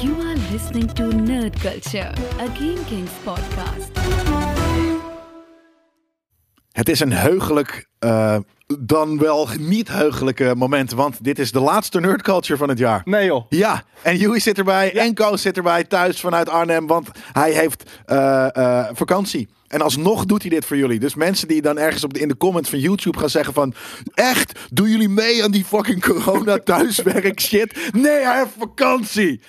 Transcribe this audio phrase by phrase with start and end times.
[0.00, 3.90] You are listening to Nerd Culture, a Game Kings podcast.
[6.72, 8.36] Het is een heugelijk, eh,
[8.78, 10.92] dan wel niet heugelijke moment.
[10.92, 13.02] Want dit is de laatste Nerd Culture van het jaar.
[13.04, 13.46] Nee joh.
[13.48, 16.86] Ja, en Joey zit erbij en Koos zit erbij thuis vanuit Arnhem.
[16.86, 19.48] Want hij heeft eh, eh, vakantie.
[19.68, 20.98] En alsnog doet hij dit voor jullie.
[20.98, 23.74] Dus mensen die dan ergens op de, in de comments van YouTube gaan zeggen van...
[24.14, 24.58] Echt?
[24.70, 27.90] Doen jullie mee aan die fucking corona thuiswerk shit?
[27.92, 29.40] Nee, hij heeft vakantie.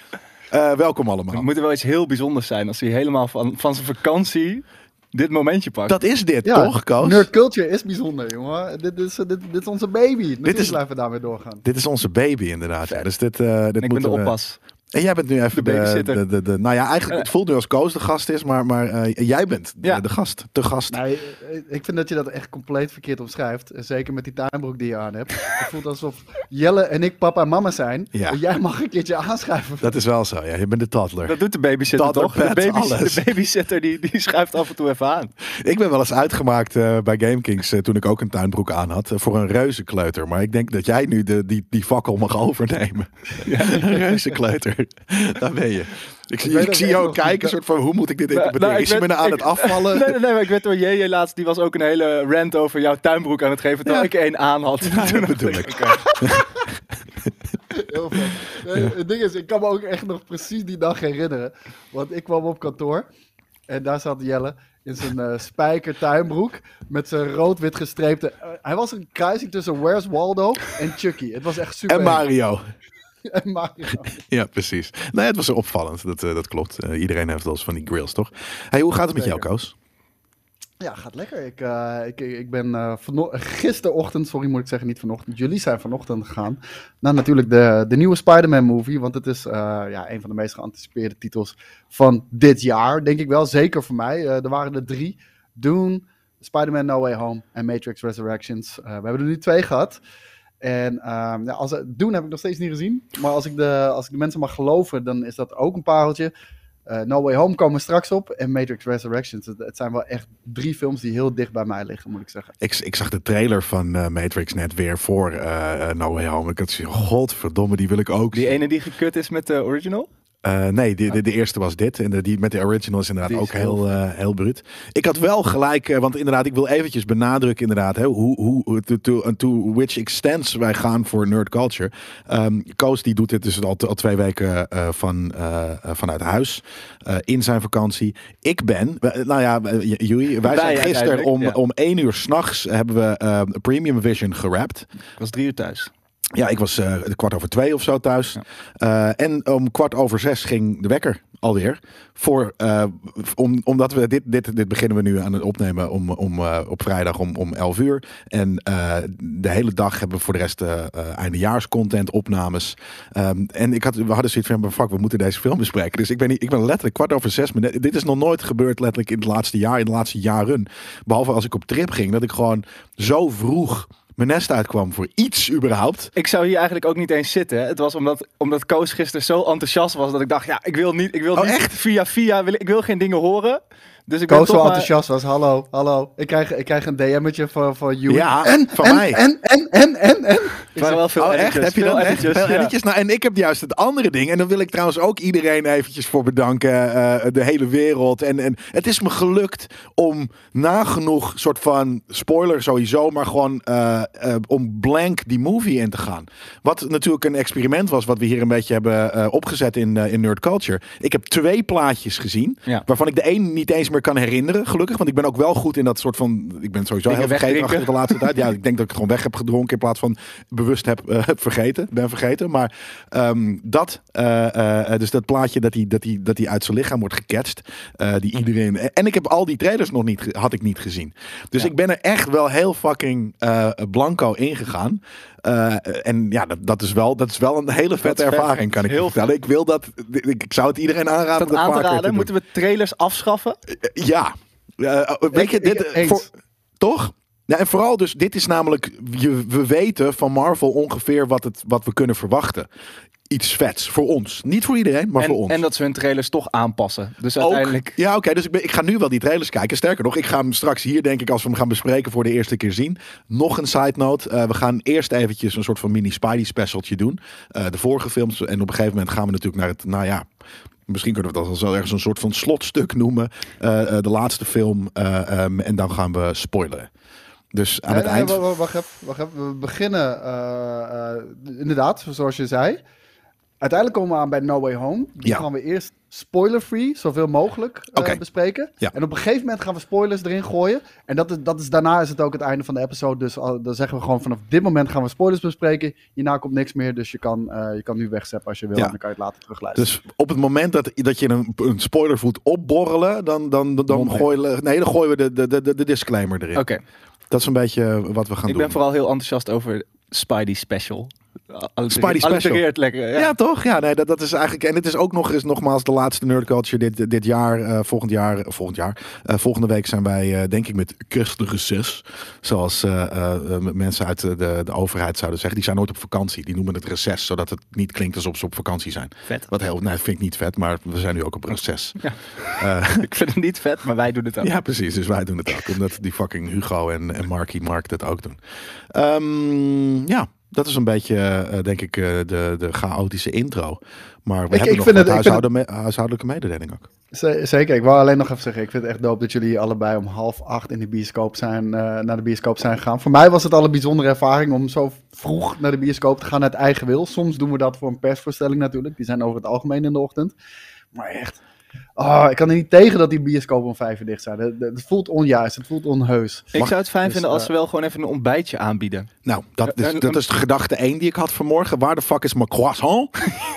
[0.50, 1.34] Eh, welkom allemaal.
[1.36, 4.64] Het moet er wel iets heel bijzonders zijn als hij helemaal van, van zijn vakantie
[5.12, 5.90] dit momentje pakt.
[5.90, 7.08] Dat is dit, Ja, toch, Koos?
[7.10, 8.80] Nerd culture is bijzonder, jongen.
[8.80, 10.38] Dit is, dit, dit is onze baby.
[10.42, 11.60] Dit is- blijven we daarmee doorgaan.
[11.62, 12.90] Dit is onze baby inderdaad.
[12.90, 13.04] Ja.
[13.04, 14.60] Dus dit, eh dit ik ben de we- oppas.
[14.90, 16.16] En jij bent nu even De de, babysitter.
[16.16, 18.66] de, de, de- Nou ja, eigenlijk het voelt nu als Koos de gast is, maar,
[18.66, 20.00] maar eh, jij bent de, Ja.
[20.00, 20.46] de gast.
[20.52, 20.92] De gast.
[20.92, 21.20] Nee,
[21.52, 23.70] eh, ik vind dat je dat echt compleet verkeerd omschrijft.
[23.72, 25.32] En Zeker met die tuinbroek die je aan hebt.
[25.32, 26.16] Het voelt alsof
[26.50, 28.08] Jelle en ik papa en mama zijn.
[28.12, 28.32] Ja.
[28.32, 29.78] En jij mag een keertje aanschrijven.
[29.82, 30.46] Dat is wel zo.
[30.46, 31.28] Ja, je bent de toddler.
[31.28, 32.54] Dat doet de babysitter Toddler toch?
[32.54, 33.14] De, babys- alles.
[33.14, 35.32] de babysitter die, die schuift af en toe even aan.
[35.64, 38.90] Ik ben wel eens uitgemaakt eh, bij GameKings eh, toen ik ook een tuinbroek aan
[38.90, 39.12] had.
[39.12, 40.28] eh, voor een reuzenkleuter.
[40.28, 43.08] Maar ik denk dat jij nu de, die, die fakkel mag overnemen.
[43.46, 44.79] een reuzenkleuter.
[45.40, 45.84] Daar ben je.
[46.28, 48.68] Ik, ik zie jou nog- kijken, soort van hoe moet ik dit Nou, interpreteren?
[48.68, 49.98] nou, ik is je me nou aan ik- het afvallen?
[50.00, 52.56] Nee, nee, nee, maar ik weet door JJ laatst, die was ook een hele rant
[52.56, 53.78] over jouw tuinbroek aan het geven.
[53.86, 54.10] Terwijl Ja.
[54.10, 54.84] ik één aan had.
[54.96, 55.76] Ja, dat bedoel ik.
[57.88, 58.12] Heel.
[58.66, 61.54] Nee, het ding is, ik kan me ook echt nog precies die dag herinneren.
[61.92, 63.06] Want ik kwam op kantoor.
[63.66, 66.60] En daar zat Jelle in zijn eh spijker tuinbroek.
[66.88, 68.34] Met zijn rood-wit gestreepte...
[68.62, 71.32] hij was een kruising tussen Where's Waldo en Chucky.
[71.34, 71.98] Het was echt super...
[71.98, 72.60] En Mario.
[73.32, 73.86] En Mario.
[74.28, 74.90] Ja, precies.
[75.12, 76.04] Nee, het was opvallend.
[76.04, 76.80] Dat, eh, dat klopt.
[76.84, 78.32] Eh, iedereen heeft wel eens van die grills, toch?
[78.70, 79.40] Hey, hoe gaat het met jou.
[79.40, 79.78] Koos?
[80.78, 81.46] Ja, gaat lekker.
[81.46, 85.38] Ik, eh, ik, ik ben vano- gisterochtend, sorry moet ik zeggen, niet vanochtend.
[85.38, 86.60] Jullie zijn vanochtend gegaan.
[87.00, 89.00] Naar natuurlijk de, de nieuwe Spider-Man movie.
[89.00, 93.04] Want het is ja, een van de meest geanticipeerde titels van dit jaar.
[93.04, 94.28] Denk ik wel, zeker voor mij.
[94.28, 95.20] Er waren er drie.
[95.54, 96.02] Dune,
[96.40, 98.76] Spider-Man No Way Home en Matrix Resurrections.
[98.84, 100.00] We hebben er nu twee gehad.
[100.60, 103.04] En ehm, ja, als, Dune heb ik nog steeds niet gezien.
[103.22, 105.84] Maar als ik, de, als ik de mensen mag geloven, dan is dat ook een
[105.84, 106.34] pareltje.
[106.84, 108.30] Eh, no Way Home komen we straks op.
[108.30, 109.46] En Matrix Resurrections.
[109.46, 112.30] Het, het zijn wel echt drie films die heel dicht bij mij liggen, moet ik
[112.30, 112.54] zeggen.
[112.58, 116.52] Ik, ik zag de trailer van eh, Matrix net weer voor eh No Way Home.
[116.52, 118.52] Ik had zoiets godverdomme, die wil ik ook Die zien.
[118.52, 120.10] ene die gekut is met de original?
[120.42, 122.00] Eh, nee, de, de, de eerste was dit.
[122.00, 124.64] En de, die met de original is inderdaad ook heel heel, eh, heel bruut.
[124.92, 128.82] Ik had wel gelijk, eh, want inderdaad, ik wil eventjes benadrukken inderdaad, hè, hoe, hoe,
[128.82, 131.92] to, to, to which extents wij gaan voor nerd culture.
[132.28, 135.32] Ehm Koos die doet dit dus al, al twee weken van,
[135.84, 136.64] vanuit huis,
[137.24, 138.16] in zijn vakantie.
[138.42, 141.52] Ik ben, nou ja, J- Joey, wij zijn gisteren om, ja.
[141.52, 144.86] om één uur s'nachts hebben we Premium Vision gerapt.
[144.92, 145.92] Ik was drie uur thuis.
[146.36, 148.38] Ja, ik was eh, kwart over twee of zo thuis.
[148.74, 151.80] Eh, en om kwart over zes ging de wekker alweer.
[152.14, 152.84] Voor, eh,
[153.36, 156.84] om, omdat we dit, dit, dit beginnen we nu aan het opnemen om, om, op
[156.84, 158.04] vrijdag om, om 11 uur.
[158.28, 158.56] En
[159.24, 160.62] de hele dag hebben we voor de rest
[161.16, 162.74] eindejaarscontent, opnames.
[163.12, 165.98] Ehm, en ik had, we hadden zoiets van, fuck, we moeten deze film bespreken.
[165.98, 167.52] Dus ik ben, niet- ik ben letterlijk kwart over zes.
[167.54, 170.66] Dit is nog nooit gebeurd letterlijk in het laatste jaar, in de laatste jaren.
[171.06, 172.64] Behalve als ik op trip ging, dat ik gewoon
[172.96, 173.88] zo vroeg
[174.20, 176.10] mijn nest uitkwam voor iets überhaupt.
[176.14, 177.68] Ik zou hier eigenlijk ook niet eens zitten.
[177.68, 180.94] Het was omdat, omdat Koos gisteren zo enthousiast was dat ik dacht, ja, ik wil
[180.94, 181.74] niet, ik wil Oh, niet echt?
[181.74, 183.62] via via, wil, ik wil geen dingen horen.
[184.10, 185.24] Dus ik ben Koos zo enthousiast was.
[185.24, 186.12] Hallo, hallo.
[186.16, 188.16] Ik krijg, ik krijg een DM'tje van, van Joey.
[188.16, 189.14] Ja, en, van en, mij.
[189.14, 190.40] En, en, en, en, en.
[190.74, 191.54] Het waren wel veel Oh, echt?
[191.54, 192.60] Heb je veel dan echt editjes, veel ja.
[192.60, 192.84] editjes?
[192.84, 194.30] Nou, en ik heb juist het andere ding.
[194.32, 196.94] En dan wil ik trouwens ook iedereen eventjes voor bedanken.
[196.94, 198.22] eh, de hele wereld.
[198.22, 199.66] En, en het is me gelukt
[199.96, 205.90] om nagenoeg soort van spoiler sowieso, maar gewoon eh, eh, om blank die movie in
[205.90, 206.24] te gaan.
[206.62, 210.14] Wat natuurlijk een experiment was, wat we hier een beetje hebben eh, opgezet in, eh,
[210.14, 210.82] in Nerd Culture.
[211.00, 212.84] Ik heb twee plaatjes gezien, Ja.
[212.86, 214.98] waarvan ik de een niet eens meer kan herinneren, gelukkig.
[214.98, 216.52] Want ik ben ook wel goed in dat soort van.
[216.62, 217.64] Ik ben sowieso Dingen heel vergeten wegdrinken.
[217.64, 218.36] achter de laatste tijd.
[218.36, 220.18] Ja, ik denk dat ik het gewoon weg heb gedronken in plaats van
[220.50, 221.88] bewust heb eh, vergeten.
[221.92, 222.50] Ben vergeten.
[222.50, 222.76] Maar
[223.10, 226.78] ehm, dat, eh, eh, dus dat plaatje dat hij dat die, dat die uit zijn
[226.78, 227.62] lichaam wordt gecatcht.
[228.20, 228.78] die iedereen.
[228.78, 231.14] En ik heb al die trailers nog niet, had ik niet gezien.
[231.50, 233.36] Dus ik ben er echt wel heel fucking
[233.92, 235.02] blanco ingegaan.
[235.50, 238.84] Eh, en ja, dat, dat, is wel, dat is wel een hele vette ervaring, kan
[238.84, 239.36] ik je Heel vertellen.
[239.36, 239.88] Ik wil dat.
[240.12, 241.48] Ik, ik zou het iedereen aanraden.
[241.48, 242.16] dat om aan te vaker raden, doen.
[242.16, 243.58] moeten we trailers afschaffen?
[243.94, 244.36] Ja.
[244.76, 246.22] Eh, weet je, Ik- dit, voor,
[246.78, 247.12] toch?
[247.50, 251.64] Ja, en vooral dus, dit is namelijk, je, we weten van Marvel ongeveer wat, het,
[251.68, 252.68] wat we kunnen verwachten.
[253.28, 254.42] Iets vets voor ons.
[254.46, 255.52] Niet voor iedereen, maar voor ons.
[255.52, 257.14] en dat ze hun trailers toch aanpassen.
[257.20, 257.94] Dus Ook- uiteindelijk...
[257.96, 258.34] Ja, oké.
[258.34, 259.78] dus ik, ben, ik ga nu wel die trailers kijken.
[259.78, 262.24] Sterker nog, ik ga hem straks hier, denk ik, als we hem gaan bespreken voor
[262.24, 262.98] de eerste keer zien.
[263.28, 264.30] Nog een side note.
[264.30, 267.20] Eh, we gaan eerst eventjes een soort van mini Spidey specialtje doen.
[267.50, 268.46] Eh, de vorige films.
[268.46, 270.24] En op een gegeven moment gaan we natuurlijk naar het, nou ja...
[270.86, 273.30] Misschien kunnen we dat als wel ergens een soort van slotstuk noemen.
[273.60, 274.90] Eh, de laatste film.
[274.94, 276.90] eh, ehm, en dan gaan we spoileren.
[277.50, 278.30] Dus aan Nee, het nee, eind...
[278.30, 279.20] wa- wa- Wacht even, wacht.
[279.36, 281.24] We beginnen, eh, eh,
[281.60, 282.80] inderdaad, zoals je zei.
[283.58, 285.06] Uiteindelijk komen we aan bij No Way Home.
[285.14, 285.38] Die Ja.
[285.38, 288.72] gaan we eerst spoiler-free, zoveel mogelijk eh, bespreken.
[288.78, 288.94] Ja.
[288.94, 290.82] En op een gegeven moment gaan we spoilers erin gooien.
[291.06, 293.18] En dat is, dat is, daarna is het ook het einde van de episode.
[293.20, 295.94] Dus al- dan zeggen we gewoon vanaf dit moment gaan we spoilers bespreken.
[296.14, 297.40] Hierna komt niks meer, dus je kan,
[297.76, 298.78] je kan nu wegzeppen als je wil.
[298.78, 298.84] Ja.
[298.84, 299.90] En dan kan je het later terugluisteren.
[300.04, 304.12] Dus op het moment dat, dat je een, een spoiler voelt opborrelen, dan, dan, dan,
[304.12, 306.58] gooien, we- nee, dan gooien we de, de, de, de disclaimer erin.
[306.58, 306.80] Oké,
[307.30, 308.62] Dat is een beetje wat we gaan ik doen.
[308.64, 311.08] ben vooral heel enthousiast over Spidey Special.
[311.88, 312.72] Spidey Special.
[312.74, 313.08] lekker.
[313.10, 313.20] Ja.
[313.20, 313.34] Ja.
[313.34, 313.64] toch?
[313.64, 314.64] Ja, nee, dat, dat is eigenlijk.
[314.64, 317.62] En het is ook nog eens nogmaals de laatste Nerd Culture dit, dit jaar.
[317.62, 318.38] eh, volgend jaar.
[318.38, 318.98] eh, volgend jaar.
[319.24, 322.04] eh, volgende week zijn wij, denk ik, met kerstreces.
[322.42, 322.86] Zoals
[323.74, 325.56] mensen uit de, de, overheid zouden zeggen.
[325.56, 326.46] Die zijn nooit op vakantie.
[326.46, 329.08] Die noemen het reces, zodat het niet klinkt alsof ze op vakantie zijn.
[329.26, 329.46] Vet.
[329.50, 331.92] Wat heel, nee, vind ik niet vet, maar we zijn nu ook op reces.
[332.62, 332.78] Ja.
[333.02, 334.46] Ik vind het niet vet, maar wij doen het ook.
[334.46, 334.94] Ja, precies.
[334.94, 335.68] Dus wij doen het ook.
[335.70, 338.38] Omdat die fucking Hugo en, en Marky Mark dat ook doen.
[338.88, 343.78] Ehm, ja, dat is een beetje, eh, denk ik, eh, de, de chaotische intro.
[344.24, 346.90] Maar we Ik- hebben ik nog vind het- vind huishouden me- huishoudelijke mededeling ook.
[347.48, 349.98] Zeker, ik wou alleen nog even zeggen, ik vind het echt dope dat jullie allebei
[349.98, 353.02] om half acht in de bioscoop zijn, eh, naar de bioscoop zijn gegaan.
[353.02, 356.26] Voor mij was het al een bijzondere ervaring om zo vroeg naar de bioscoop te
[356.26, 357.06] gaan uit eigen wil.
[357.06, 360.00] Soms doen we dat voor een persvoorstelling natuurlijk, die zijn over het algemeen in de
[360.00, 360.34] ochtend.
[360.90, 361.42] Maar echt,
[362.00, 364.40] oh, ik kan er niet tegen dat die bioscoop om vijf uur dicht zijn.
[364.40, 366.44] Het, voelt onjuist, het voelt onheus.
[366.52, 369.10] Ik zou het fijn Dus, vinden als eh, ze wel gewoon even een ontbijtje aanbieden.
[369.22, 371.80] Nou, dat is, dat is de gedachte één die ik had vanmorgen.
[371.80, 373.10] Waar de fuck is mijn croissant?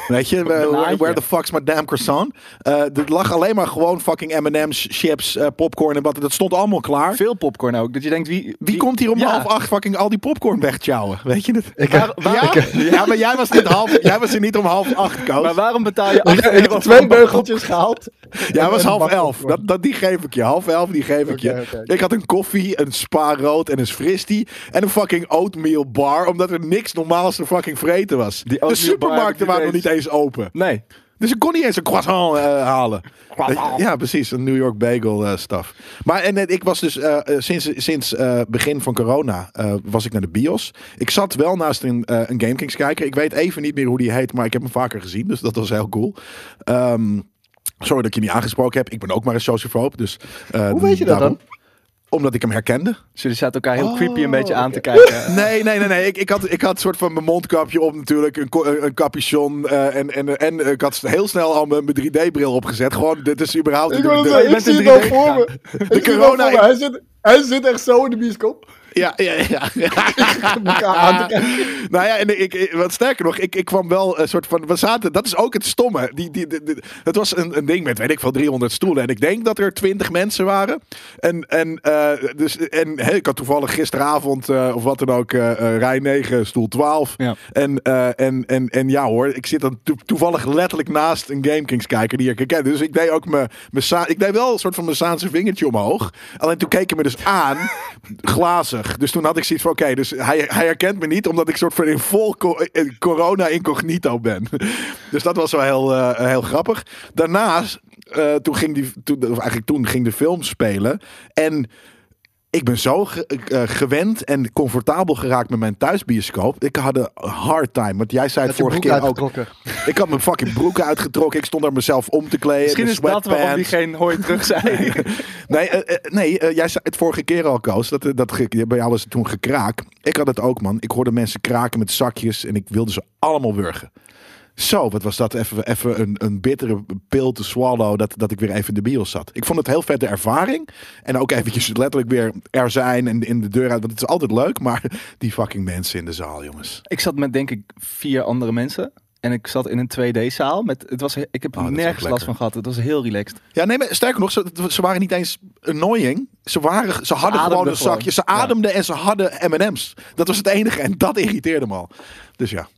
[0.08, 2.34] Weet je, where, where the fuck's my damn croissant?
[2.58, 6.20] Eh er lag alleen maar gewoon fucking M&M's, chips, eh, popcorn en wat.
[6.20, 7.14] Dat stond allemaal klaar.
[7.14, 7.92] Veel popcorn ook.
[7.92, 8.56] Dat je denkt, wie...
[8.58, 9.30] Wie komt hier om Ja.
[9.30, 11.20] half acht fucking al die popcorn wegtjouwen?
[11.24, 11.64] Weet je het?
[11.74, 12.80] Ik, Waar- waar- ja?
[12.90, 15.42] ja, maar jij was, niet half, jij was er niet om half acht, Koos.
[15.42, 18.06] Maar waarom betaal je ik, 8 ik heb twee beugeltjes gehaald.
[18.52, 19.38] Ja, was half elf.
[19.38, 20.42] Dat, dat, die geef ik je.
[20.42, 21.62] Half elf, die geef ik je.
[21.84, 24.48] Ik had een koffie, een spa rood en een fristie.
[24.70, 26.26] En een fucking oatmeal bar.
[26.26, 28.42] Omdat er niks normaals te fucking vreten was.
[28.42, 30.48] Die De supermarkten waren nog niet niet eens open.
[30.52, 30.82] Nee.
[31.18, 33.00] Dus ik kon niet eens een croissant eh, halen.
[33.46, 34.30] Je- Ja, precies.
[34.30, 35.74] Een New York bagel eh stuff.
[36.04, 39.74] Maar en, eh, ik was dus eh, eh, sinds, sinds eh, begin van corona eh,
[39.84, 40.70] was ik naar de bios.
[40.96, 43.06] Ik zat wel naast een, eh een GameKings kijker.
[43.06, 45.26] Ik weet even niet meer hoe die heet, maar ik heb hem vaker gezien.
[45.28, 46.14] Dus dat was heel cool.
[46.58, 47.20] Ehm,
[47.78, 48.88] sorry dat ik je niet aangesproken heb.
[48.90, 49.96] Ik ben ook maar een sociofoob.
[49.96, 50.16] Dus,
[50.50, 51.51] eh, Hoe weet je dat daarom- dan?
[52.12, 52.96] Omdat ik hem herkende.
[53.12, 55.34] Dus jullie zaten elkaar heel Oh, creepy een beetje aan te kijken.
[55.34, 55.88] Nee, nee, nee.
[55.88, 56.06] nee.
[56.06, 58.36] Ik, ik, had, ik had soort van mijn mondkapje op natuurlijk.
[58.36, 59.68] Een, een capuchon.
[59.68, 61.96] eh, en, en, en ik had heel snel al mijn, mijn
[62.30, 62.94] 3D-bril opgezet.
[62.94, 63.96] Gewoon, dit is überhaupt...
[63.96, 65.88] Ik, de- wil de- zeggen, je ik bent zie in het al 3D voor me.
[65.88, 66.48] al corona-.
[66.50, 68.70] Hij zit, hij zit echt zo in de bioscoop.
[68.92, 69.68] Ja, ja, ja.
[71.28, 71.42] Kijken.
[71.90, 74.66] nou ja, en ik, ik- wat sterker nog, ik, ik kwam wel een soort van.
[74.66, 76.10] We zaten, dat is ook het stomme.
[76.14, 76.46] Die, die,
[77.04, 79.02] het was een, een ding met, weet ik veel, 300 stoelen.
[79.02, 80.80] En ik denk dat er 20 mensen waren.
[81.18, 85.32] En, en, eh, dus, en hey, ik had toevallig gisteravond, eh, of wat dan ook,
[85.32, 87.14] eh, rij 9, stoel 12.
[87.16, 87.34] Ja.
[87.52, 87.82] En,
[88.16, 92.18] en, en, en ja hoor, ik zit dan to- toevallig letterlijk naast een GameKings kijker
[92.18, 92.64] die ik ken.
[92.64, 93.48] Dus ik deed ook mijn,
[94.06, 96.10] ik deed wel een soort van mijn Saanse vingertje omhoog.
[96.36, 97.56] Alleen toen hij me dus aan,
[98.98, 101.56] Dus toen had ik zoiets van, oké, dus hij, hij herkent me niet omdat ik
[101.56, 102.66] soort van in vol co-
[102.98, 104.46] corona incognito ben.
[105.10, 106.86] dus dat was wel heel, eh, heel grappig.
[107.14, 111.00] Daarnaast, eh, toen ging die, toen, of eigenlijk toen ging de film spelen
[111.32, 111.70] en
[112.52, 116.64] ik ben zo ge- eh, gewend en comfortabel geraakt met mijn thuisbioscoop.
[116.64, 117.96] Ik had een hard time.
[117.96, 119.18] Want jij zei het vorige keer ook.
[119.86, 121.38] Ik had mijn fucking broek uitgetrokken.
[121.38, 122.62] Ik stond daar mezelf om te kleden.
[122.62, 124.92] Misschien de is dat waarom die geen hooi terug zei.
[125.48, 127.88] Nee, eh, eh, nee jij zei het vorige keer al, Koos.
[127.88, 129.82] Dat, dat, bij jou was het toen gekraak.
[130.02, 130.76] Ik had het ook, man.
[130.80, 132.44] Ik hoorde mensen kraken met zakjes.
[132.44, 133.92] En ik wilde ze allemaal wurgen.
[134.62, 138.40] Zo, wat was dat even, even een, een bittere pil te swallow dat, dat ik
[138.40, 139.30] weer even in de bios zat.
[139.32, 140.68] Ik vond het heel vette ervaring.
[141.02, 143.80] En ook eventjes letterlijk weer er zijn en in de deur uit.
[143.80, 144.82] Want het is altijd leuk, maar
[145.18, 146.80] die fucking mensen in de zaal, jongens.
[146.82, 148.92] Ik zat met denk ik vier andere mensen.
[149.20, 150.62] En ik zat in een 2D-zaal.
[150.62, 152.54] Met, het was, ik heb Oh, er nergens last van gehad.
[152.54, 153.40] Het was heel relaxed.
[153.52, 156.28] Ja, nee, maar sterker nog, ze, ze waren niet eens annoying.
[156.44, 158.10] Ze, waren, ze hadden gewoon een zakje.
[158.10, 158.22] Ze.
[158.26, 158.32] Ja.
[158.34, 159.94] ademden en ze hadden M&M's.
[160.14, 161.88] Dat was het enige en dat irriteerde me al.
[162.36, 162.68] Dus ja.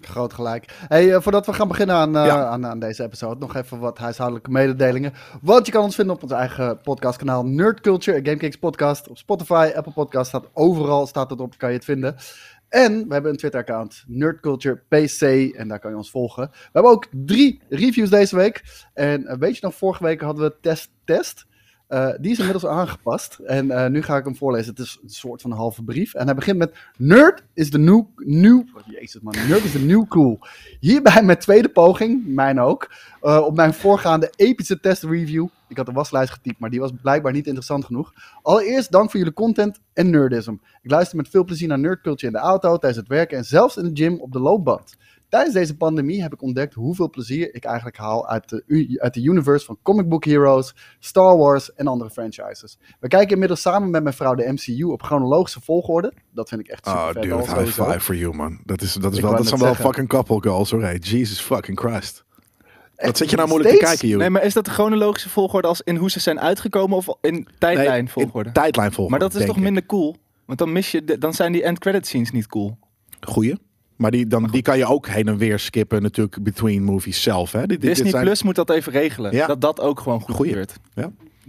[0.00, 0.64] Groot gelijk.
[0.88, 2.44] Hey, eh, voordat we gaan beginnen aan, eh, Ja.
[2.44, 5.12] aan, aan deze episode, nog even wat huishoudelijke mededelingen.
[5.42, 9.08] Want je kan ons vinden op ons eigen podcastkanaal Nerd Culture, GameKings podcast.
[9.08, 12.16] Op Spotify, Apple Podcast, staat overal staat het op, kan je het vinden.
[12.68, 15.22] En we hebben een Twitter-account, Nerd Culture PC,
[15.56, 16.48] en daar kan je ons volgen.
[16.50, 18.62] We hebben ook drie reviews deze week.
[18.94, 21.46] En eh, weet je nog, vorige week hadden we test test.
[21.88, 23.38] Eh, die is inmiddels aangepast.
[23.38, 24.70] En eh, nu ga ik hem voorlezen.
[24.70, 26.14] Het is een soort van halve brief.
[26.14, 28.04] En hij begint met: Nerd is de new.
[28.16, 29.34] new oh, jezus man.
[29.48, 30.38] Nerd is de new cool.
[30.80, 32.90] Hierbij mijn tweede poging, mijn ook.
[33.20, 35.46] eh, op mijn voorgaande epische test review.
[35.68, 38.12] Ik had de waslijst getypt, maar die was blijkbaar niet interessant genoeg.
[38.42, 40.54] Allereerst dank voor jullie content en nerdism.
[40.82, 43.76] Ik luister met veel plezier naar nerdculture in de auto, tijdens het werken en zelfs
[43.76, 44.96] in de gym op de loopband.
[45.28, 49.22] Tijdens deze pandemie heb ik ontdekt hoeveel plezier ik eigenlijk haal uit de, uit de
[49.22, 52.78] universe van comic book heroes, Star Wars en andere franchises.
[53.00, 56.12] We kijken inmiddels samen met mijn vrouw de MCU op chronologische volgorde.
[56.32, 57.22] Dat vind ik echt super Oh, vet.
[57.22, 57.84] dude, high sowieso.
[57.84, 58.60] five for you, man.
[58.64, 60.82] Dat, is, dat, is Ik wel, dat zijn wel fucking couple goals, hoor.
[60.82, 62.24] Hey, Jesus fucking Christ.
[62.96, 64.18] Wat zit je nou moeilijk te kijken, joh?
[64.18, 67.48] Nee, maar is dat de chronologische volgorde als in hoe ze zijn uitgekomen of in
[67.58, 68.52] tijdlijn volgorde?
[68.52, 69.10] tijdlijn volgorde.
[69.20, 69.62] maar dat is toch ik.
[69.62, 70.16] minder cool?
[70.46, 72.78] Want dan mis je, de- dan zijn die end credit scenes niet cool.
[73.20, 73.54] Goeie.
[73.98, 77.52] Maar die, dan, die kan je ook heen en weer skippen natuurlijk between movies zelf.
[77.52, 77.58] Hè?
[77.58, 79.32] Dit, dit- dit Disney zijn- Plus moet dat even regelen.
[79.34, 79.46] Ja.
[79.46, 80.50] Dat dat ook gewoon goed Goeie.
[80.52, 80.76] gebeurt.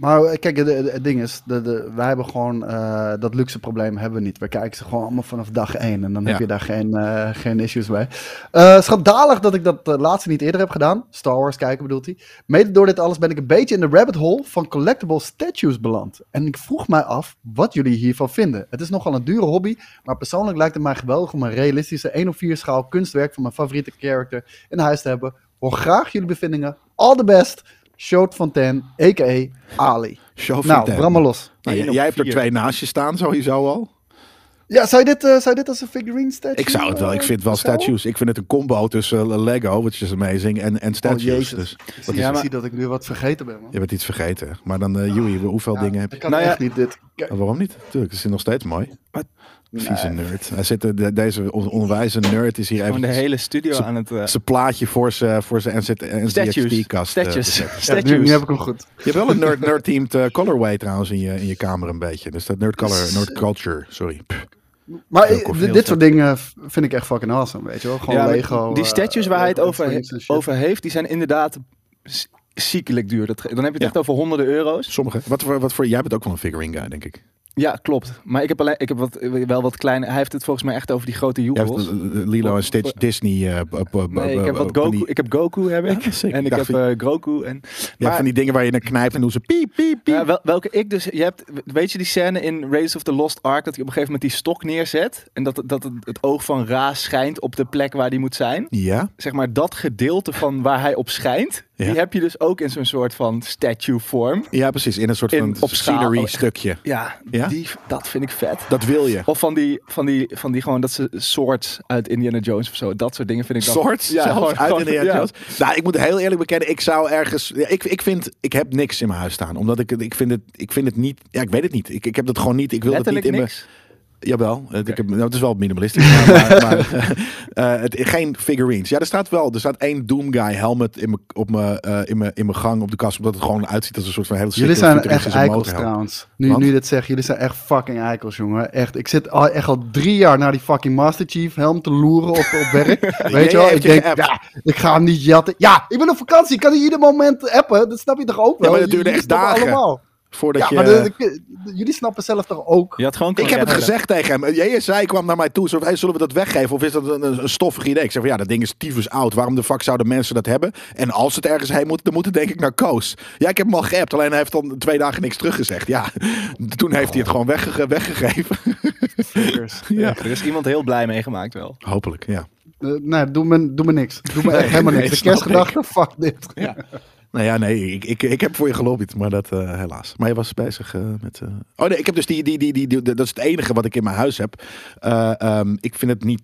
[0.00, 4.18] Maar kijk, het ding is, de, de, wij hebben gewoon eh, dat luxe probleem hebben
[4.18, 4.38] we niet.
[4.38, 7.28] We kijken ze gewoon allemaal vanaf dag één en dan heb je daar geen, eh,
[7.32, 8.06] geen issues mee.
[8.50, 11.04] Eh schandalig dat ik dat laatste niet eerder heb gedaan.
[11.10, 12.18] Star Wars kijken bedoelt hij.
[12.46, 15.80] Mede door dit alles ben ik een beetje in de rabbit hole van collectible statues
[15.80, 16.20] beland.
[16.30, 18.66] En ik vroeg mij af wat jullie hiervan vinden.
[18.70, 22.10] Het is nogal een dure hobby, maar persoonlijk lijkt het mij geweldig om een realistische
[22.10, 25.34] 1 op 4 schaal kunstwerk van mijn favoriete character in huis te hebben.
[25.58, 26.76] Hoor graag jullie bevindingen.
[26.94, 27.62] All the best.
[28.02, 29.46] Short Fontaine, a.k.a.
[29.76, 30.18] Ali.
[30.34, 31.00] Show Nou, Fontaine.
[31.00, 31.50] bram maar los.
[31.62, 33.90] Nou, jij- hebt er twee naast je staan, sowieso al.
[34.66, 36.56] Ja, zou je dit, eh, zou je dit als een figurine statue?
[36.64, 37.12] Ik zou het wel.
[37.12, 38.04] Ik vind het wel statues.
[38.04, 41.22] Ik vind het een combo tussen eh, Lego, which is amazing, en, en statues.
[41.22, 41.50] Oh, jezus.
[41.58, 41.76] dus
[42.06, 43.68] wat zie- is- ik zie dat ik nu wat vergeten ben, man.
[43.70, 44.58] je bent iets vergeten.
[44.64, 46.14] Maar dan, eh Joey, hoeveel Ja, dingen heb je?
[46.16, 46.98] Ik kan Nou ja, echt niet dit.
[47.14, 47.76] Kijk, Oh, waarom niet?
[47.90, 48.88] Tuurlijk, het is nog steeds mooi.
[49.10, 49.24] Wat?
[49.72, 50.48] Vieze nerd.
[50.54, 53.94] Hij zit, er- de, deze on- onwijze nerd is hier even de hele studio aan
[53.94, 54.10] het...
[54.10, 55.60] eh, zijn plaatje voor zijn voor.
[55.64, 57.10] NZXT-kast.
[57.20, 57.56] Statues.
[57.56, 58.18] ja, nu, Statues.
[58.18, 58.86] nu heb ik hem goed.
[58.96, 61.98] Je hebt wel een nerd, nerd-themed eh, colorway trouwens in je, in je kamer een
[61.98, 62.30] beetje.
[62.30, 64.20] Dus dat nerd color, nerd culture, sorry.
[65.08, 67.98] Maar eh, dit- soort dingen vind ik echt fucking awesome, weet je wel.
[67.98, 68.72] Gewoon Lego.
[68.74, 71.58] Die eh, statues waar hij het over, over heeft, die zijn inderdaad
[72.54, 73.26] ziekelijk duur.
[73.26, 73.86] Dat, dan heb je het Ja.
[73.86, 74.92] echt over honderden euro's.
[74.92, 75.20] Sommige.
[75.26, 77.22] Wat voor, wat voor, jij bent ook wel een figurine guy, denk ik.
[77.54, 78.20] Ja, klopt.
[78.24, 80.06] Maar ik heb, alleen, ik heb wat, wel wat kleine...
[80.06, 81.64] Hij heeft het volgens mij echt over die grote eh,
[82.26, 83.30] Lilo en Stitch Disney.
[83.30, 83.60] eh,
[84.10, 84.90] Nee, ik heb wat Goku.
[84.90, 86.02] die- Ik heb Goku, heb ik.
[86.02, 86.28] Ja.
[86.28, 87.42] En ik heb van- eh, Groku.
[87.44, 87.60] En,
[87.98, 90.14] maar- van die dingen waar je naar knijpt en doen ze piep, piep, piep.
[90.14, 91.04] Ja, wel, welke ik dus...
[91.04, 93.64] Je hebt, weet je die scène in Raiders of the Lost Ark...
[93.64, 95.26] dat hij op een gegeven moment die stok neerzet...
[95.32, 98.34] en dat, dat het, het oog van Ra schijnt op de plek waar die moet
[98.34, 98.66] zijn?
[98.70, 101.64] Ja, Zeg maar, dat gedeelte van waar hij op schijnt...
[101.80, 101.90] Ja.
[101.90, 104.44] die heb je dus ook in zo'n soort van statue vorm.
[104.50, 104.98] ja, precies.
[104.98, 106.76] In een soort In- van op scenery stukje.
[106.82, 107.46] Ja, Ja?
[107.48, 108.60] Die, dat vind ik vet.
[108.68, 109.22] Dat wil je.
[109.24, 112.76] Of van die, van die, van die gewoon dat ze swords uit Indiana Jones of
[112.76, 112.96] zo.
[112.96, 113.74] Dat soort dingen vind ik dan...
[113.84, 115.14] Soort Ja, zelfs gewoon- uit gewoon- Indiana ja.
[115.16, 115.30] Jones.
[115.58, 117.52] Nou, ik moet heel eerlijk bekennen, ik zou ergens.
[117.54, 120.30] Ja, ik, ik vind, ik heb niks in mijn huis staan, omdat ik, ik vind
[120.30, 121.20] het, ik vind het niet.
[121.30, 121.88] Ja, ik weet het niet.
[121.88, 122.72] Ik, ik heb dat gewoon niet.
[122.72, 123.50] Ik wil het niet in mijn.
[124.22, 126.26] Jawel, het, ik heb, nou, het is wel minimalistisch.
[126.26, 127.12] maar, maar,
[127.76, 128.88] eh, het, geen figurines.
[128.88, 129.52] Ja, er staat wel.
[129.52, 132.58] Er staat één Doom Guy helmet in mijn op mijn eh, in mijn in mijn
[132.58, 135.02] gang op de kast, omdat het gewoon uitziet als een soort van hele Jullie zijn
[135.02, 136.26] echt eikels trouwens.
[136.36, 136.60] Nu, Want?
[136.60, 138.72] nu je dit zegt, jullie zijn echt fucking eikels, jongen.
[138.72, 141.90] Echt, ik zit al, echt al drie jaar naar die fucking Master Chief helm te
[141.90, 143.00] loeren op, op werk.
[143.32, 143.70] Weet je wel?
[143.70, 145.54] Ik denk, ja, ik ga hem niet jatten.
[145.58, 146.54] Ja, ik ben op vakantie.
[146.54, 147.88] Ik kan ieder moment appen.
[147.88, 148.70] Dat snap je toch ook wel?
[148.70, 149.62] maar dat duurde echt dagen.
[149.62, 150.00] Allemaal.
[150.30, 150.74] Voordat Ja, je.
[150.74, 151.40] maar de- de-
[151.74, 152.94] jullie snappen zelf toch ook?
[152.96, 154.54] Je had gewoon Ik heb het gezegd tegen hem.
[154.54, 155.68] Jij zei, kwam naar mij toe.
[155.68, 156.74] Zo, van, hey, zullen we dat weggeven?
[156.76, 158.04] Of is dat een, een, stoffig idee?
[158.04, 159.34] Ik zeg van ja, dat ding is tyfus oud.
[159.34, 160.72] Waarom de fuck zouden mensen dat hebben?
[160.94, 163.14] En als het ergens heen moet, dan moet het denk ik naar Koos.
[163.38, 164.14] Ja, ik heb hem al geappt.
[164.14, 165.86] Alleen hij heeft dan twee dagen niks teruggezegd.
[165.86, 166.04] Ja,
[166.76, 168.56] toen heeft hij het gewoon wegge- weggegeven.
[169.88, 170.16] Ja.
[170.16, 171.74] Er is iemand heel blij mee gemaakt wel.
[171.78, 172.46] Hopelijk, ja.
[172.78, 174.20] Eh, nee, doe me, doe me niks.
[174.34, 175.16] Doe me echt helemaal nee, niks.
[175.16, 176.46] De kerstgedachte, fuck dit.
[176.54, 176.76] Ja.
[177.32, 180.14] Nou ja, nee, ik, ik, ik heb voor je gelobbyd, maar dat eh, helaas.
[180.16, 181.40] Maar je was bezig eh, met...
[181.40, 183.84] eh, Oh nee, ik heb dus die, die, die, die, dat is het enige wat
[183.84, 184.62] ik in mijn huis heb.
[184.98, 186.42] Eh, ehm, ik vind het niet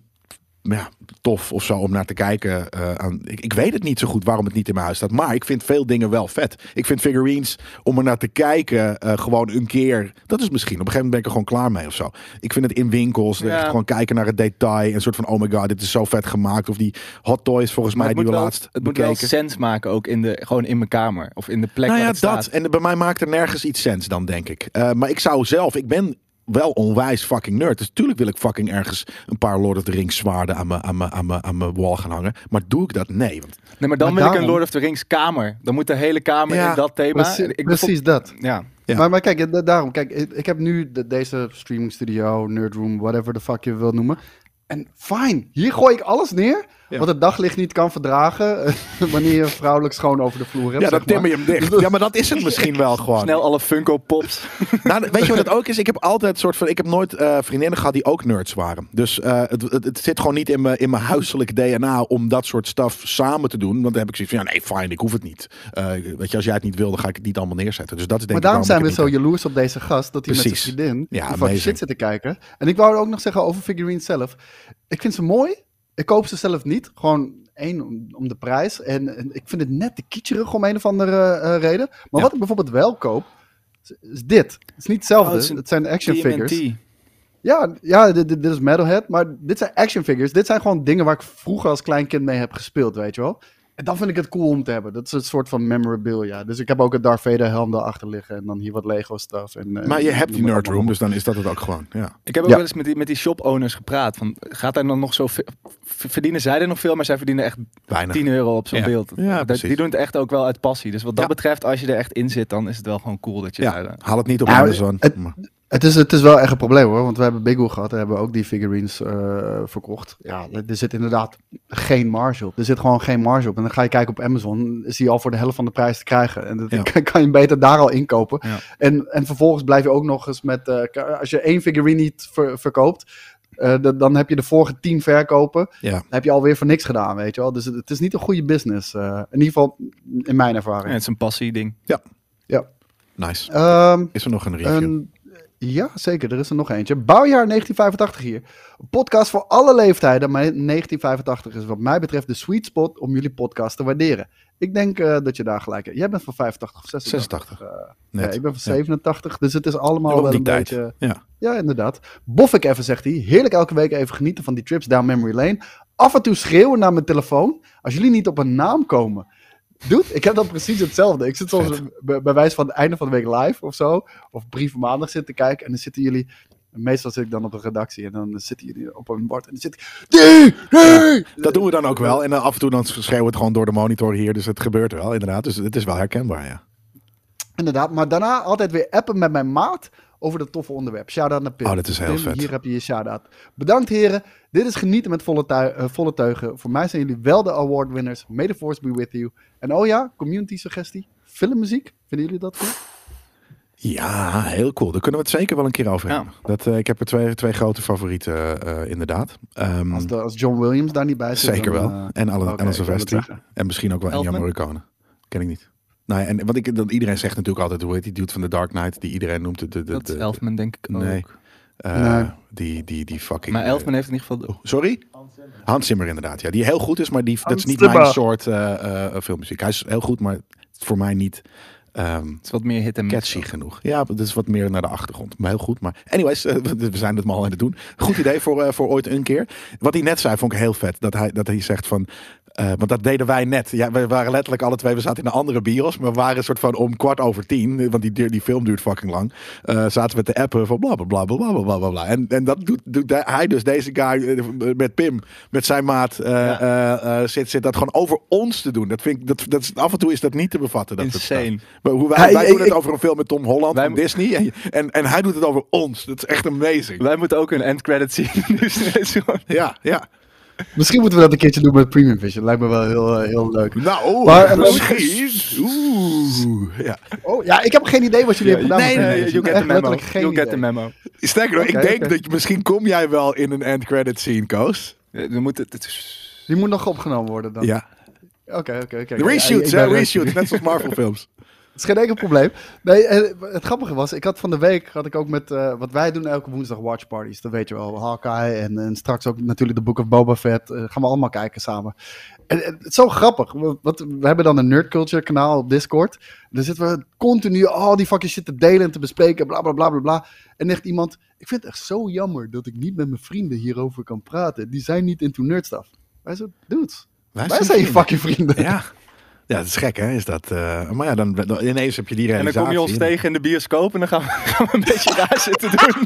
[0.69, 0.89] ja,
[1.21, 2.69] tof of zo om naar te kijken.
[2.69, 4.97] eh, aan, ik, ik weet het niet zo goed waarom het niet in mijn huis
[4.97, 5.11] staat.
[5.11, 6.63] Maar ik vind veel dingen wel vet.
[6.73, 10.13] Ik vind figurines om er naar te kijken eh, gewoon een keer.
[10.25, 10.79] Dat is misschien.
[10.79, 12.09] Op een gegeven moment ben ik er gewoon klaar mee of zo.
[12.39, 13.39] Ik vind het in winkels.
[13.39, 13.63] Ja.
[13.65, 14.93] gewoon kijken naar het detail.
[14.93, 16.69] Een soort van oh my god, dit is zo vet gemaakt.
[16.69, 19.27] Of die hot toys volgens Maar mij die we wel, laatst het moet wel bekeken.
[19.27, 21.31] sens maken ook in de, gewoon in mijn kamer.
[21.33, 22.43] Of in de plek Nou waar ja, het staat.
[22.43, 22.53] dat.
[22.53, 24.67] En bij mij maakt er nergens iets sens dan, denk ik.
[24.71, 26.17] Eh, maar ik zou zelf, ik ben
[26.51, 27.77] wel onwijs fucking nerd.
[27.77, 30.83] Dus natuurlijk wil ik fucking ergens een paar Lord of the Rings zwaarden aan mijn,
[30.83, 32.33] aan mijn, aan mijn, aan mijn wall gaan hangen.
[32.49, 33.09] Maar doe ik dat?
[33.09, 33.41] Nee.
[33.41, 35.57] Want, Nee, maar dan Maar wil ik een Lord of the Rings kamer.
[35.61, 37.21] Dan moet de hele kamer Ja, in dat thema.
[37.21, 38.33] Precies, Ik precies dat.
[38.39, 38.63] Ja.
[38.85, 38.97] Ja.
[38.97, 43.33] Maar, maar kijk, da- daarom, kijk, ik, heb nu de- deze streaming studio, nerdroom, whatever
[43.33, 44.17] the fuck je wilt noemen.
[44.67, 46.97] En fijn, hier gooi ik alles neer Ja.
[46.97, 48.73] wat het daglicht niet kan verdragen
[49.11, 50.83] wanneer je vrouwelijk schoon over de vloer hebt.
[50.83, 51.79] ja, dan timmer je hem dicht.
[51.79, 53.19] Ja, maar dat is het misschien wel gewoon.
[53.19, 54.41] Snel alle Funko Pops.
[54.83, 55.77] Nou, weet je wat het ook is?
[55.77, 56.67] Ik heb altijd een soort van.
[56.67, 58.87] Ik heb nooit eh, vriendinnen gehad die ook nerds waren.
[58.91, 62.29] Dus eh, het, het, het zit gewoon niet in mijn, in mijn huiselijk DNA om
[62.29, 63.81] dat soort stuff samen te doen.
[63.81, 65.47] Want dan heb ik zoiets van: ja, nee, fijn, ik hoef het niet.
[65.71, 65.85] Eh,
[66.17, 67.97] weet je, als jij het niet wil, dan ga ik het niet allemaal neerzetten.
[67.97, 70.25] Dus dat is denk Maar ik daarom zijn we zo jaloers op deze gast, dat
[70.25, 71.59] hij met zijn vriendin Ja, amazing.
[71.59, 72.37] shit zit te kijken.
[72.57, 74.35] En ik wou ook nog zeggen over figurines zelf.
[74.87, 75.55] Ik vind ze mooi,
[75.97, 76.91] ik koop ze zelf niet.
[76.95, 78.81] Gewoon één, om, om de prijs.
[78.81, 81.87] En, en ik vind het net te kitscherig om een of andere eh, reden.
[81.89, 82.21] Maar Ja.
[82.21, 83.25] wat ik bijvoorbeeld wel koop,
[83.83, 84.51] is, is dit.
[84.51, 86.71] Het is niet hetzelfde, Oh, het zijn action figures.
[87.41, 90.33] Ja, ja dit, dit dit is Metalhead, maar dit zijn action figures.
[90.33, 93.21] Dit zijn gewoon dingen waar ik vroeger als klein kind mee heb gespeeld, weet je
[93.21, 93.41] wel.
[93.77, 94.93] En dan vind ik het cool om te hebben.
[94.93, 96.43] Dat is een soort van memorabilia.
[96.43, 99.17] Dus ik heb ook een Darth Vader helm daarachter liggen en dan hier wat Lego
[99.17, 99.55] stuff.
[99.55, 101.85] En, eh, Maar je hebt die nerdroom, allemaal dus dan is dat het ook gewoon.
[101.89, 102.15] Ja.
[102.23, 102.55] Ik heb ook Ja.
[102.55, 104.17] wel eens met die, met die shop-owners gepraat.
[104.17, 105.43] Van, gaat daar dan nog zo veel...
[105.85, 108.15] Verdienen zij er nog veel, maar zij verdienen echt Weinig.
[108.15, 108.85] 10 euro op zo'n Ja.
[108.85, 109.11] beeld.
[109.15, 110.91] Ja, Dat- die doen het echt ook wel uit passie.
[110.91, 111.29] Dus wat dat Ja.
[111.29, 113.61] betreft, als je er echt in zit, dan is het wel gewoon cool dat je
[113.61, 113.83] daar...
[113.83, 114.97] Ja, eh, haal het niet op Ja, Amazon.
[114.99, 115.15] het-
[115.67, 117.89] Het is, het is wel echt een probleem hoor, want we hebben Big Wheel gehad.
[117.89, 120.15] Daar hebben ook die figurines eh, verkocht.
[120.19, 122.57] Ja, er zit inderdaad geen marge op.
[122.57, 123.55] Er zit gewoon geen marge op.
[123.55, 125.71] En dan ga je kijken op Amazon, is die al voor de helft van de
[125.71, 126.47] prijs te krijgen.
[126.47, 126.81] En dat Ja.
[126.81, 128.39] kan, kan je beter daar al inkopen.
[128.47, 128.57] Ja.
[128.77, 132.27] En, en vervolgens blijf je ook nog eens met, eh, als je één figurine niet
[132.31, 133.11] ver- verkoopt,
[133.51, 135.67] eh, dan heb je de vorige tien verkopen.
[135.81, 135.91] Ja.
[135.91, 137.51] Dan heb je alweer voor niks gedaan, weet je wel.
[137.51, 138.93] Dus het, het is niet een goede business.
[138.93, 139.77] in ieder geval
[140.21, 140.91] in mijn ja, ervaring.
[140.91, 141.73] het is een passie-ding.
[143.15, 143.51] Nice.
[143.51, 144.83] Ehm, Is er nog een review?
[144.83, 145.11] een,
[145.57, 146.31] ja, zeker.
[146.31, 146.95] Er is er nog eentje.
[146.95, 148.41] Bouwjaar 1985 hier.
[148.79, 150.31] Een podcast voor alle leeftijden.
[150.31, 154.27] Maar 1985 is wat mij betreft de sweet spot om jullie podcast te waarderen.
[154.57, 155.97] Ik denk eh, dat je daar gelijk hebt.
[155.97, 157.47] Jij bent van 85 of 86?
[157.47, 157.61] 86.
[157.61, 158.23] Eh, Net.
[158.25, 158.77] ja, ik ben van Ja.
[158.79, 159.37] 87.
[159.37, 160.69] Dus het is allemaal wel een tijd.
[160.69, 160.93] beetje...
[160.97, 161.23] Ja.
[161.39, 161.99] Ja, inderdaad.
[162.23, 163.13] Bof ik even, zegt hij.
[163.13, 165.59] Heerlijk elke week even genieten van die trips down memory lane.
[165.95, 167.61] Af en toe schreeuwen naar mijn telefoon.
[167.81, 169.27] Als jullie niet op een naam komen.
[169.87, 171.27] Dude, ik heb dan precies hetzelfde.
[171.27, 174.05] Ik zit soms bij, bij wijze van het einde van de week live of zo.
[174.31, 175.65] Of brieven maandag zitten kijken.
[175.65, 176.27] En dan zitten jullie...
[176.69, 178.05] Meestal zit ik dan op een redactie.
[178.05, 179.45] En dan zitten jullie op een bord.
[179.45, 180.05] En dan zit ik...
[180.69, 181.25] Nee!
[181.35, 182.23] Dat doen we dan ook wel.
[182.23, 184.33] En dan af en toe dan schreeuwen we het gewoon door de monitor hier.
[184.33, 185.43] Dus het gebeurt wel, inderdaad.
[185.43, 186.63] Dus het is wel herkenbaar, ja.
[187.55, 187.91] Inderdaad.
[187.91, 191.09] Maar daarna altijd weer appen met mijn maat over dat toffe onderwerp.
[191.09, 191.67] Shout-out naar Pim.
[191.67, 192.39] Oh, dat is heel Pim, vet.
[192.39, 193.21] Hier heb je je shout-out.
[193.53, 194.23] Bedankt heren.
[194.51, 196.57] Dit is genieten met volle, tui- eh, volle teugen.
[196.59, 198.25] Voor mij zijn jullie wel de award winners.
[198.27, 199.29] May the force be with you.
[199.59, 201.07] En oh ja, community suggestie.
[201.23, 201.93] Filmmuziek.
[202.07, 202.77] Vinden jullie dat goed?
[203.79, 204.91] Ja, heel cool.
[204.91, 206.15] Daar kunnen we het zeker wel een keer over Ja.
[206.15, 206.33] hebben.
[206.43, 209.37] Dat, eh, ik heb er twee, twee grote favorieten, eh, inderdaad.
[209.53, 211.53] Ehm, Als, de, als John Williams daar niet bij zit.
[211.55, 212.09] zeker dan, wel.
[212.11, 213.19] en Alan, het Silvestri.
[213.53, 214.35] En misschien ook wel Elfman?
[214.39, 214.81] Morricone.
[215.27, 215.69] Ken ik niet.
[216.07, 218.41] Nou ja, en wat ik, dat iedereen zegt natuurlijk altijd, hoe heet die dude van
[218.41, 219.59] The Dark Knight, die iedereen noemt.
[219.59, 221.01] De, de, de, Dat is de- Elfman, denk ik ook.
[221.01, 221.25] Nee.
[221.77, 222.25] eh, Nee.
[222.49, 223.53] die, die, die fucking...
[223.55, 224.45] Maar eh, Elfman heeft in ieder geval...
[224.47, 225.01] de- oh, Sorry?
[225.63, 226.49] Hans Zimmer inderdaad, ja.
[226.49, 227.97] Die heel goed is, maar die, dat is niet Zimmer.
[227.99, 229.59] mijn soort eh, eh, filmmuziek.
[229.59, 230.37] Hij is heel goed, maar
[230.79, 231.41] voor mij niet
[231.91, 233.15] ehm, Het is wat meer hit en miss.
[233.15, 233.79] catchy genoeg.
[233.81, 235.37] Ja, dat is wat meer naar de achtergrond.
[235.37, 235.79] Maar heel goed.
[235.79, 237.75] Maar anyways, we zijn het maar al aan het doen.
[237.97, 239.47] Goed idee voor, eh, voor ooit een keer.
[239.79, 240.95] Wat hij net zei, vond ik heel vet.
[240.99, 242.07] Dat hij, dat hij zegt van...
[242.57, 243.69] Eh, want dat deden wij net.
[243.71, 245.97] Ja, we waren letterlijk alle twee, we zaten in een andere bios.
[245.97, 248.81] Maar we waren een soort van om kwart over tien, want die, die film duurt
[248.81, 249.33] fucking lang.
[249.63, 252.05] Eh, zaten we te appen van bla bla bla bla bla bla.
[252.05, 254.43] En, en dat doet, doet hij dus, deze guy eh,
[254.75, 256.13] met Pim, met zijn maat,
[257.25, 258.87] zit, zit dat gewoon over ons te doen.
[258.87, 260.95] Dat vind ik, dat, dat is, af en toe is dat niet te bevatten.
[260.95, 261.59] Dat Insane.
[261.81, 264.51] Maar hoe wij, doen het over een film met Tom Holland en Disney.
[264.69, 266.05] En, en, hij doet het over ons.
[266.05, 267.01] Dat is echt amazing.
[267.01, 268.29] Wij moeten ook een end credit zien.
[269.45, 270.07] ja, ja.
[270.75, 272.45] Misschien moeten we dat een keertje doen met Premium Vision.
[272.45, 273.75] Lijkt me wel heel, eh, heel leuk.
[273.75, 275.29] Nou, Maar, eh, misschien.
[275.59, 276.79] Oeh.
[276.83, 276.97] Ja.
[277.21, 278.87] Oh ja, ik heb geen idee wat jullie hebben gedaan.
[278.87, 279.95] Nee, met nee, you get the memo.
[280.11, 280.47] You get idee.
[280.47, 280.91] the memo.
[281.19, 284.45] Sterker nog, ik denk dat je, misschien kom jij wel in een end credit scene,
[284.45, 284.95] Koos.
[285.11, 285.65] Ja, We moeten...
[285.69, 286.25] Het is...
[286.47, 287.65] Die moet nog opgenomen worden dan.
[287.65, 287.87] Ja.
[288.45, 289.15] Oké, oké, oké.
[289.15, 289.85] De reshoots, hè?
[289.85, 290.33] Reshoots.
[290.33, 291.29] Net zoals Marvel films.
[291.77, 292.51] Het is geen enkel probleem.
[292.81, 295.73] Nee, eh, het grappige was, ik had van de week, had ik ook met, eh,
[295.79, 299.27] wat wij doen elke woensdag watch parties, dat weet je wel, Hawkeye en, en straks
[299.27, 301.95] ook natuurlijk de Book of Boba Fett, eh, gaan we allemaal kijken samen.
[302.47, 305.57] En, en het is zo grappig, we, wat, we hebben dan een nerd culture kanaal
[305.57, 309.47] op Discord, dan zitten we continu al die fucking shit te delen en te bespreken,
[309.47, 310.25] bla bla bla bla bla.
[310.57, 313.57] En echt iemand, ik vind het echt zo jammer dat ik niet met mijn vrienden
[313.57, 315.89] hierover kan praten, die zijn niet into nerd stuff.
[316.23, 317.91] Wij zo, dudes, wij zijn je vrienden.
[317.91, 318.61] fucking vrienden.
[318.61, 318.83] Ja.
[319.47, 320.11] Ja, dat is gek, hè?
[320.11, 322.53] Is dat, eh, maar ja, dan, dan ineens heb je die En realisatie.
[322.59, 324.83] dan kom je ons tegen in de bioscoop en dan gaan we, gaan we een
[324.87, 326.05] beetje raar zitten doen.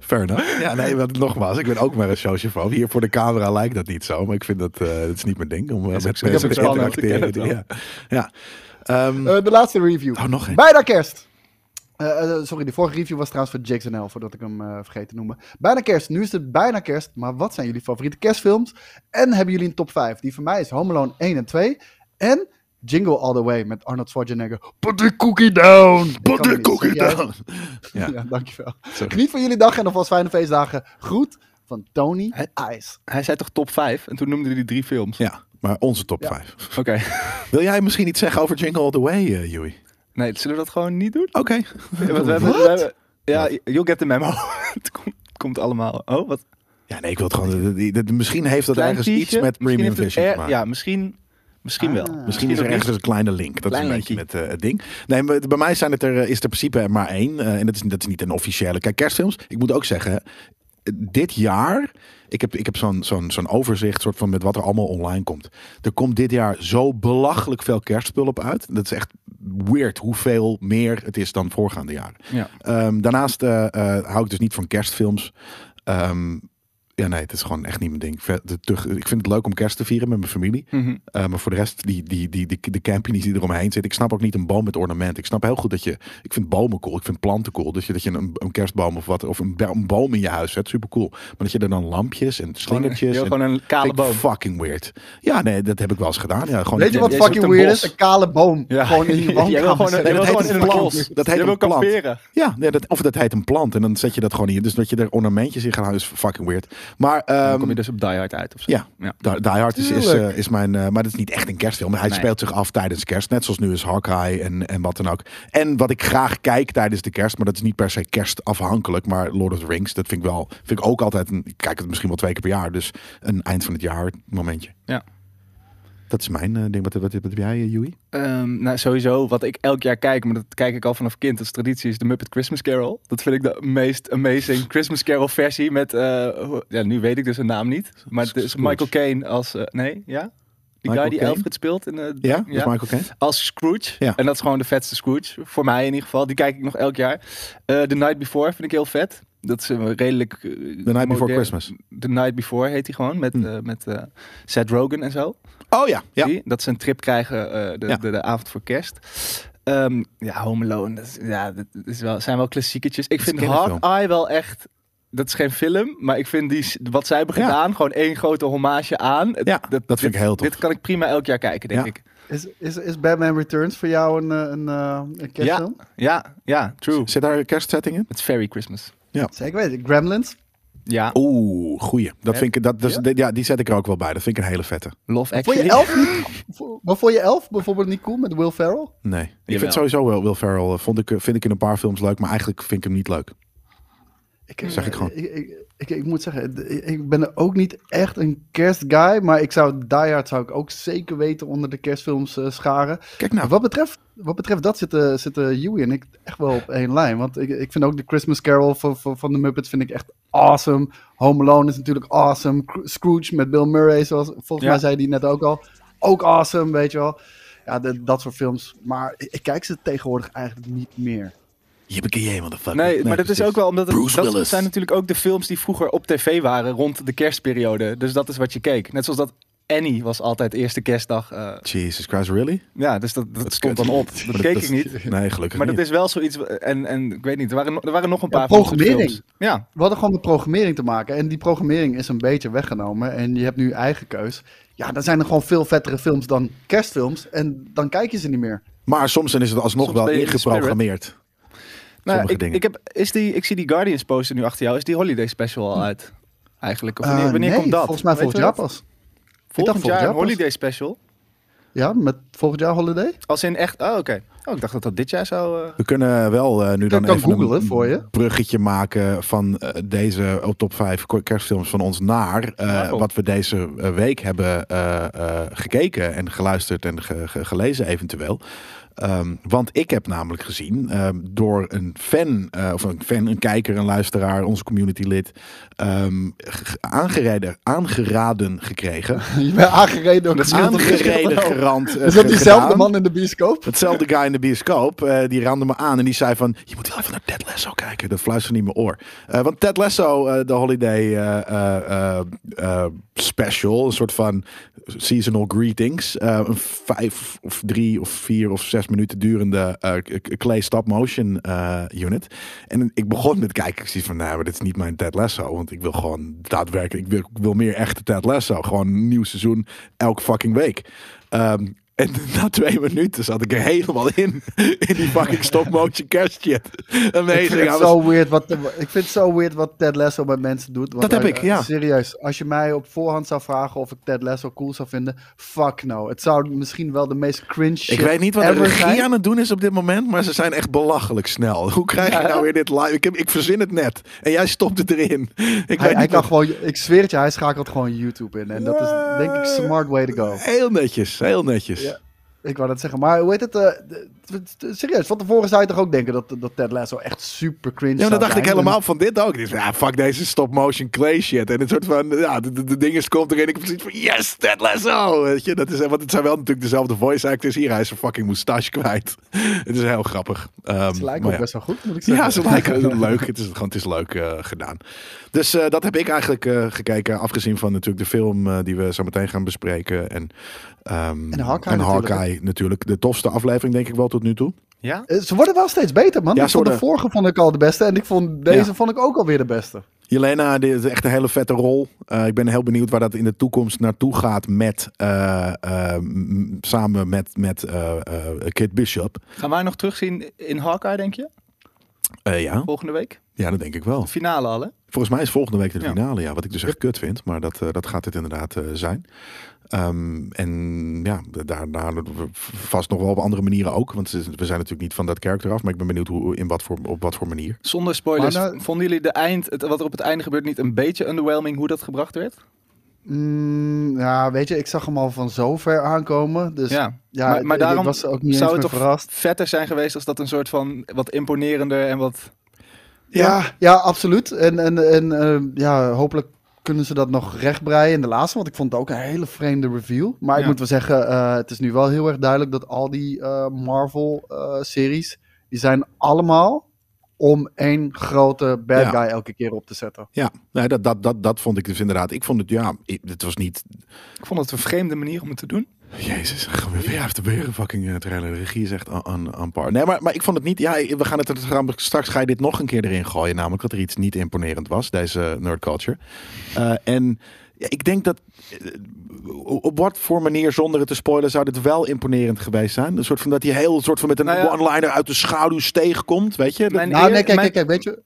[0.00, 0.60] Fair enough.
[0.60, 2.70] Ja, nee, want nogmaals, ik ben ook maar een sociofoob.
[2.70, 5.24] Hier voor de camera lijkt dat niet zo, maar ik vind dat, eh dat is
[5.24, 5.70] niet mijn ding.
[5.70, 7.46] Om eh, is met mensen te interacteren.
[7.48, 7.64] Ja.
[8.08, 8.30] ja.
[8.82, 10.14] Ehm, Eh, de laatste review.
[10.18, 10.56] oh, nog één.
[10.56, 11.28] Bijna kerst.
[11.96, 15.08] Eh, eh, sorry, de vorige review was trouwens voor JXNL, voordat ik hem eh vergeet
[15.08, 15.38] te noemen.
[15.58, 16.08] Bijna kerst.
[16.08, 18.74] Nu is het bijna kerst, maar wat zijn jullie favoriete kerstfilms?
[19.10, 20.18] En hebben jullie een top 5?
[20.20, 21.76] Die voor mij is Home Alone 1 en 2.
[22.16, 22.48] En
[22.80, 24.72] Jingle All The Way met Arnold Schwarzenegger.
[24.78, 26.08] Put the cookie down!
[26.08, 27.32] Ik Put the cookie down.
[27.92, 28.08] Ja.
[28.14, 28.24] Ja.
[28.28, 28.74] dankjewel.
[28.82, 29.10] Sorry.
[29.10, 30.84] Geniet van jullie dag en alvast fijne feestdagen.
[30.98, 32.32] Groet van Tony
[32.72, 32.96] Ice.
[33.04, 34.06] Hij zei toch top 5?
[34.06, 35.16] En toen noemde hij die drie films.
[35.18, 36.28] Ja, maar onze top Ja.
[36.28, 36.78] 5.
[36.78, 37.00] Oké.
[37.50, 39.82] Wil jij misschien iets zeggen over Jingle All The Way, eh Joey?
[40.16, 41.28] Nee, zullen we dat gewoon niet doen?
[41.32, 41.54] Oké.
[41.54, 41.62] Ja,
[42.12, 42.92] want we hebben, we hebben-
[43.24, 44.30] ja, you'll get the memo.
[44.74, 46.02] het, komt, komt allemaal.
[46.04, 46.44] Oh, wat?
[46.86, 47.74] Ja, nee, ik wil het gewoon...
[47.74, 50.48] die- die- misschien heeft dat Klein ergens iets met Premium Vision er-.
[50.48, 51.16] Ja, misschien,
[51.62, 52.06] misschien wel.
[52.06, 52.26] Ah.
[52.26, 53.60] Misschien is er ergens een kleine link.
[53.62, 54.82] Dat Klein is een beetje met eh, het ding.
[55.06, 57.40] Nee, maar bij mij zijn het er, eh, is er in principe maar één.
[57.40, 58.78] eh, en dat is, dat is niet een officiële.
[58.78, 59.38] Kijk, kerstfilms.
[59.48, 60.22] Ik moet ook zeggen,
[60.94, 61.90] dit jaar.
[62.28, 65.24] Ik heb, ik heb zo'n zo'n zo'n overzicht soort van met wat er allemaal online
[65.24, 65.48] komt.
[65.80, 68.66] Er komt dit jaar zo belachelijk veel kerstspul op uit.
[68.70, 69.12] Dat is echt
[69.64, 72.16] weird hoeveel meer het is dan voorgaande jaren.
[72.30, 72.48] Ja.
[72.58, 75.32] Ehm, daarnaast eh, eh, hou ik dus niet van kerstfilms.
[75.84, 76.38] Ehm,
[76.96, 78.14] ja, nee, het is gewoon echt niet mijn ding.
[78.96, 80.64] Ik vind het leuk om kerst te vieren met mijn familie.
[80.70, 80.88] Mhm.
[80.88, 83.84] Uh, maar voor de rest, die, die, die, die, de campings die eromheen zitten.
[83.84, 85.18] Ik snap ook niet een boom met ornament.
[85.18, 85.90] Ik snap heel goed dat je...
[86.22, 86.96] Ik vind bomen cool.
[86.96, 87.72] Ik vind planten cool.
[87.72, 89.24] Dus je, dat je een, een kerstboom of wat...
[89.24, 90.68] Of een, boom in je huis zet.
[90.68, 91.08] Super cool.
[91.10, 93.16] Maar dat je er dan lampjes en slingertjes...
[93.16, 94.12] Gewoon, en, gewoon een kale boom.
[94.12, 94.92] fucking weird.
[95.20, 96.48] Ja, nee, dat heb ik wel eens gedaan.
[96.48, 97.82] Ja, gewoon Weet je wat fucking weird is?
[97.82, 98.64] Een kale boom.
[98.68, 98.84] Ja.
[98.84, 100.80] Gewoon in je woonkamer gewoon, jij wil dat gewoon heet een plant.
[100.80, 101.08] bos.
[101.08, 101.58] Dat heet een plant.
[101.58, 102.18] kamperen.
[102.32, 103.74] Ja, nee, dat, of dat heet een plant.
[103.74, 104.62] En dan zet je dat gewoon in.
[104.62, 106.66] Dus dat je er ornamentjes in gaat houden is fucking weird.
[106.98, 107.22] Maar...
[107.24, 108.72] Dan ehm, kom je dus op Die Hard uit of zo.
[108.72, 109.14] Ja, Ja.
[109.38, 110.74] Die, Hard is, is, eh, is mijn...
[110.74, 111.94] eh, maar dat is niet echt een kerstfilm.
[111.94, 112.18] Hij Nee.
[112.18, 113.30] speelt zich af tijdens kerst.
[113.30, 115.22] Net zoals nu is Hawkeye en, en wat dan ook.
[115.50, 117.36] En wat ik graag kijk tijdens de kerst.
[117.36, 119.06] Maar dat is niet per se kerstafhankelijk.
[119.06, 120.48] Maar Lord of the Rings, dat vind ik wel...
[120.64, 121.30] Vind ik ook altijd...
[121.30, 122.72] Een, ik kijk het misschien wel twee keer per jaar.
[122.72, 124.70] Dus een eind van het jaar momentje.
[124.84, 125.02] Ja.
[126.08, 126.84] Dat is mijn eh, ding.
[126.84, 127.92] Wat, wat, wat heb jij, eh, Joey?
[128.10, 131.38] Ehm, nou, sowieso, wat ik elk jaar kijk, maar dat kijk ik al vanaf kind
[131.38, 133.00] als traditie, is de Muppet Christmas Carol.
[133.06, 137.24] Dat vind ik de meest amazing Christmas Carol versie met, eh, ja, nu weet ik
[137.24, 138.56] dus een naam niet, maar het is.
[138.56, 140.20] Michael Caine als, nee, ja?
[140.80, 141.34] Die Michael guy die Caine?
[141.36, 141.86] Alfred speelt.
[141.86, 143.06] In, Ja, Michael Caine.
[143.18, 143.90] Als Scrooge.
[143.98, 144.16] Ja.
[144.16, 145.40] En dat is gewoon de vetste Scrooge.
[145.44, 146.26] Voor mij in ieder geval.
[146.26, 147.20] Die kijk ik nog elk jaar.
[147.64, 149.22] The Night Before vind ik heel vet.
[149.40, 150.38] Dat is een redelijk...
[150.40, 151.72] The Night Before Christmas.
[151.98, 153.18] The Night Before heet hij gewoon.
[153.18, 153.44] Met, Hm.
[153.44, 153.84] eh, met
[154.44, 155.34] Seth Rogen en zo.
[155.70, 156.26] Oh ja, ja.
[156.26, 156.42] Zie?
[156.44, 157.96] Dat ze een trip krijgen eh, de, Ja.
[157.96, 158.98] de, de avond voor kerst.
[159.62, 160.94] Ehm, ja, Home Alone.
[160.94, 163.06] Dat, is, ja, dat is wel, zijn wel klassieketjes.
[163.08, 163.78] Ik Dat vind kinderfilm.
[163.80, 164.68] Hawkeye wel echt...
[165.10, 167.44] Dat is geen film, maar ik vind die, wat zij hebben Ja.
[167.46, 169.34] gedaan, gewoon één grote hommage aan.
[169.42, 170.48] Ja, dat vind ik heel tof.
[170.48, 171.86] Dit kan ik prima elk jaar kijken, denk Ja.
[171.86, 172.02] ik.
[172.28, 175.76] Is, is, is Batman Returns voor jou een, eh, een, eh, een kerstfilm?
[175.96, 177.02] Ja, ja, true.
[177.08, 178.04] Zit daar een kerstsetting in?
[178.08, 178.92] Het is very Christmas.
[179.30, 179.84] Zeker weten.
[179.86, 180.36] Gremlins?
[180.88, 182.10] Ja, Oeh, goeie.
[182.20, 183.10] Dat vind ik, dat, dat Ja?
[183.14, 184.12] ja, die zet ik er ook wel bij.
[184.12, 184.90] Dat vind ik een hele vette.
[185.06, 185.64] Love Vond Actually.
[185.64, 186.44] je elf niet?
[186.56, 188.88] vo- Maar vond je elf bijvoorbeeld niet cool met Will Ferrell?
[189.02, 189.22] Nee.
[189.22, 189.60] Ik Jawel.
[189.60, 190.72] vind sowieso wel Will Ferrell.
[190.72, 192.84] eh, Vond ik, eh, vind ik in een paar films leuk, maar eigenlijk vind ik
[192.84, 193.30] hem niet leuk.
[194.46, 195.10] Ik, Zeg ik gewoon.
[195.14, 199.52] Ik, ik, ik, ik moet zeggen, ik, ben ook niet echt een kerstguy, maar ik
[199.52, 202.98] zou Die Hard zou ik ook zeker weten onder de kerstfilms eh, scharen.
[203.16, 203.48] Kijk nou.
[203.48, 207.18] Wat, betreft, wat betreft dat zitten, zitten Huey en ik echt wel op één lijn.
[207.18, 209.90] Want ik, ik vind ook de Christmas Carol van, van, van de Muppets vind ik
[209.90, 210.88] echt awesome.
[211.16, 212.64] Home Alone is natuurlijk awesome.
[212.64, 214.68] Cro- Scrooge met Bill Murray, zoals volgens Ja.
[214.68, 215.64] mij zei die net ook al.
[215.98, 217.18] Ook awesome, weet je wel.
[217.66, 218.74] Ja, de- dat soort films.
[218.82, 221.32] Maar ik, ik kijk ze tegenwoordig eigenlijk niet meer.
[221.86, 222.82] Yippee motherfucker.
[222.84, 224.48] Nee, maar dat is ook wel omdat het, Bruce dat Willis.
[224.48, 227.96] zijn natuurlijk ook de films die vroeger op tv waren rond de kerstperiode.
[227.96, 228.92] Dus dat is wat je keek.
[228.92, 229.32] Net zoals dat
[229.66, 231.30] Annie was altijd eerste kerstdag.
[231.32, 232.62] eh, Jesus Christ, really?
[232.74, 234.06] ja, dus dat, dat, stond dan op.
[234.06, 235.04] Dat keek dat ik is- niet.
[235.10, 236.36] Nee, gelukkig Maar dat is wel zoiets.
[236.58, 238.60] En, en ik weet niet, er waren, nog- er waren nog een Ja, paar soort
[238.68, 239.20] programmering.
[239.38, 241.16] Ja, We hadden gewoon met programmering te maken.
[241.16, 243.12] En die programmering is een beetje weggenomen.
[243.14, 244.42] En je hebt nu eigen keus.
[244.74, 247.28] Ja, dan zijn er gewoon veel vettere films dan kerstfilms.
[247.30, 248.62] En dan kijk je ze niet meer.
[248.84, 251.16] Maar soms dan is het alsnog Soms wel ingeprogrammeerd.
[251.48, 251.58] nou,
[252.18, 252.54] Sommige ik, dingen.
[252.54, 254.76] ik, heb, is die, ik zie die Guardians poster nu achter jou.
[254.76, 256.12] Is die Holiday Special al uit?
[256.60, 256.98] Eigenlijk.
[256.98, 257.84] Of wanneer, Eh, wanneer nee, komt dat?
[257.84, 258.54] Volgens mij jaar dat?
[258.54, 258.82] pas.
[259.56, 260.22] Volgend volgend jaar pas.
[260.22, 260.98] Holiday Special.
[261.72, 263.12] Ja, met volgend jaar Holiday.
[263.26, 263.82] Als in echt.
[263.82, 264.20] Oh, oké.
[264.44, 265.62] Oh, ik dacht dat dat dit jaar zou.
[265.64, 268.02] eh, We kunnen wel eh, nu dan even googlen een voor je.
[268.10, 273.22] bruggetje maken van eh, deze oh, top 5 kerstfilms van ons naar eh, wat we
[273.22, 278.40] deze week hebben eh, eh, gekeken en geluisterd en ge- ge- gelezen eventueel.
[278.96, 283.38] Ehm, want ik heb namelijk gezien ehm, door een fan, eh, of een fan, een
[283.38, 285.32] kijker, een luisteraar, onze community lid,
[285.76, 286.30] ehm,
[286.80, 289.20] aangereden, aangeraden gekregen.
[289.46, 291.96] Je bent aangereden door de aangereden, gerand.
[291.96, 292.78] eh, Is dat diezelfde gedaan.
[292.78, 293.64] man in de bioscoop?
[293.64, 296.56] Hetzelfde guy in de bioscoop, eh, die rande me aan en die zei van...
[296.64, 298.08] Je moet wel even naar Ted Lasso kijken.
[298.08, 298.98] Dat fluisterde niet in mijn oor.
[299.42, 301.14] Want Ted Lasso, de holiday
[303.14, 304.44] special, een soort van
[304.86, 306.20] seasonal greetings.
[306.20, 311.84] een vijf of drie of vier of zes minuten durende k- clay stop motion eh,
[311.94, 312.26] unit.
[312.66, 313.82] En ik begon met kijken.
[313.82, 315.54] Ik zie van, nou, dit is niet mijn Ted Lasso.
[315.54, 318.62] Want ik wil gewoon daadwerkelijk, ik wil, ik wil meer echte Ted Lasso.
[318.62, 320.90] Gewoon een nieuw seizoen elke fucking week.
[321.28, 321.66] Ehm,
[321.96, 324.42] en na twee minuten zat ik er helemaal in.
[324.78, 326.06] In die fucking stop-motion.
[326.08, 326.14] Ik
[327.14, 327.46] Amazing.
[327.48, 330.24] vind, I het was- zo weird wat, ik vind het zo weird wat Ted Lasso
[330.24, 330.92] met mensen doet.
[330.94, 331.62] Want Dat heb ik, ja.
[331.62, 335.16] Serieus, als je mij op voorhand zou vragen of ik Ted Lasso cool zou vinden,
[335.36, 336.08] fuck no.
[336.08, 339.02] Het zou misschien wel de meest cringe shit Ik weet niet wat de regie zijn.
[339.02, 341.70] aan het doen is op dit moment, maar ze zijn echt belachelijk snel.
[341.70, 342.28] Hoe krijg je Ja.
[342.28, 342.92] nou weer dit live?
[342.92, 345.20] Ik, heb, ik verzin het net en jij stopt het erin.
[345.22, 347.96] Ik Hij, weet hij niet kan wat- gewoon, ik zweer het je, hij schakelt gewoon
[347.96, 348.50] YouTube in.
[348.50, 350.34] En dat is denk ik smart way to go.
[350.38, 351.85] Heel netjes, heel netjes.
[352.46, 353.54] Ik wou dat zeggen, maar hoe heet het?
[353.56, 357.72] eh, serieus, van tevoren zou je toch ook denken dat, dat Ted Lasso echt super
[357.72, 359.36] cringe Ja, dan dacht ik helemaal van dit ook.
[359.36, 361.50] Ja, fuck deze stop-motion clay shit.
[361.50, 363.48] En het soort van, ja, de, de, de dinges komt erin.
[363.48, 365.22] Ik heb zoiets van, yes, Ted Lasso.
[365.22, 367.54] Weet je, dat is, want het zijn wel natuurlijk dezelfde voice actors.
[367.54, 369.14] Hier, hij is zijn fucking moustache kwijt.
[369.64, 370.48] het is heel grappig.
[370.64, 371.38] Ehm, Ze lijken ook ja.
[371.38, 372.24] best wel goed, moet ik zeggen.
[372.24, 373.26] Ja, ze lijken leuk.
[373.26, 374.76] Het is gewoon, het is leuk eh, gedaan.
[375.30, 377.18] Dus eh, dat heb ik eigenlijk gekeken.
[377.18, 380.08] Afgezien van natuurlijk de film die we zo meteen gaan bespreken.
[380.08, 380.30] En,
[380.86, 382.86] ehm, En Hawkeye en natuurlijk, Hawkeye natuurlijk.
[382.86, 384.52] De tofste aflevering denk ik wel tot nu toe.
[384.80, 385.02] Ja?
[385.06, 386.34] Eh, Ze worden wel steeds beter, man.
[386.34, 387.84] Ja, ik vond de vorige vond ik al de beste.
[387.84, 388.74] En ik vond deze Ja.
[388.74, 389.82] vond ik ook alweer de beste.
[390.08, 391.88] Jelena, dit is echt een hele vette rol.
[392.06, 395.52] Eh, ik ben heel benieuwd waar dat in de toekomst naartoe gaat met, eh,
[396.00, 398.02] m- samen met, met eh, eh,
[398.48, 399.16] Kit Bishop.
[399.28, 401.28] Gaan wij nog terugzien in Hawkeye, denk je?
[402.22, 402.62] Eh, ja.
[402.64, 403.20] Volgende week?
[403.32, 404.00] ja, dat denk ik wel.
[404.00, 404.68] De finale al, hè?
[404.88, 406.34] Volgens mij is volgende week de finale, ja.
[406.34, 409.04] Wat ik dus echt kut vind, maar dat, eh, dat gaat het inderdaad eh, zijn.
[409.68, 411.92] Ehm, en ja, daarna
[412.42, 413.92] vast nog wel op andere manieren ook.
[413.92, 415.62] Want we zijn natuurlijk niet van dat karakter af.
[415.62, 417.56] Maar ik ben benieuwd hoe, in wat voor, op wat voor manier.
[417.60, 420.58] Zonder spoilers, nou- vonden jullie de eind, het, wat er op het einde gebeurt, niet
[420.58, 422.34] een beetje underwhelming hoe dat gebracht werd?
[423.02, 426.54] Mm, ja, weet je, ik zag hem al van zo ver aankomen.
[426.54, 429.12] Dus ja, Ja, maar, daarom was ook niet zou het toch verrast.
[429.12, 432.30] vetter zijn geweest als dat een soort van wat imponerender en wat...
[433.08, 434.30] Ja, ja, absoluut.
[434.32, 436.26] En, en, en eh, ja, hopelijk
[436.66, 438.36] kunnen ze dat nog rechtbreien in de laatste.
[438.36, 440.16] Want ik vond het ook een hele vreemde reveal.
[440.20, 442.90] Maar ik moet wel zeggen, eh, het is nu wel heel erg duidelijk dat al
[442.90, 446.64] die eh, Marvel-series, die zijn allemaal
[447.16, 448.90] om één grote bad Ja.
[448.90, 450.08] guy elke keer op te zetten.
[450.10, 452.10] Ja, nee, dat, dat, dat, dat vond ik dus inderdaad.
[452.10, 453.64] Ik vond het, ja, het was niet...
[454.18, 455.66] Ik vond het een vreemde manier om het te doen.
[455.98, 458.32] Jezus, gaan we weer heeft weer een fucking eh, trailer.
[458.32, 459.72] De regie is echt aan- par.
[459.72, 460.58] Nee, maar, maar ik vond het niet...
[460.58, 461.36] Ja, we gaan het er
[461.76, 463.36] straks ga je dit nog een keer erin gooien.
[463.36, 465.98] Namelijk dat er iets niet imponerend was, deze nerd culture.
[466.54, 467.18] Eh, en
[467.58, 468.20] ja, ik denk dat...
[468.50, 468.58] eh,
[469.44, 472.96] Op wat voor manier, zonder het te spoilen, zou dit wel imponerend geweest zijn?
[472.96, 474.48] Een soort van dat hij heel soort van met een Nou ja.
[474.48, 476.70] one-liner uit de schaduw steeg komt, weet je?
[476.70, 478.02] Mijn Nou, eer- nee, kijk, mijn- kijk, kijk, weet je...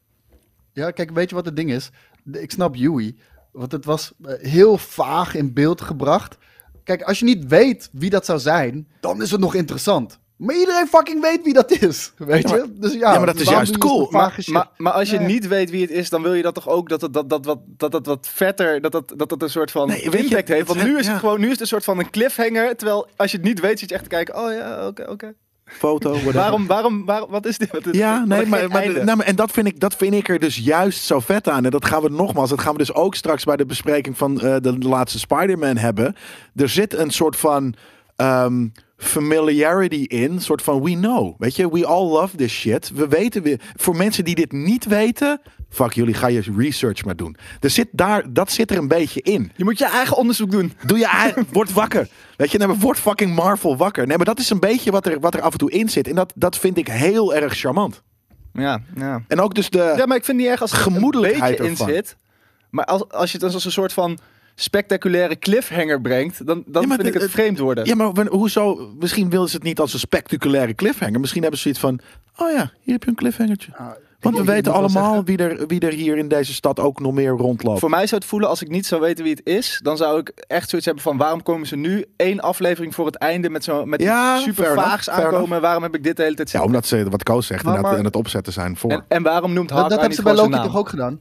[0.73, 1.91] Ja, kijk, weet je wat het ding is?
[2.23, 3.17] De- Ik snap Yui,
[3.53, 6.39] want het was heel vaag in beeld gebracht.
[6.85, 10.19] Kijk, als je niet weet wie dat zou zijn, dan is het nog interessant.
[10.37, 12.73] Maar iedereen fucking weet wie dat is, weet Ja, je?
[12.75, 14.09] Dus ja, Ja, maar dat is juist je cool.
[14.11, 15.27] Maar, maar, maar als je Nee.
[15.27, 17.45] niet weet wie het is, dan wil je dat toch ook dat het, dat, dat,
[17.45, 20.49] wat, dat, dat wat vetter, dat dat, dat, dat een soort van Nee, je, impact
[20.49, 20.67] heeft.
[20.67, 22.77] Want nu is het gewoon, nu is het een soort van een cliffhanger.
[22.77, 25.35] Terwijl als je het niet weet, zit je echt te kijken, oh ja, oké, oké.
[25.79, 26.33] Foto, whatever.
[26.33, 27.71] Waarom, waarom, waarom, wat is dit?
[27.71, 30.29] Wat is, Ja, nee, maar, maar, nou, maar- en dat vind, ik, dat vind ik
[30.29, 31.65] er dus juist zo vet aan.
[31.65, 34.41] En dat gaan we nogmaals, dat gaan we dus ook straks bij de bespreking van
[34.41, 36.17] eh, de, laatste Spider-Man hebben.
[36.55, 37.75] Er zit een soort van
[38.17, 41.35] ehm, familiarity in, een soort van we know.
[41.39, 42.91] Weet je, we all love this shit.
[42.95, 47.17] We weten weer, voor mensen die dit niet weten, fuck jullie, ga je research maar
[47.17, 47.37] doen.
[47.61, 49.53] Er zit daar, dat zit er een beetje in.
[49.57, 50.73] Je moet je eigen onderzoek doen.
[50.87, 52.09] Doe je eigen, word wakker.
[52.37, 54.07] Weet je, nee, maar word fucking Marvel wakker.
[54.07, 56.09] Nee, maar dat is een beetje wat er, wat er af en toe in zit.
[56.09, 58.03] En dat, dat vind ik heel erg charmant.
[58.53, 59.23] Ja, ja.
[59.29, 59.95] En ook dus de...
[59.97, 62.17] ja, maar ik vind niet erg als er een gemoedelijkheid beetje in zit.
[62.71, 64.19] Maar als, als je het als een soort van
[64.55, 67.85] spectaculaire cliffhanger brengt, dan, dan Ja, vind ik het- vreemd worden.
[67.87, 68.93] Ja, maar hoezo?
[68.99, 71.21] Misschien willen ze het niet als een spectaculaire cliffhanger.
[71.21, 72.01] Misschien hebben ze zoiets van:
[72.37, 73.77] oh ja, hier heb je een cliffhangertje.
[73.77, 73.87] Ah,
[74.21, 77.31] Want we weten allemaal wie er, wie er hier in deze stad ook nog meer
[77.31, 77.79] rondloopt.
[77.81, 80.19] Voor mij zou het voelen als ik niet zou weten wie het is, dan zou
[80.19, 83.65] ik echt zoiets hebben van waarom komen ze nu één aflevering voor het einde met
[83.65, 85.61] zo met Ja, iets super enough, vaags aankomen?
[85.61, 87.99] Waarom heb ik dit de hele tijd Ja, omdat ze, wat Koos zegt, Maar- maar-
[87.99, 88.91] aan het opzetten zijn voor.
[88.91, 91.21] en, en waarom noemt Dat, Hawkeye dat hebben niet ze bij Loki toch ook gedaan?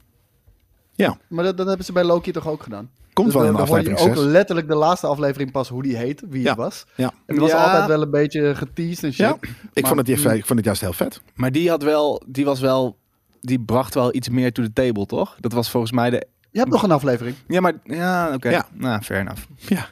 [0.94, 1.16] Ja.
[1.28, 2.90] Maar dat, dat hebben ze bij Loki toch ook gedaan?
[3.22, 4.32] Komt Dus wel dan hoor je aflevering ook 6.
[4.32, 6.48] letterlijk de laatste aflevering pas hoe die heette, wie Ja.
[6.48, 6.84] het was.
[6.94, 7.04] Ja.
[7.04, 9.26] En het was altijd wel een beetje geteased en shit.
[9.26, 9.36] Ja,
[9.72, 10.30] ik, vond het, juist- mm.
[10.30, 11.22] ik vond het juist heel vet.
[11.34, 12.96] Maar die had wel, die was wel,
[13.40, 15.36] die bracht wel iets meer to the table, toch?
[15.40, 16.26] Dat was volgens mij de.
[16.50, 17.36] Je hebt nog een aflevering.
[17.48, 18.48] Ja, maar ja, oké.
[18.50, 18.66] Ja.
[18.72, 19.42] Nou, fair enough.
[19.56, 19.86] Ja.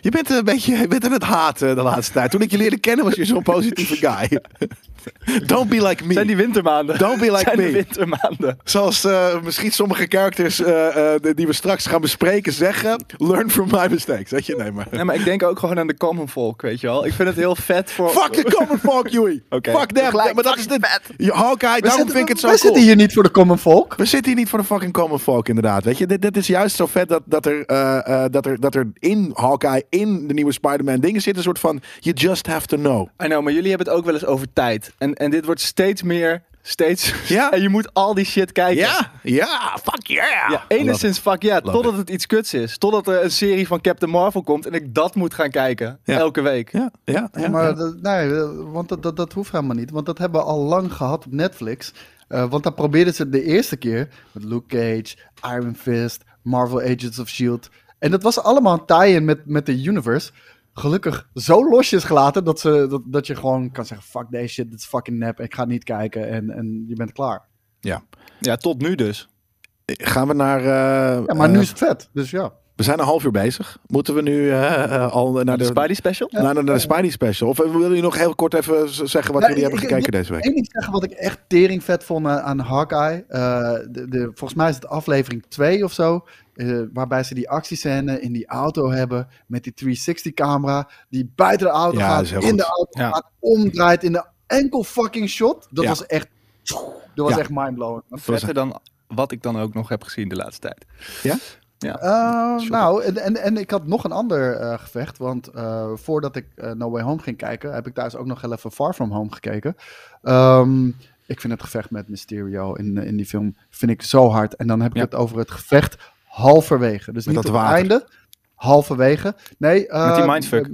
[0.00, 2.30] Je bent een beetje je bent aan het haten de laatste tijd.
[2.30, 4.40] Toen ik je leerde kennen was je zo'n positieve guy.
[5.46, 6.12] Don't be like me.
[6.12, 6.98] Zijn die wintermaanden?
[6.98, 7.66] Don't be like Zijn me.
[7.66, 8.58] de wintermaanden?
[8.64, 13.04] Zoals eh, misschien sommige characters eh, eh, die we straks gaan bespreken zeggen.
[13.16, 14.30] Learn from my mistakes.
[14.30, 14.56] Weet je?
[14.56, 14.86] Nee, maar...
[14.90, 17.06] Nee, maar ik denk ook gewoon aan de common folk, weet je wel.
[17.06, 18.08] Ik vind het heel vet voor...
[18.10, 19.42] Fuck the common folk, Joey.
[19.50, 19.70] Oké.
[19.78, 20.10] Fuck them.
[20.10, 21.00] Gelijk, maar dat is de...
[21.16, 22.66] Je- Hawkeye, daarom vind ik het zo wij cool.
[22.66, 23.94] zitten hier niet voor de common folk.
[23.96, 25.84] We zitten hier niet voor de fucking common folk, inderdaad.
[25.84, 28.60] Weet je, dit, dit is juist zo vet dat, dat, er, eh, eh, dat, er,
[28.60, 31.36] dat er in Hawkeye, in de nieuwe Spider-Man dingen zitten.
[31.36, 33.08] Een soort van, you just have to know.
[33.22, 34.92] I know, maar jullie hebben het ook wel eens over tijd.
[34.98, 37.28] En, en dit wordt steeds meer, steeds...
[37.28, 37.50] Ja.
[37.52, 38.76] en je moet al die shit kijken.
[38.76, 40.50] Ja, ja, fuck yeah.
[40.50, 42.78] Ja, enigszins fuck ja, Love totdat het iets kuts is.
[42.78, 45.98] Totdat er een serie van Captain Marvel komt en ik dat moet gaan kijken.
[46.04, 46.18] Ja.
[46.18, 46.72] Elke week.
[46.72, 47.48] Ja, ja, ja.
[47.48, 47.72] maar ja.
[47.72, 49.90] dat- nee, eh, want dat, dat, dat hoeft helemaal niet.
[49.90, 51.92] Want dat hebben we al lang gehad op Netflix.
[52.28, 55.16] Eh, want dan probeerden ze het de eerste keer met Luke Cage,
[55.56, 57.68] Iron Fist, Marvel Agents of S.H.I.E.L.D.
[57.98, 60.30] En dat was allemaal een tie-in met, met de universe.
[60.78, 64.06] Gelukkig zo losjes gelaten dat, ze, dat, dat je gewoon kan zeggen...
[64.06, 65.40] Fuck deze shit, dit is fucking nep.
[65.40, 67.42] Ik ga niet kijken en, en je bent klaar.
[67.80, 68.02] ja.
[68.40, 69.28] Ja, tot nu dus.
[69.86, 70.58] Gaan we naar...
[70.60, 72.08] eh, Ja, maar nu eh, is het vet.
[72.12, 72.52] Dus ja.
[72.76, 73.78] We zijn een half uur bezig.
[73.86, 76.28] Moeten we nu eh, al naar De de, Spidey special?
[76.32, 77.48] naar, de, naar de Spidey special?
[77.48, 80.12] Of willen jullie nog heel kort even zeggen wat Ja, jullie ik- hebben ik- gekeken
[80.12, 80.44] deze week?
[80.44, 83.24] Eén ding zeggen wat ik echt tering vet vond aan- aan Hawkeye.
[83.28, 86.24] Eh, de, de, volgens mij is het aflevering 2 of zo.
[86.56, 89.28] Eh, waarbij ze die actiescène in die auto hebben.
[89.46, 90.88] Met die 360 camera.
[91.08, 92.30] Die buiten de auto Ja, gaat.
[92.30, 92.56] In goed.
[92.58, 93.10] de auto Ja.
[93.10, 93.30] gaat.
[93.38, 95.68] Omdraait in de enkel fucking shot.
[95.70, 95.90] Dat Ja.
[95.90, 96.28] was echt.
[97.14, 97.38] Dat was Ja.
[97.38, 98.02] echt mindblowing.
[98.10, 100.84] Vetter dan wat ik dan ook nog heb gezien de laatste tijd.
[101.22, 101.36] Ja?
[101.78, 101.98] Ja.
[101.98, 105.18] Eh, nou, en, en, en ik had nog een ander eh, gevecht.
[105.18, 108.40] Want eh, voordat ik eh, No Way Home ging kijken, heb ik thuis ook nog
[108.40, 109.76] heel even Far From Home gekeken.
[110.22, 110.86] Ehm,
[111.26, 114.56] ik vind het gevecht met Mysterio in, in die film vind ik zo hard.
[114.56, 115.02] En dan heb ik Ja.
[115.02, 115.96] het over het gevecht
[116.36, 117.12] halverwege.
[117.12, 118.08] Dus Met niet dat op het einde,
[118.54, 119.34] halverwege.
[119.58, 120.66] Nee, eh, Met die mindfuck.
[120.66, 120.72] eh,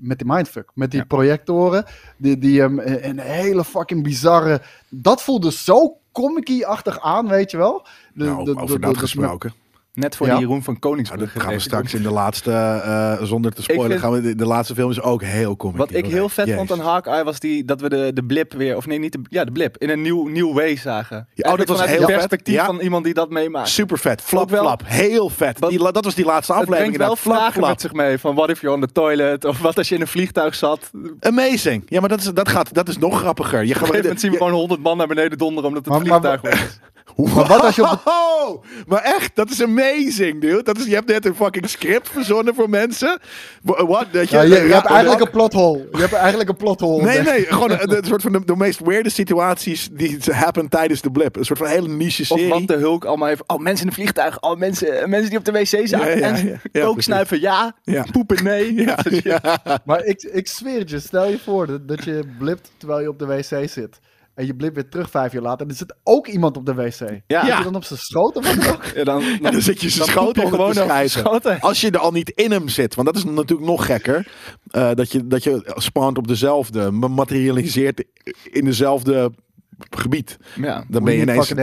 [0.00, 0.70] met die mindfuck.
[0.74, 1.06] Met die Ja.
[1.06, 1.84] projectoren.
[2.16, 4.60] Die, die hem in een hele fucking bizarre...
[4.88, 7.86] Dat voelde zo comic-achtig aan, weet je wel.
[8.14, 9.52] De- Nou, de- over de- dat de- gesproken.
[9.94, 10.32] Net voor Ja.
[10.32, 11.32] die Jeroen van Nou, Koningsbrug.
[11.32, 14.34] dat gaan we straks in de laatste, eh, zonder te spoilen, vind- gaan we, de,
[14.34, 15.76] de laatste film is ook heel comic.
[15.76, 16.66] Wat ik heel vet Jezus.
[16.66, 19.18] vond aan Hawkeye was die, dat we de, de blip weer, of nee, niet de,
[19.28, 21.28] ja, de blip, in een nieuw, nieuw way zagen.
[21.34, 22.14] Ja, oh, dat was heel het vet.
[22.16, 22.64] perspectief Ja.
[22.64, 23.68] van iemand die dat meemaakt.
[23.68, 24.22] Super vet.
[24.22, 24.82] Flap, wel- flap.
[24.84, 25.58] Heel vet.
[25.58, 26.96] Wat- Die, la- dat was die laatste Het aflevering.
[26.96, 27.68] brengt wel vragen flap.
[27.68, 30.00] met zich mee, van what if you're on the toilet, of wat als je in
[30.00, 30.90] een vliegtuig zat.
[30.94, 31.82] Op een Amazing.
[31.86, 33.60] Ja, maar dat is, dat, gaat, dat is nog grappiger.
[33.62, 36.06] Je gaat gegeven moment zien we gewoon honderd man naar beneden donderen omdat het Maar-
[36.20, 36.78] maar- vliegtuig
[37.26, 37.32] is.
[37.34, 40.62] Maar wat als je op Maar echt, dat is amazing, dude.
[40.62, 43.18] Dat is, je hebt net een fucking script verzonnen voor mensen.
[43.62, 44.06] Wa- Wat?
[44.12, 45.88] Dat je, Ja, je, hebt eigenlijk een plothole.
[45.92, 47.02] Je hebt eigenlijk een plothole.
[47.02, 51.00] Nee, nee, gewoon een, een soort van de, de meest weirde situaties die happen tijdens
[51.00, 51.36] de blip.
[51.36, 52.48] Een soort van hele niche Of serie.
[52.48, 53.42] wat de Hulk allemaal heeft.
[53.46, 54.40] Oh, mensen in een vliegtuig.
[54.40, 55.98] Oh, mensen, mensen die op de wc zaten.
[55.98, 56.52] Ja, ja, en ja.
[56.72, 57.04] Ja, kook precies.
[57.04, 57.74] snuiven ja.
[57.82, 58.04] Ja.
[58.12, 58.74] Poepen nee.
[58.84, 59.60] Ja, ja.
[59.84, 63.08] Maar ik, ik zweer het je, stel je voor dat, dat je blipt terwijl je
[63.08, 63.98] op de wc zit.
[64.40, 65.66] En je blipt weer terug vijf jaar later.
[65.66, 67.20] En er zit ook iemand op de wc.
[67.26, 67.44] Ja.
[67.44, 68.84] Zit je dan op zijn schoot of wat ook?
[68.84, 70.72] Ja, dan, dan zit je zijn schoot gewoon
[71.40, 71.56] te.
[71.60, 72.94] Als je er al niet in hem zit.
[72.94, 74.28] Want dat is natuurlijk nog gekker.
[74.70, 76.90] eh, dat, je, dat je spawnt op dezelfde.
[76.90, 78.04] Materialiseert
[78.50, 79.32] in dezelfde
[79.90, 80.36] gebied.
[80.56, 80.84] Ja.
[80.88, 81.54] Dan ben je ineens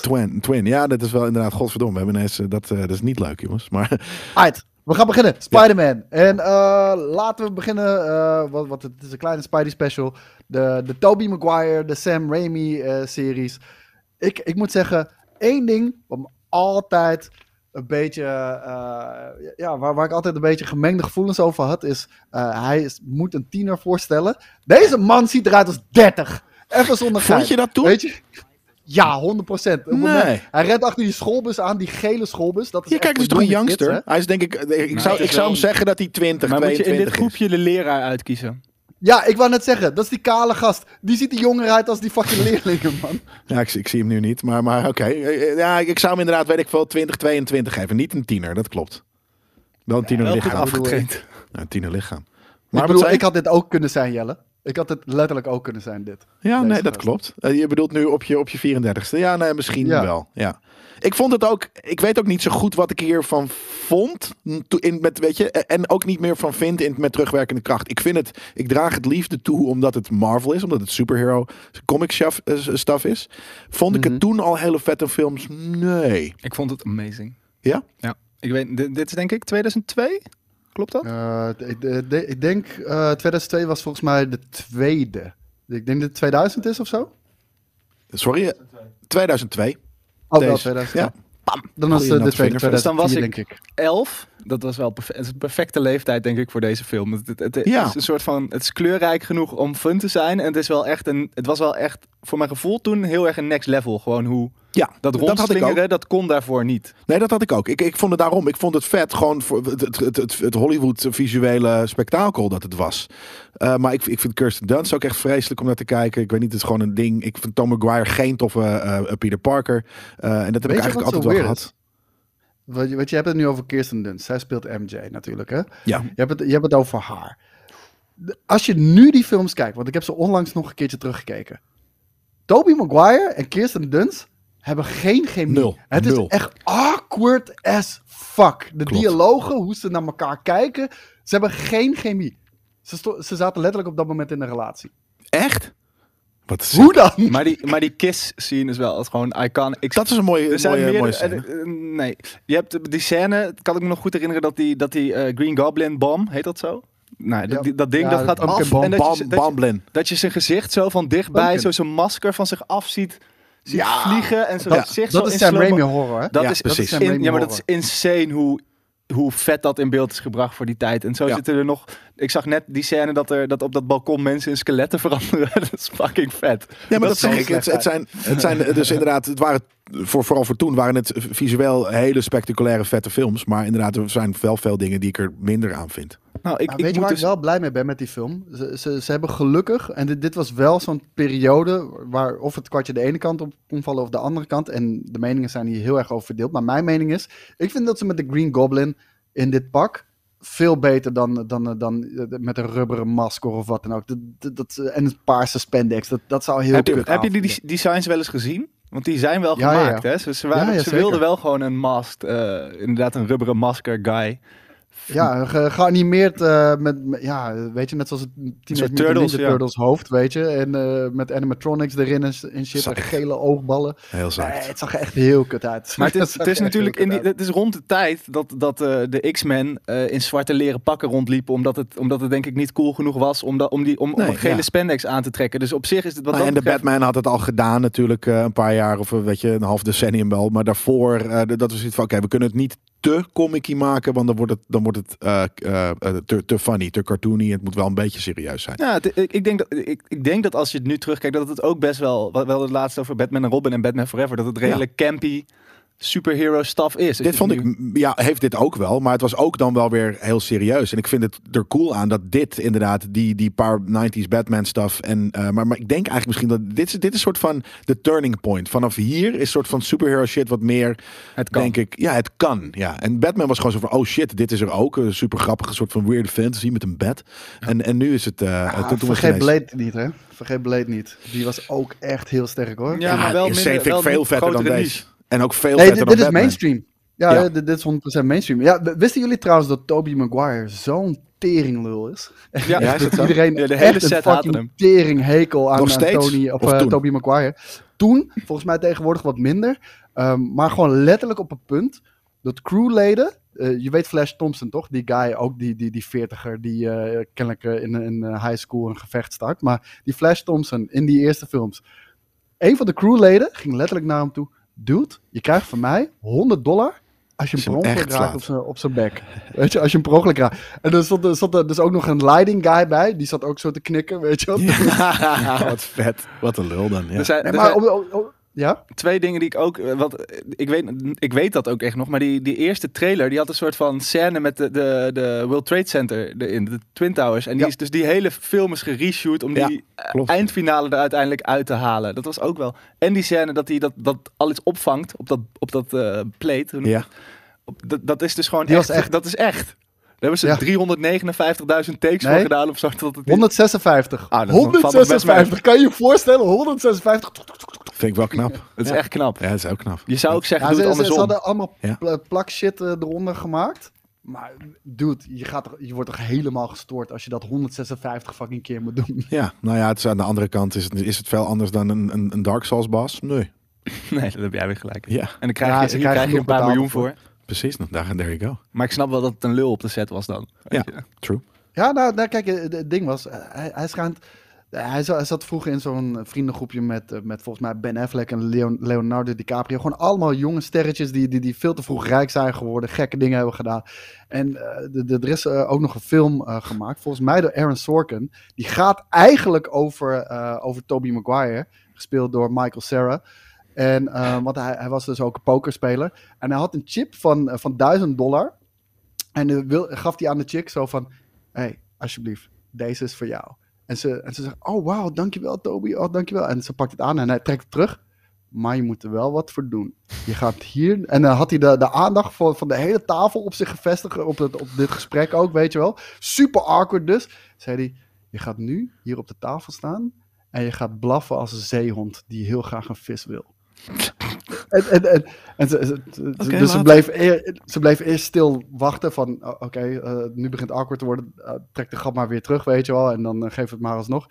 [0.00, 0.64] twin, twin.
[0.64, 1.92] Ja, dat is wel inderdaad godverdomme.
[1.92, 3.68] We hebben ineens, eh, dat, eh, dat is niet leuk, jongens.
[3.70, 4.00] Maar
[4.34, 5.34] Alright, we gaan beginnen.
[5.38, 6.02] Spider-Man.
[6.08, 8.06] En eh, laten we beginnen.
[8.06, 10.14] eh, wat, wat, het is een kleine Spidey special.
[10.46, 13.58] De, de Tobey Maguire, de Sam Raimi eh, series.
[14.18, 17.30] Ik, ik moet zeggen, één ding wat me altijd
[17.72, 18.22] een beetje,
[19.56, 23.00] ja, waar, waar ik altijd een beetje gemengde gevoelens over had, is uh, hij is,
[23.04, 24.36] moet een tiener voorstellen.
[24.64, 26.44] Deze man ziet eruit als 30.
[26.68, 27.84] Even zonder vond je dat toen?
[27.84, 28.20] Weet je?
[28.92, 29.22] Ja, 100%.
[29.80, 30.40] Op het moment- Nee.
[30.50, 32.70] Hij rent achter die schoolbus aan, die gele schoolbus.
[32.70, 34.02] Dat is je echt kijkt, is toch een kids, youngster?
[34.04, 36.48] hij is denk ik, ik Nou, zou, ik is zou hem zeggen dat hij 20,
[36.48, 37.36] Maar moet je in 22 dit is.
[37.36, 38.62] groepje de leraar uitkiezen?
[38.98, 40.84] Ja, ik wou net zeggen, dat is die kale gast.
[41.00, 43.20] Die ziet er jonger uit als die fucking leerlingen, man.
[43.46, 45.04] Ja, ik, ik zie hem nu niet, maar, maar oké.
[45.04, 47.96] Eh, Ja, ik zou hem inderdaad, weet ik veel, 20, 22 geven.
[47.96, 49.04] Niet een tiener, dat klopt.
[49.84, 50.60] Wel een tiener lichaam.
[50.60, 51.24] afgetraind.
[51.52, 52.24] Ja, een tiener lichaam.
[52.68, 54.38] Maar ik bedoel, ik had dit ook kunnen zijn, Jelle.
[54.62, 56.26] Ik had het letterlijk ook kunnen zijn, dit.
[56.40, 57.34] Ja, Deze nee, dat klopt.
[57.38, 59.18] Eh, je bedoelt nu op je, op je 34ste.
[59.18, 60.02] Ja, nee, misschien Ja.
[60.02, 60.28] wel.
[60.34, 60.60] Ja.
[61.00, 61.68] Ik vond het ook.
[61.80, 63.48] Ik weet ook niet zo goed wat ik hiervan
[63.86, 64.30] vond.
[64.78, 67.90] In, met, weet je, en ook niet meer van vind in, met terugwerkende kracht.
[67.90, 68.38] Ik vind het.
[68.54, 71.44] Ik draag het liefde toe omdat het Marvel is, omdat het superhero
[71.84, 73.28] comic stuff, eh, stuff is.
[73.68, 74.10] Vond ik Mhm.
[74.12, 75.46] het toen al hele vette films?
[75.70, 76.34] Nee.
[76.40, 77.34] Ik vond het amazing.
[77.60, 77.82] Ja?
[77.96, 78.14] Ja.
[78.40, 80.22] Ik weet, dit, dit is denk ik 2002?
[80.72, 81.04] Klopt dat?
[81.04, 85.32] Eh, ik, de- de- ik denk eh 2002 was volgens mij de tweede.
[85.68, 87.12] Ik denk dat het 2000 is of zo.
[88.08, 88.58] Sorry, eh,
[89.06, 89.76] 2002.
[90.28, 90.60] Oh, wel Deze.
[90.60, 90.98] 2000.
[90.98, 91.12] Ja.
[91.74, 92.84] Dan was eh, de tweede vingervest.
[92.84, 93.84] Dan was 2004, ik- denk ik.
[93.84, 94.26] 11.
[94.44, 97.12] Dat was wel perfe- het perfecte leeftijd, denk ik, voor deze film.
[97.12, 97.86] Het, het, het Ja.
[97.86, 98.46] is een soort van.
[98.48, 100.40] Het is kleurrijk genoeg om fun te zijn.
[100.40, 101.30] En het is wel echt een.
[101.34, 103.98] Het was wel echt, voor mijn gevoel toen, heel erg een next level.
[103.98, 104.50] Gewoon hoe.
[104.72, 106.94] Ja, Dat rondslingeren, dat kon daarvoor niet.
[107.06, 107.68] Nee, dat had ik ook.
[107.68, 108.48] Ik, ik vond het daarom.
[108.48, 109.14] Ik vond het vet.
[109.14, 113.06] Gewoon voor het, het, het, het, het Hollywood visuele spektakel dat het was.
[113.52, 116.22] Eh, maar ik, ik vind Kirsten Dunst ook echt vreselijk om naar te kijken.
[116.22, 117.24] Ik weet niet, het is gewoon een ding.
[117.24, 119.84] Ik vind Tom Maguire geen toffe eh, eh, Peter Parker.
[120.16, 121.74] Eh, en dat heb Weet ik eigenlijk altijd wel gehad.
[122.72, 124.24] Want je, want je hebt het nu over Kirsten Dunst.
[124.24, 125.60] Zij speelt MJ natuurlijk, hè?
[125.84, 126.02] Ja.
[126.02, 127.38] Je hebt het, je hebt het over haar.
[128.46, 131.60] Als je nu die films kijkt, want ik heb ze onlangs nog een keertje teruggekeken.
[132.44, 135.54] Tobey Maguire en Kirsten Dunst hebben geen chemie.
[135.54, 135.78] Nul.
[135.88, 136.26] Het Nul.
[136.26, 138.70] is echt awkward as fuck.
[138.74, 139.02] De Klopt.
[139.02, 140.88] dialogen, hoe ze naar elkaar kijken,
[141.22, 142.38] ze hebben geen chemie.
[142.82, 144.90] Ze, ze zaten letterlijk op dat moment in een relatie.
[145.28, 145.74] Echt?
[146.50, 146.72] Wat.
[146.76, 147.10] Hoe dan?
[147.30, 149.74] Maar die, maar die kiss scene is wel het is gewoon icon.
[149.80, 151.34] Ik Dat is een mooie, Er zijn mooie, mooie scène.
[151.34, 154.76] eh, eh, nee, je hebt die scène, kan ik me nog goed herinneren, dat die,
[154.76, 156.82] dat die eh, Green Goblin bomb, heet dat zo?
[157.16, 157.62] Nou, dat, Ja.
[157.62, 158.84] die- dat ding Ja, dat gaat af bomb.
[158.84, 161.60] en dat je, dat, je, dat zijn gezicht zo van dichtbij, Pumpkin.
[161.60, 163.18] zo zijn masker van zich af ziet,
[163.62, 164.00] ziet Ja.
[164.08, 165.56] vliegen en zo Dat, gezicht dat zo is in Sam.
[165.56, 166.28] Raimi horror, hè?
[166.30, 166.88] Dat Ja, is precies.
[166.88, 168.60] Sam in- Raimi ja, maar dat is insane hoe,
[169.12, 171.04] hoe vet dat in beeld is gebracht voor die tijd.
[171.04, 171.34] En zo Ja.
[171.34, 171.84] zitten er nog.
[172.16, 175.50] Ik zag net die scène dat er dat op dat balkon mensen in skeletten veranderen.
[175.54, 176.66] dat is fucking vet.
[176.88, 177.48] Ja, maar dat, zeg ik.
[177.48, 179.60] Het, het zijn, het zijn dus inderdaad, het waren,
[179.92, 183.44] voor, vooral voor toen waren het visueel hele spectaculaire vette films.
[183.44, 186.18] Maar inderdaad, er zijn wel veel dingen die ik er minder aan vind.
[186.42, 187.18] Nou, ik, ik weet je waar dus.
[187.18, 188.44] ik wel blij mee ben met die film?
[188.54, 192.68] Ze, ze, ze hebben gelukkig, en dit, dit was wel zo'n periode waar of het
[192.68, 194.68] kwartje de ene kant op kon vallen of de andere kant.
[194.68, 196.52] En de meningen zijn hier heel erg over verdeeld.
[196.52, 198.96] Maar mijn mening is, ik vind dat ze met de Green Goblin
[199.32, 200.08] in dit pak
[200.40, 204.06] veel beter dan, dan, dan eh, met een rubberen masker of wat dan ook.
[204.06, 207.22] Dat, dat, dat- en het paarse spandex, dat, dat zou heel Heb je, kut heb
[207.22, 208.68] je die, designs wel eens gezien?
[208.88, 210.08] Want die zijn wel Ja, gemaakt, ja.
[210.10, 210.18] hè?
[210.18, 213.56] Ze, ze, waren, Ja, ja, ze wilden wel gewoon een mask, eh, inderdaad een rubberen
[213.56, 214.38] masker guy.
[215.12, 218.30] Ja, ge- geanimeerd eh, met, ja, weet je, net zoals het
[218.64, 219.50] Teenage Turtles, Ninja ja.
[219.50, 220.46] Turtles hoofd, weet je.
[220.46, 223.94] En eh, met animatronics erin en, en shit, en gele oogballen.
[224.10, 224.66] Heel Nee, zacht.
[224.68, 225.94] het zag er echt heel kut uit.
[225.98, 228.80] Maar het is, Het is natuurlijk in die, het is rond de tijd dat, dat
[228.80, 231.54] eh, de X-Men eh, in zwarte leren pakken rondliepen.
[231.54, 234.12] Omdat het, omdat het denk ik niet cool genoeg was om, dat, om, die, om,
[234.14, 234.62] om Nee, een gele ja.
[234.62, 235.60] spandex aan te trekken.
[235.60, 237.80] Dus op zich is het wat Nou, dat en de Batman had het al gedaan
[237.80, 240.48] natuurlijk eh, een paar jaar of weet je, een half decennium wel.
[240.48, 244.12] Maar daarvoor, eh, dat was zoiets van, oké, we kunnen het niet te comicky maken,
[244.12, 247.50] want dan wordt het, dan wordt het eh, eh, eh, te, te funny, te cartoony.
[247.50, 248.76] Het moet wel een beetje serieus zijn.
[248.78, 251.62] Ja, ik, denk dat, ik, ik denk dat als je het nu terugkijkt, dat het
[251.62, 254.58] ook best wel, wel het laatste over Batman en Robin en Batman Forever, dat het
[254.58, 255.44] redelijk campy
[256.04, 257.16] superhero stuff is.
[257.16, 260.16] Dit vond ik, ja, heeft dit ook wel, maar het was ook dan wel weer
[260.20, 260.92] heel serieus.
[260.92, 264.64] En ik vind het er cool aan dat dit inderdaad, die, die paar 90s Batman
[264.64, 265.00] stuff.
[265.00, 267.38] En, eh, maar, maar ik denk eigenlijk misschien dat dit is, dit is een soort
[267.38, 268.68] van de turning point.
[268.68, 270.98] Vanaf hier is een soort van superhero shit wat meer,
[271.34, 271.62] Het kan.
[271.62, 272.68] denk ik, ja, het kan.
[272.70, 273.00] Ja.
[273.00, 274.96] En Batman was gewoon zo van, oh shit, dit is er ook.
[274.96, 277.22] Een super grappige soort van weird fantasy met een bed.
[277.60, 280.06] En, en nu is het, eh Ah, toen, vergeet Blade niet, hè?
[280.34, 281.16] Vergeet Blade niet.
[281.32, 283.00] Die was ook echt heel sterk, hoor.
[283.00, 285.02] Ja, maar wel minder- vind ik wel veel vetter dan deze.
[285.30, 286.84] En ook veel Nee, dit, dit is mainstream.
[287.14, 287.48] Ja, Ja.
[287.48, 287.84] Dit, dit is
[288.20, 288.60] 100% mainstream.
[288.62, 292.30] Ja, wisten jullie trouwens dat Tobey Maguire zo'n teringlul is?
[292.52, 293.18] Ja, Ja, is dat?
[293.28, 294.72] Iedereen Ja, de hele echt een set haatte fucking hem.
[294.76, 296.30] tering hekel aan, aan steeds?
[296.30, 296.78] Tony of, Of eh?
[296.86, 297.56] Tobey Maguire.
[297.96, 299.78] Toen, volgens mij tegenwoordig wat minder.
[300.14, 302.00] Ehm, maar gewoon letterlijk op het punt
[302.42, 303.32] dat crewleden...
[303.54, 304.88] eh, je weet Flash Thompson toch?
[304.88, 308.56] Die guy, ook die, die, die veertiger die eh, kennelijk eh, in, in eh, high
[308.58, 309.60] school een gevecht start.
[309.62, 311.82] Maar die Flash Thompson in die eerste films.
[312.58, 314.48] Een van de crewleden ging letterlijk naar hem toe.
[314.84, 317.00] Dude, je krijgt van mij 100 dollar
[317.36, 319.22] als je hem je per ongeluk raakt op zijn, op zijn bek.
[319.54, 320.56] Weet je, als je hem per ongeluk raakt.
[320.82, 323.16] En er stond, er stond er dus ook nog een leiding guy bij.
[323.16, 324.58] Die zat ook zo te knikken, weet je wel.
[324.60, 326.26] Ja, wat vet.
[326.40, 327.04] Wat een lul dan.
[327.08, 327.18] Ja.
[327.18, 328.84] Er zijn, Nee, maar zijn om- om- om- ja?
[328.94, 332.08] twee dingen die ik ook, eh, wat, ik, weet, ik weet dat ook echt nog,
[332.08, 335.44] maar die, die eerste trailer, die had een soort van scène met de, de, de
[335.46, 337.46] World Trade Center erin, de Twin Towers.
[337.46, 337.66] En die Ja.
[337.66, 341.72] is, dus die hele film is gereshoot om die eh, eindfinale er uiteindelijk uit te
[341.74, 342.14] halen.
[342.14, 342.74] Dat was ook wel.
[342.98, 346.20] En die scène dat hij dat, dat al iets opvangt op dat, op dat eh
[346.38, 346.80] plate.
[346.82, 347.04] Ja.
[347.64, 349.12] Op- dat, dat is dus gewoon Die echt, was echt.
[349.12, 349.76] Dat is echt.
[350.18, 350.56] Daar hebben ze Ja.
[351.92, 352.42] 359.000 takes voor Nee.
[352.42, 352.88] gedaan of zo.
[352.98, 354.26] Dat het 156.
[354.30, 355.60] Ah, dat 156.
[355.60, 356.46] Kan je je voorstellen?
[356.46, 357.30] 156.
[358.00, 358.52] Vind ik wel knap.
[358.74, 358.96] het is Ja.
[358.98, 359.38] echt knap.
[359.38, 360.00] Ja, dat is ook knap.
[360.06, 361.96] Je zou ook zeggen, Ja, doe ze, het ze, hadden allemaal Ja.
[361.98, 363.92] pla- plak shit eh, eronder gemaakt.
[364.20, 368.62] Maar dude, je, gaat toch, je wordt toch helemaal gestoord als je dat 156 fucking
[368.62, 369.24] keer moet doen.
[369.28, 371.70] Ja, nou ja, het is aan de andere kant is het, is het veel anders
[371.70, 373.20] dan een, een, een Dark Souls boss?
[373.20, 373.50] Nee.
[374.10, 375.08] Nee, dat heb jij weer gelijk.
[375.08, 377.02] Ja, En dan krijg Ja, je, ze hier krijgen krijg je een paar miljoen voor.
[377.02, 377.14] voor.
[377.44, 377.76] precies.
[377.76, 378.58] Nou, Daar, there you go.
[378.70, 380.48] Maar ik snap wel dat het een lul op de set was dan.
[380.68, 380.84] je.
[381.18, 381.40] True.
[381.72, 384.18] Ja, nou, nou kijk, eh, het ding was, eh, hij, hij schijnt...
[384.70, 388.76] Hij zat, vroeger in zo'n vriendengroepje met, eh, met volgens mij Ben Affleck en Leon-
[388.80, 389.78] Leonardo DiCaprio.
[389.78, 393.36] Gewoon allemaal jonge sterretjes die, die, die veel te vroeg rijk zijn geworden, gekke dingen
[393.36, 393.82] hebben gedaan.
[394.28, 397.76] En eh, de, er is eh, ook nog een film gemaakt, volgens mij door Aaron
[397.76, 398.32] Sorkin.
[398.54, 403.22] Die gaat eigenlijk over, over Tobey Maguire, gespeeld door Michael Cera.
[403.74, 404.04] En,
[404.42, 406.34] want hij, hij was dus ook een pokerspeler.
[406.38, 408.52] En hij had een chip van, van 1000 dollar.
[409.32, 411.12] En wil, gaf hij aan de chick zo van:
[411.52, 413.44] hey, alsjeblieft, deze is voor jou.
[413.90, 415.94] En ze, en ze zegt: Oh, wauw, dankjewel, Toby.
[415.94, 416.48] Oh, dankjewel.
[416.48, 418.02] En ze pakt het aan en hij trekt het terug.
[418.48, 419.94] Maar je moet er wel wat voor doen.
[420.26, 421.04] Je gaat hier.
[421.04, 424.18] En dan had hij de, de aandacht van, van de hele tafel op zich gevestigd.
[424.18, 425.98] Op, het, op dit gesprek ook, weet je wel.
[426.18, 427.28] Super awkward dus.
[427.56, 427.94] Zei hij:
[428.30, 430.12] Je gaat nu hier op de tafel staan.
[430.50, 433.44] En je gaat blaffen als een zeehond die heel graag een vis wil.
[434.68, 435.24] En, en, en,
[435.60, 440.14] en ze, ze- dus ze bleef, eer- ze bleef eerst stil wachten van, oké, eh,
[440.34, 442.92] nu begint het awkward te worden, eh, trek de grap maar weer terug, weet je
[442.92, 444.26] wel, en dan eh, geef het maar alsnog.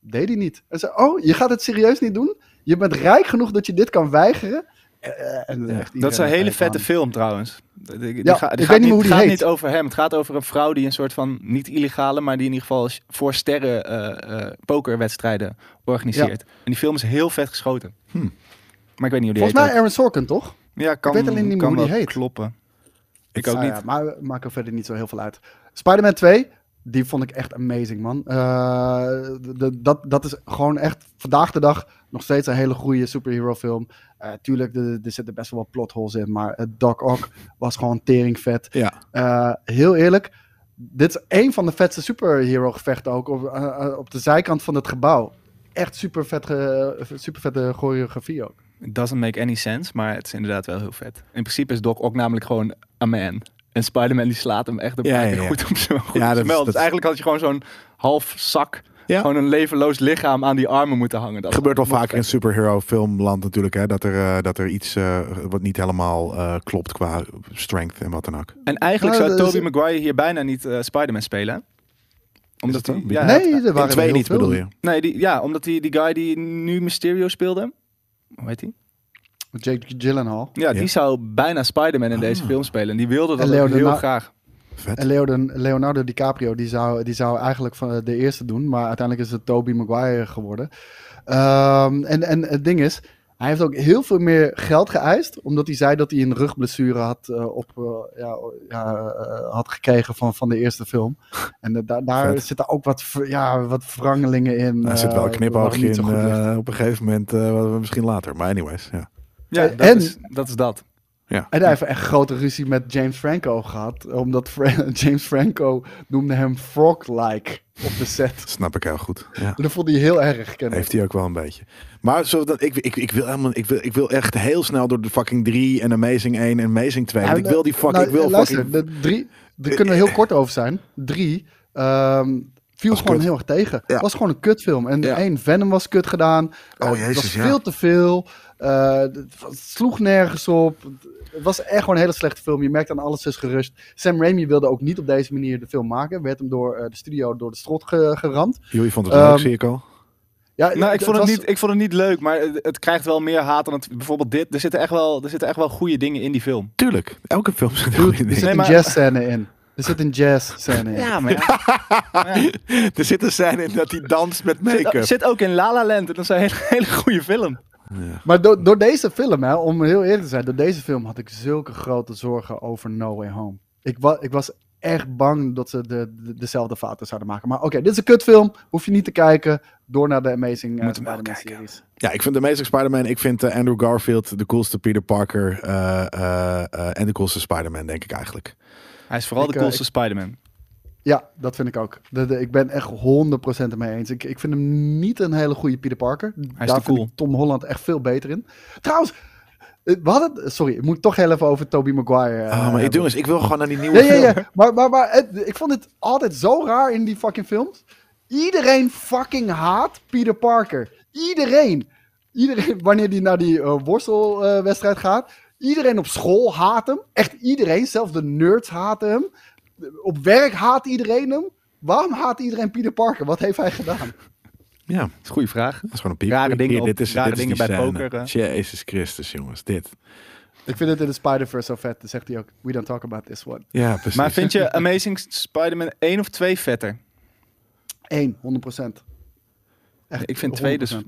[0.00, 0.62] Deed hij niet.
[0.68, 2.36] En ze, oh, je gaat het serieus niet doen?
[2.62, 4.64] Je bent rijk genoeg dat je dit kan weigeren?
[5.00, 6.84] Eh, en Ja, Dat is een hele vette aan.
[6.84, 7.62] film trouwens.
[7.74, 9.38] Die, die Ja, ga- die ik gaat weet niet hoe die het gaat heet.
[9.40, 9.84] niet over hem.
[9.84, 12.66] Het gaat over een vrouw die een soort van, niet illegale, maar die in ieder
[12.68, 16.42] geval voor sterren eh, eh, pokerwedstrijden organiseert.
[16.42, 17.94] En die film is heel vet geschoten.
[18.10, 18.32] Hmm.
[18.96, 19.72] Maar ik weet niet hoe die Volgens mij.
[19.74, 20.54] Aaron Sorkin, toch?
[20.74, 22.06] Ja, kan, weet alleen niet meer kan hoe die heet.
[22.06, 22.54] kloppen.
[23.32, 23.68] Ik ook niet.
[23.68, 25.40] ja, maar maakt er verder niet zo heel veel uit.
[25.72, 26.48] Spider-Man 2,
[26.82, 28.22] die vond ik echt amazing, man.
[28.26, 29.28] Eh,
[29.76, 33.86] dat, dat is gewoon echt vandaag de dag nog steeds een hele goede superhero film.
[34.18, 37.76] Eh, tuurlijk, er zitten best wel wat plot holes in, maar uh, Doc Ock was
[37.76, 38.68] gewoon teringvet.
[38.70, 38.92] Ja.
[39.10, 40.32] Eh, heel eerlijk,
[40.74, 43.42] dit is een van de vetste superhero gevechten ook op,
[43.98, 45.32] op de zijkant van het gebouw.
[45.72, 46.44] Echt super, vet
[47.14, 48.62] super vette choreografie ook.
[48.84, 51.22] It doesn't make any sense, maar het is inderdaad wel heel vet.
[51.32, 53.42] In principe is Doc ook namelijk gewoon een man.
[53.72, 55.48] En Spider-Man die slaat hem echt een Ja, paar ja, keer ja.
[55.48, 57.62] goed op zijn goed Ja, dat dat Dus is- eigenlijk had je gewoon zo'n
[57.96, 59.20] half zak, Ja.
[59.20, 61.34] gewoon een levenloos lichaam aan die armen moeten hangen.
[61.34, 64.66] Dat Het gebeurt wel vaker in superhero filmland natuurlijk, hè, dat er, eh, dat er
[64.68, 67.22] iets eh, wat niet helemaal eh, klopt qua
[67.52, 68.52] strength en wat dan ook.
[68.64, 71.64] En eigenlijk Nou, zou is- Tobey Maguire hier bijna niet eh, Spider-Man spelen.
[72.60, 74.38] Omdat ja, nee, er waren twee niet veel.
[74.38, 74.66] bedoel je?
[74.80, 77.72] nee, die, ja, omdat die, die guy die nu Mysterio speelde,
[78.36, 78.72] hoe heet hij?
[79.50, 80.50] Jake Gyllenhaal.
[80.52, 80.78] Ja, Ja.
[80.78, 82.48] die zou bijna Spider-Man in deze Ah.
[82.48, 82.88] film spelen.
[82.90, 84.32] En die wilde dat heel graag.
[84.74, 84.98] Vet.
[84.98, 89.26] En Leonardo, Leonardo DiCaprio, die zou, die zou eigenlijk van de eerste doen, maar uiteindelijk
[89.26, 90.68] is het Tobey Maguire geworden.
[91.24, 93.00] Ehm, en, en het ding is,
[93.36, 96.98] hij heeft ook heel veel meer geld geëist, omdat hij zei dat hij een rugblessure
[96.98, 98.36] had, eh, op, eh, ja,
[98.68, 101.16] ja, eh, had gekregen van, van de eerste film.
[101.60, 102.42] En da- daar Vet.
[102.44, 104.88] zitten ook wat, ja, wat wrangelingen in.
[104.88, 106.04] Er zit wel een knipoogje in
[106.58, 108.36] op een gegeven moment, eh, misschien later.
[108.36, 109.10] Maar anyways, ja.
[109.48, 110.84] Ja, En- dat, en- is, dat is dat.
[111.26, 111.46] ja.
[111.50, 114.12] En hij heeft echt grote ruzie met James Franco gehad.
[114.12, 118.42] Omdat Fra- James Franco noemde hem frog-like op de set.
[118.44, 119.28] Snap ik heel goed.
[119.32, 119.46] Ja.
[119.56, 120.44] En dat vond hij heel erg.
[120.56, 120.74] kennelijk.
[120.74, 121.62] Heeft hij ook wel een beetje.
[122.04, 124.88] Maar zo dat, ik, ik, ik, wil helemaal, ik, wil, ik wil echt heel snel
[124.88, 127.24] door de fucking 3 en Amazing 1 en Amazing 2.
[127.24, 127.92] Want ik wil die fucking...
[127.92, 130.80] Nou, ik wil luister, fucking de drie, daar kunnen we heel kort over zijn.
[130.94, 132.38] Drie, ehm,
[132.76, 133.24] viel Was gewoon kut.
[133.24, 133.82] heel erg tegen.
[133.86, 133.92] Ja.
[133.92, 134.86] Het was gewoon een kutfilm.
[134.88, 135.16] En Ja.
[135.16, 136.50] één, Venom was kut gedaan.
[136.78, 137.42] Oh, Eh, jezus, het was ja.
[137.44, 138.26] veel te veel.
[138.56, 140.82] Eh, het sloeg nergens op.
[141.32, 142.62] Het was echt gewoon een hele slechte film.
[142.62, 143.72] Je merkt aan alles is gerust.
[143.94, 146.22] Sam Raimi wilde ook niet op deze manier de film maken.
[146.22, 148.58] Werd hem door eh, de studio door de strot ge- geramd.
[148.70, 149.82] Jullie vond het Ehm, leuk, zie ik al.
[150.56, 152.78] Ja, Nou, ik vond het, was- niet, ik vond het niet leuk, maar het, het
[152.78, 153.88] krijgt wel meer haat dan het.
[153.96, 154.54] Bijvoorbeeld dit.
[154.54, 156.72] Er zitten echt wel, er zitten echt wel goede dingen in die film.
[156.74, 158.34] Tuurlijk, elke film zit goede er dingen.
[158.34, 159.48] zit Nee, een jazz-scène in.
[159.74, 161.00] Er zit een jazz-scène in.
[161.00, 161.60] Ja, maar ja.
[162.94, 165.04] Er zit een scène in dat hij danst met Zit, make-up.
[165.04, 166.08] zit ook in La La Land.
[166.08, 167.58] En dat is een hele, hele goede film.
[167.94, 168.20] Ja.
[168.24, 171.18] Maar door, door deze film, hè, om heel eerlijk te zijn, door deze film had
[171.18, 173.56] ik zulke grote zorgen over No Way Home.
[173.82, 174.50] Ik, wa ik was
[174.84, 177.48] echt bang dat ze de, de- dezelfde fouten zouden maken.
[177.48, 179.60] Maar oké, dit is een kutfilm, hoef je niet te kijken.
[179.86, 181.50] Door naar de Amazing uh, Moet hem wel Spider-Man kijken.
[181.68, 181.82] series.
[181.94, 185.58] Ja, ik vind de Amazing Spider-Man, ik vind eh, Andrew Garfield de coolste Peter Parker
[185.62, 188.54] eh, eh, eh, en de coolste Spider-Man, denk ik eigenlijk.
[189.08, 190.36] Hij is vooral Ik, de coolste Spider-Man.
[191.02, 192.00] Ja, dat vind ik ook.
[192.10, 192.94] De, de- ik ben echt 100%
[193.70, 194.10] ermee eens.
[194.10, 196.32] Ik, ik vind hem niet een hele goede Peter Parker.
[196.36, 197.08] Hij is Daar te vind cool.
[197.08, 198.46] ik Tom Holland echt veel beter in.
[198.80, 199.12] Trouwens,
[199.84, 200.50] we hadden...
[200.52, 203.26] Sorry, ik moet toch heel even over Tobey Maguire eh, Oh, maar ik, jongens, ik
[203.26, 204.22] wil gewoon naar die nieuwe Ja, ja, film.
[204.22, 204.50] ja.
[204.54, 207.84] Maar, maar, maar het- ik vond het altijd zo raar in die fucking films.
[208.28, 211.06] Iedereen fucking haat Peter Parker.
[211.12, 211.88] Iedereen.
[212.32, 215.30] Iedereen, wanneer die naar die eh, worstelwedstrijd gaat.
[215.58, 217.00] Iedereen op school haat hem.
[217.12, 217.86] Echt iedereen.
[217.86, 219.24] Zelfs de nerds haten hem.
[220.02, 221.44] Op werk haat iedereen hem.
[221.78, 223.24] Waarom haat iedereen Peter Parker?
[223.26, 224.12] Wat heeft hij gedaan?
[224.86, 225.80] Ja, Dat is een goede vraag.
[225.80, 226.28] dat is gewoon een.
[226.28, 227.92] Rare dingen op- dit is, rare dit is dingen bij scène.
[227.92, 228.26] poker, eh.
[228.26, 229.90] Jezus Christus, jongens, dit.
[230.64, 232.00] Ik vind het in de Spider-Verse zo vet.
[232.00, 233.60] Dan zegt hij ook, we don't talk about this one.
[233.70, 234.14] Ja, precies.
[234.14, 236.98] Maar vind je Amazing Spider-Man 1 of 2 vetter?
[238.02, 239.02] Eén, 100%.
[240.08, 240.90] Echt, Ik vind 2 dus.
[240.94, 240.98] 100%.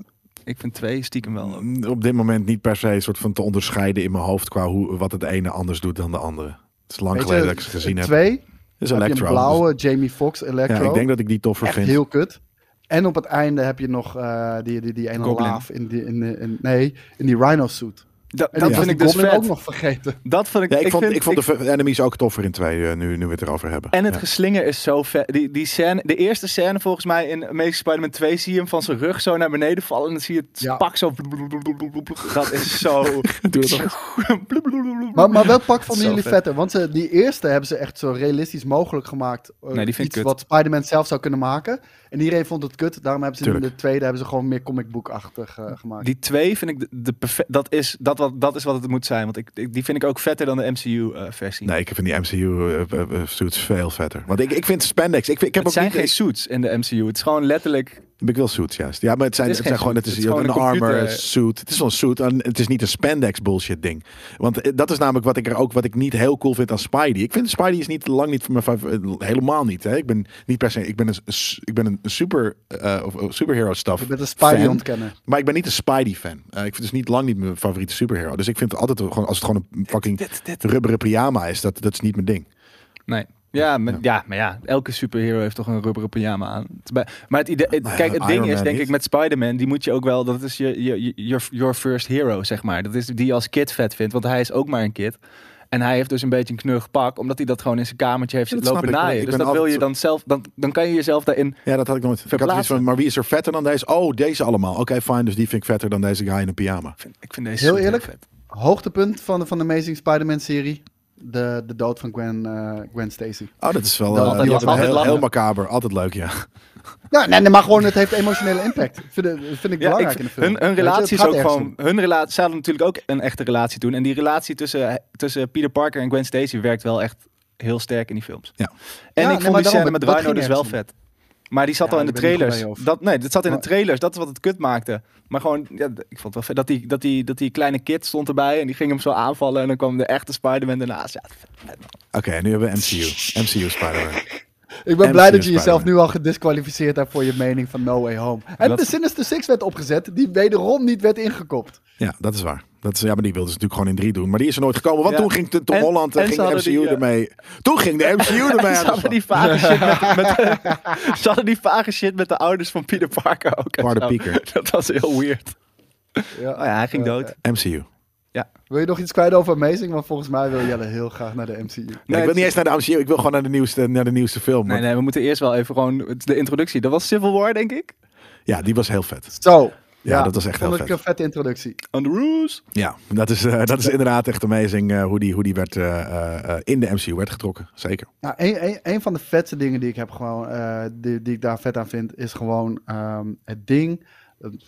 [0.43, 1.61] Ik vind 2 stiekem wel.
[1.61, 4.49] Mm, op dit moment niet per se een soort van te onderscheiden in mijn hoofd
[4.49, 6.47] qua hoe, wat het ene anders doet dan de andere.
[6.47, 6.57] Het
[6.91, 8.05] is lang Weet geleden je, dat ik ze gezien heb.
[8.05, 9.25] Twee, is heb je Electro.
[9.25, 10.83] een blauwe Jamie Foxx Electro.
[10.83, 11.87] ja, ik denk dat ik die toffer echt vind.
[11.87, 12.39] heel kut.
[12.87, 16.05] En op het einde heb je nog eh, die, die, die ene laaf in die,
[16.05, 18.05] in, in, nee, in die Rhino suit.
[18.37, 19.39] Dat, dat vind was ik dus Goblin vet.
[19.39, 20.13] ook nog vergeten.
[20.23, 22.87] Dat vond ik, Ja, ik, vond, vind, ik vond de enemies ook toffer in twee,
[22.87, 23.91] eh, nu, nu we het erover hebben.
[23.91, 24.19] En het Ja.
[24.19, 25.27] geslinger is zo vet.
[25.33, 28.67] Die, die scène, de eerste scène volgens mij in Amazing Spider-Man 2 zie je hem
[28.67, 30.05] van zijn rug zo naar beneden vallen.
[30.05, 30.75] En dan zie je het Ja.
[30.75, 31.13] pak zo.
[32.33, 33.03] Dat is zo.
[35.13, 36.33] Maar, maar welk pak vonden jullie vet.
[36.33, 36.53] vetter?
[36.53, 39.51] Want ze, die eerste hebben ze echt zo realistisch mogelijk gemaakt.
[39.61, 40.23] Eh, Nee, die vind ik iets kut.
[40.23, 41.79] wat Spider-Man zelf zou kunnen maken.
[42.09, 43.03] En iedereen vond het kut.
[43.03, 46.05] Daarom hebben ze in de tweede hebben ze gewoon meer comic book-achtig eh, gemaakt.
[46.05, 48.87] Die twee vind ik de, de perfe- dat, is, dat, wat, dat is wat het
[48.89, 49.23] moet zijn.
[49.23, 51.67] Want ik, ik- die vind ik ook vetter dan de MCU-versie.
[51.67, 54.23] Nee, ik vind die MCU-suits veel vetter.
[54.27, 55.29] Want ik, ik vind spandex...
[55.29, 57.05] Ik, vind, ik heb het ook zijn niet, geen suits in de MCU.
[57.05, 58.01] Het is gewoon letterlijk.
[58.25, 59.01] Ik wil suits, juist.
[59.01, 59.95] Ja, maar het zijn, Het zijn gewoon...
[59.95, 61.09] Het is, Het is een, gewoon een armor computer.
[61.09, 61.59] suit.
[61.59, 62.19] Het is wel een suit.
[62.19, 64.03] En het is niet een spandex bullshit ding.
[64.37, 65.73] Want eh, dat is namelijk wat ik er ook...
[65.73, 67.21] Wat ik niet heel cool vind aan Spidey.
[67.21, 68.63] Ik vind Spidey is niet lang niet voor mijn...
[68.63, 69.83] fav- eh, Helemaal niet.
[69.83, 69.97] Hè.
[69.97, 70.87] Ik ben niet per se...
[70.87, 71.15] Ik ben een,
[71.63, 72.55] ik ben een super...
[72.67, 74.69] eh of, of superhero stuff Je bent een Spidey fan.
[74.69, 75.13] ontkennen.
[75.25, 76.41] Maar ik ben niet een Spidey-fan.
[76.49, 78.35] Eh, ik vind dus niet lang niet mijn favoriete superhero.
[78.35, 79.27] Dus ik vind het altijd gewoon...
[79.27, 80.63] Als het gewoon een fucking Dit, dit.
[80.63, 82.47] rubberen pyjama is, dat, dat is niet mijn ding.
[83.05, 83.25] Nee.
[83.57, 83.99] Ja, maar, Ja.
[84.01, 84.23] ja.
[84.27, 86.65] maar ja, elke superhero heeft toch een rubberen pyjama aan.
[87.27, 88.85] Maar het idee, het- Nou ja, kijk, het ding Iron is Man denk niet.
[88.85, 91.73] ik met Spider-Man, die moet je ook wel, dat is je, je, je- your, your
[91.73, 92.83] first hero, zeg maar.
[92.83, 95.17] Dat is die je als kid vet vindt, want hij is ook maar een kid.
[95.69, 97.97] En hij heeft dus een beetje een knug pak, omdat hij dat gewoon in zijn
[97.97, 99.25] kamertje heeft Ja, zitten lopen naaien.
[99.25, 101.55] Dus dat wil je dan zelf, dan, dan kan je jezelf daarin...
[101.65, 102.17] Ja, dat had ik nooit.
[102.17, 102.75] Ik had zoiets Verplaatsen.
[102.75, 103.85] van, maar wie is er vetter dan deze?
[103.85, 104.75] Oh, deze allemaal.
[104.75, 105.23] Oké, fine.
[105.23, 106.89] Dus die vind ik vetter dan deze guy in een pyjama.
[106.89, 108.03] Ik vind, ik vind deze Heel eerlijk?
[108.03, 108.27] vet.
[108.47, 110.83] Hoogtepunt van de, van de Amazing Spider-Man serie.
[111.19, 113.47] De, de dood van Gwen, eh, Gwen Stacy.
[113.59, 115.67] Oh, dat is wel Dat- eh, altijd- was heel, heel macaber.
[115.67, 116.29] Altijd leuk, ja.
[117.09, 118.99] Ja, nee, nee, maar gewoon het heeft emotionele impact.
[119.09, 119.27] Vind,
[119.59, 120.45] vind ik Ja, belangrijk ik- in de film.
[120.45, 121.73] hun, hun relatie is ook gewoon.
[121.75, 123.93] Hun relatie, ze hadden natuurlijk ook een echte relatie toen.
[123.93, 127.15] En die relatie tussen, tussen Peter Parker en Gwen Stacy werkt wel echt
[127.57, 128.51] heel sterk in die films.
[128.55, 128.65] Ja.
[129.13, 130.93] En Ja, ik nee, vond die scène met Rhino dus wel vet.
[131.49, 132.63] Maar die zat Ja, al in de trailers.
[132.63, 133.99] mee, Dat, nee, dat zat in de trailers.
[133.99, 135.01] Dat is wat het kut maakte.
[135.27, 137.79] Maar gewoon, ja, ik vond het wel vet dat die, dat, die, dat die kleine
[137.79, 138.59] kid stond erbij.
[138.59, 139.61] En die ging hem zo aanvallen.
[139.61, 141.13] En dan kwam de echte Spider-Man daarnaast.
[141.13, 141.23] Ja.
[142.11, 143.05] Oké, nu hebben we MCU.
[143.41, 144.21] MCU Spider-Man.
[144.83, 147.83] Ik ben En blij dat je jezelf nu al gedisqualificeerd hebt voor je mening van
[147.83, 148.41] No Way Home.
[148.57, 151.81] En Dat- de Sinister Six werd opgezet, die wederom niet werd ingekopt.
[151.97, 152.63] Ja, dat is waar.
[152.79, 154.29] Dat is, ja, maar die wilden ze natuurlijk gewoon in drie doen.
[154.29, 155.03] Maar die is er nooit gekomen.
[155.03, 155.21] Want Ja.
[155.21, 157.29] toen ging de- Tom En- Holland en en ging de MCU die, eh, ermee.
[157.61, 160.37] Toen ging de MCU ermee Ze de hadden die vage shit met, met
[161.21, 164.07] ze hadden die vage shit met de ouders van Peter Parker ook.
[164.07, 164.41] Pieker.
[164.53, 165.55] Dat was heel weird.
[166.39, 166.51] Ja.
[166.51, 167.33] Oh ja, hij ging Eh, dood.
[167.41, 167.83] MCU.
[168.67, 169.91] Wil je nog iets kwijt over Amazing?
[169.91, 171.81] Want volgens mij wil Jelle heel graag naar de MCU.
[171.81, 172.99] Nee, Nee, ik wil niet eens naar de MCU.
[172.99, 174.67] Ik wil gewoon naar de nieuwste, naar de nieuwste film.
[174.67, 176.81] Nee, nee, we moeten eerst wel even gewoon de introductie.
[176.81, 177.93] Dat was Civil War, denk ik.
[178.43, 179.37] Ja, die was heel vet.
[179.39, 179.71] Zo.
[180.01, 180.89] Ja, dat was echt heel vet.
[180.89, 181.75] een vette introductie.
[181.91, 182.63] On the Roos.
[182.71, 185.75] Ja, dat is, eh, dat is inderdaad echt amazing eh, hoe die, hoe die werd,
[185.75, 187.69] eh, in de MCU werd getrokken.
[187.73, 188.07] Zeker.
[188.19, 191.33] Nou, een, een, een van de vetste dingen die ik heb gewoon, eh, die, die
[191.33, 194.05] ik daar vet aan vind, is gewoon ehm, het ding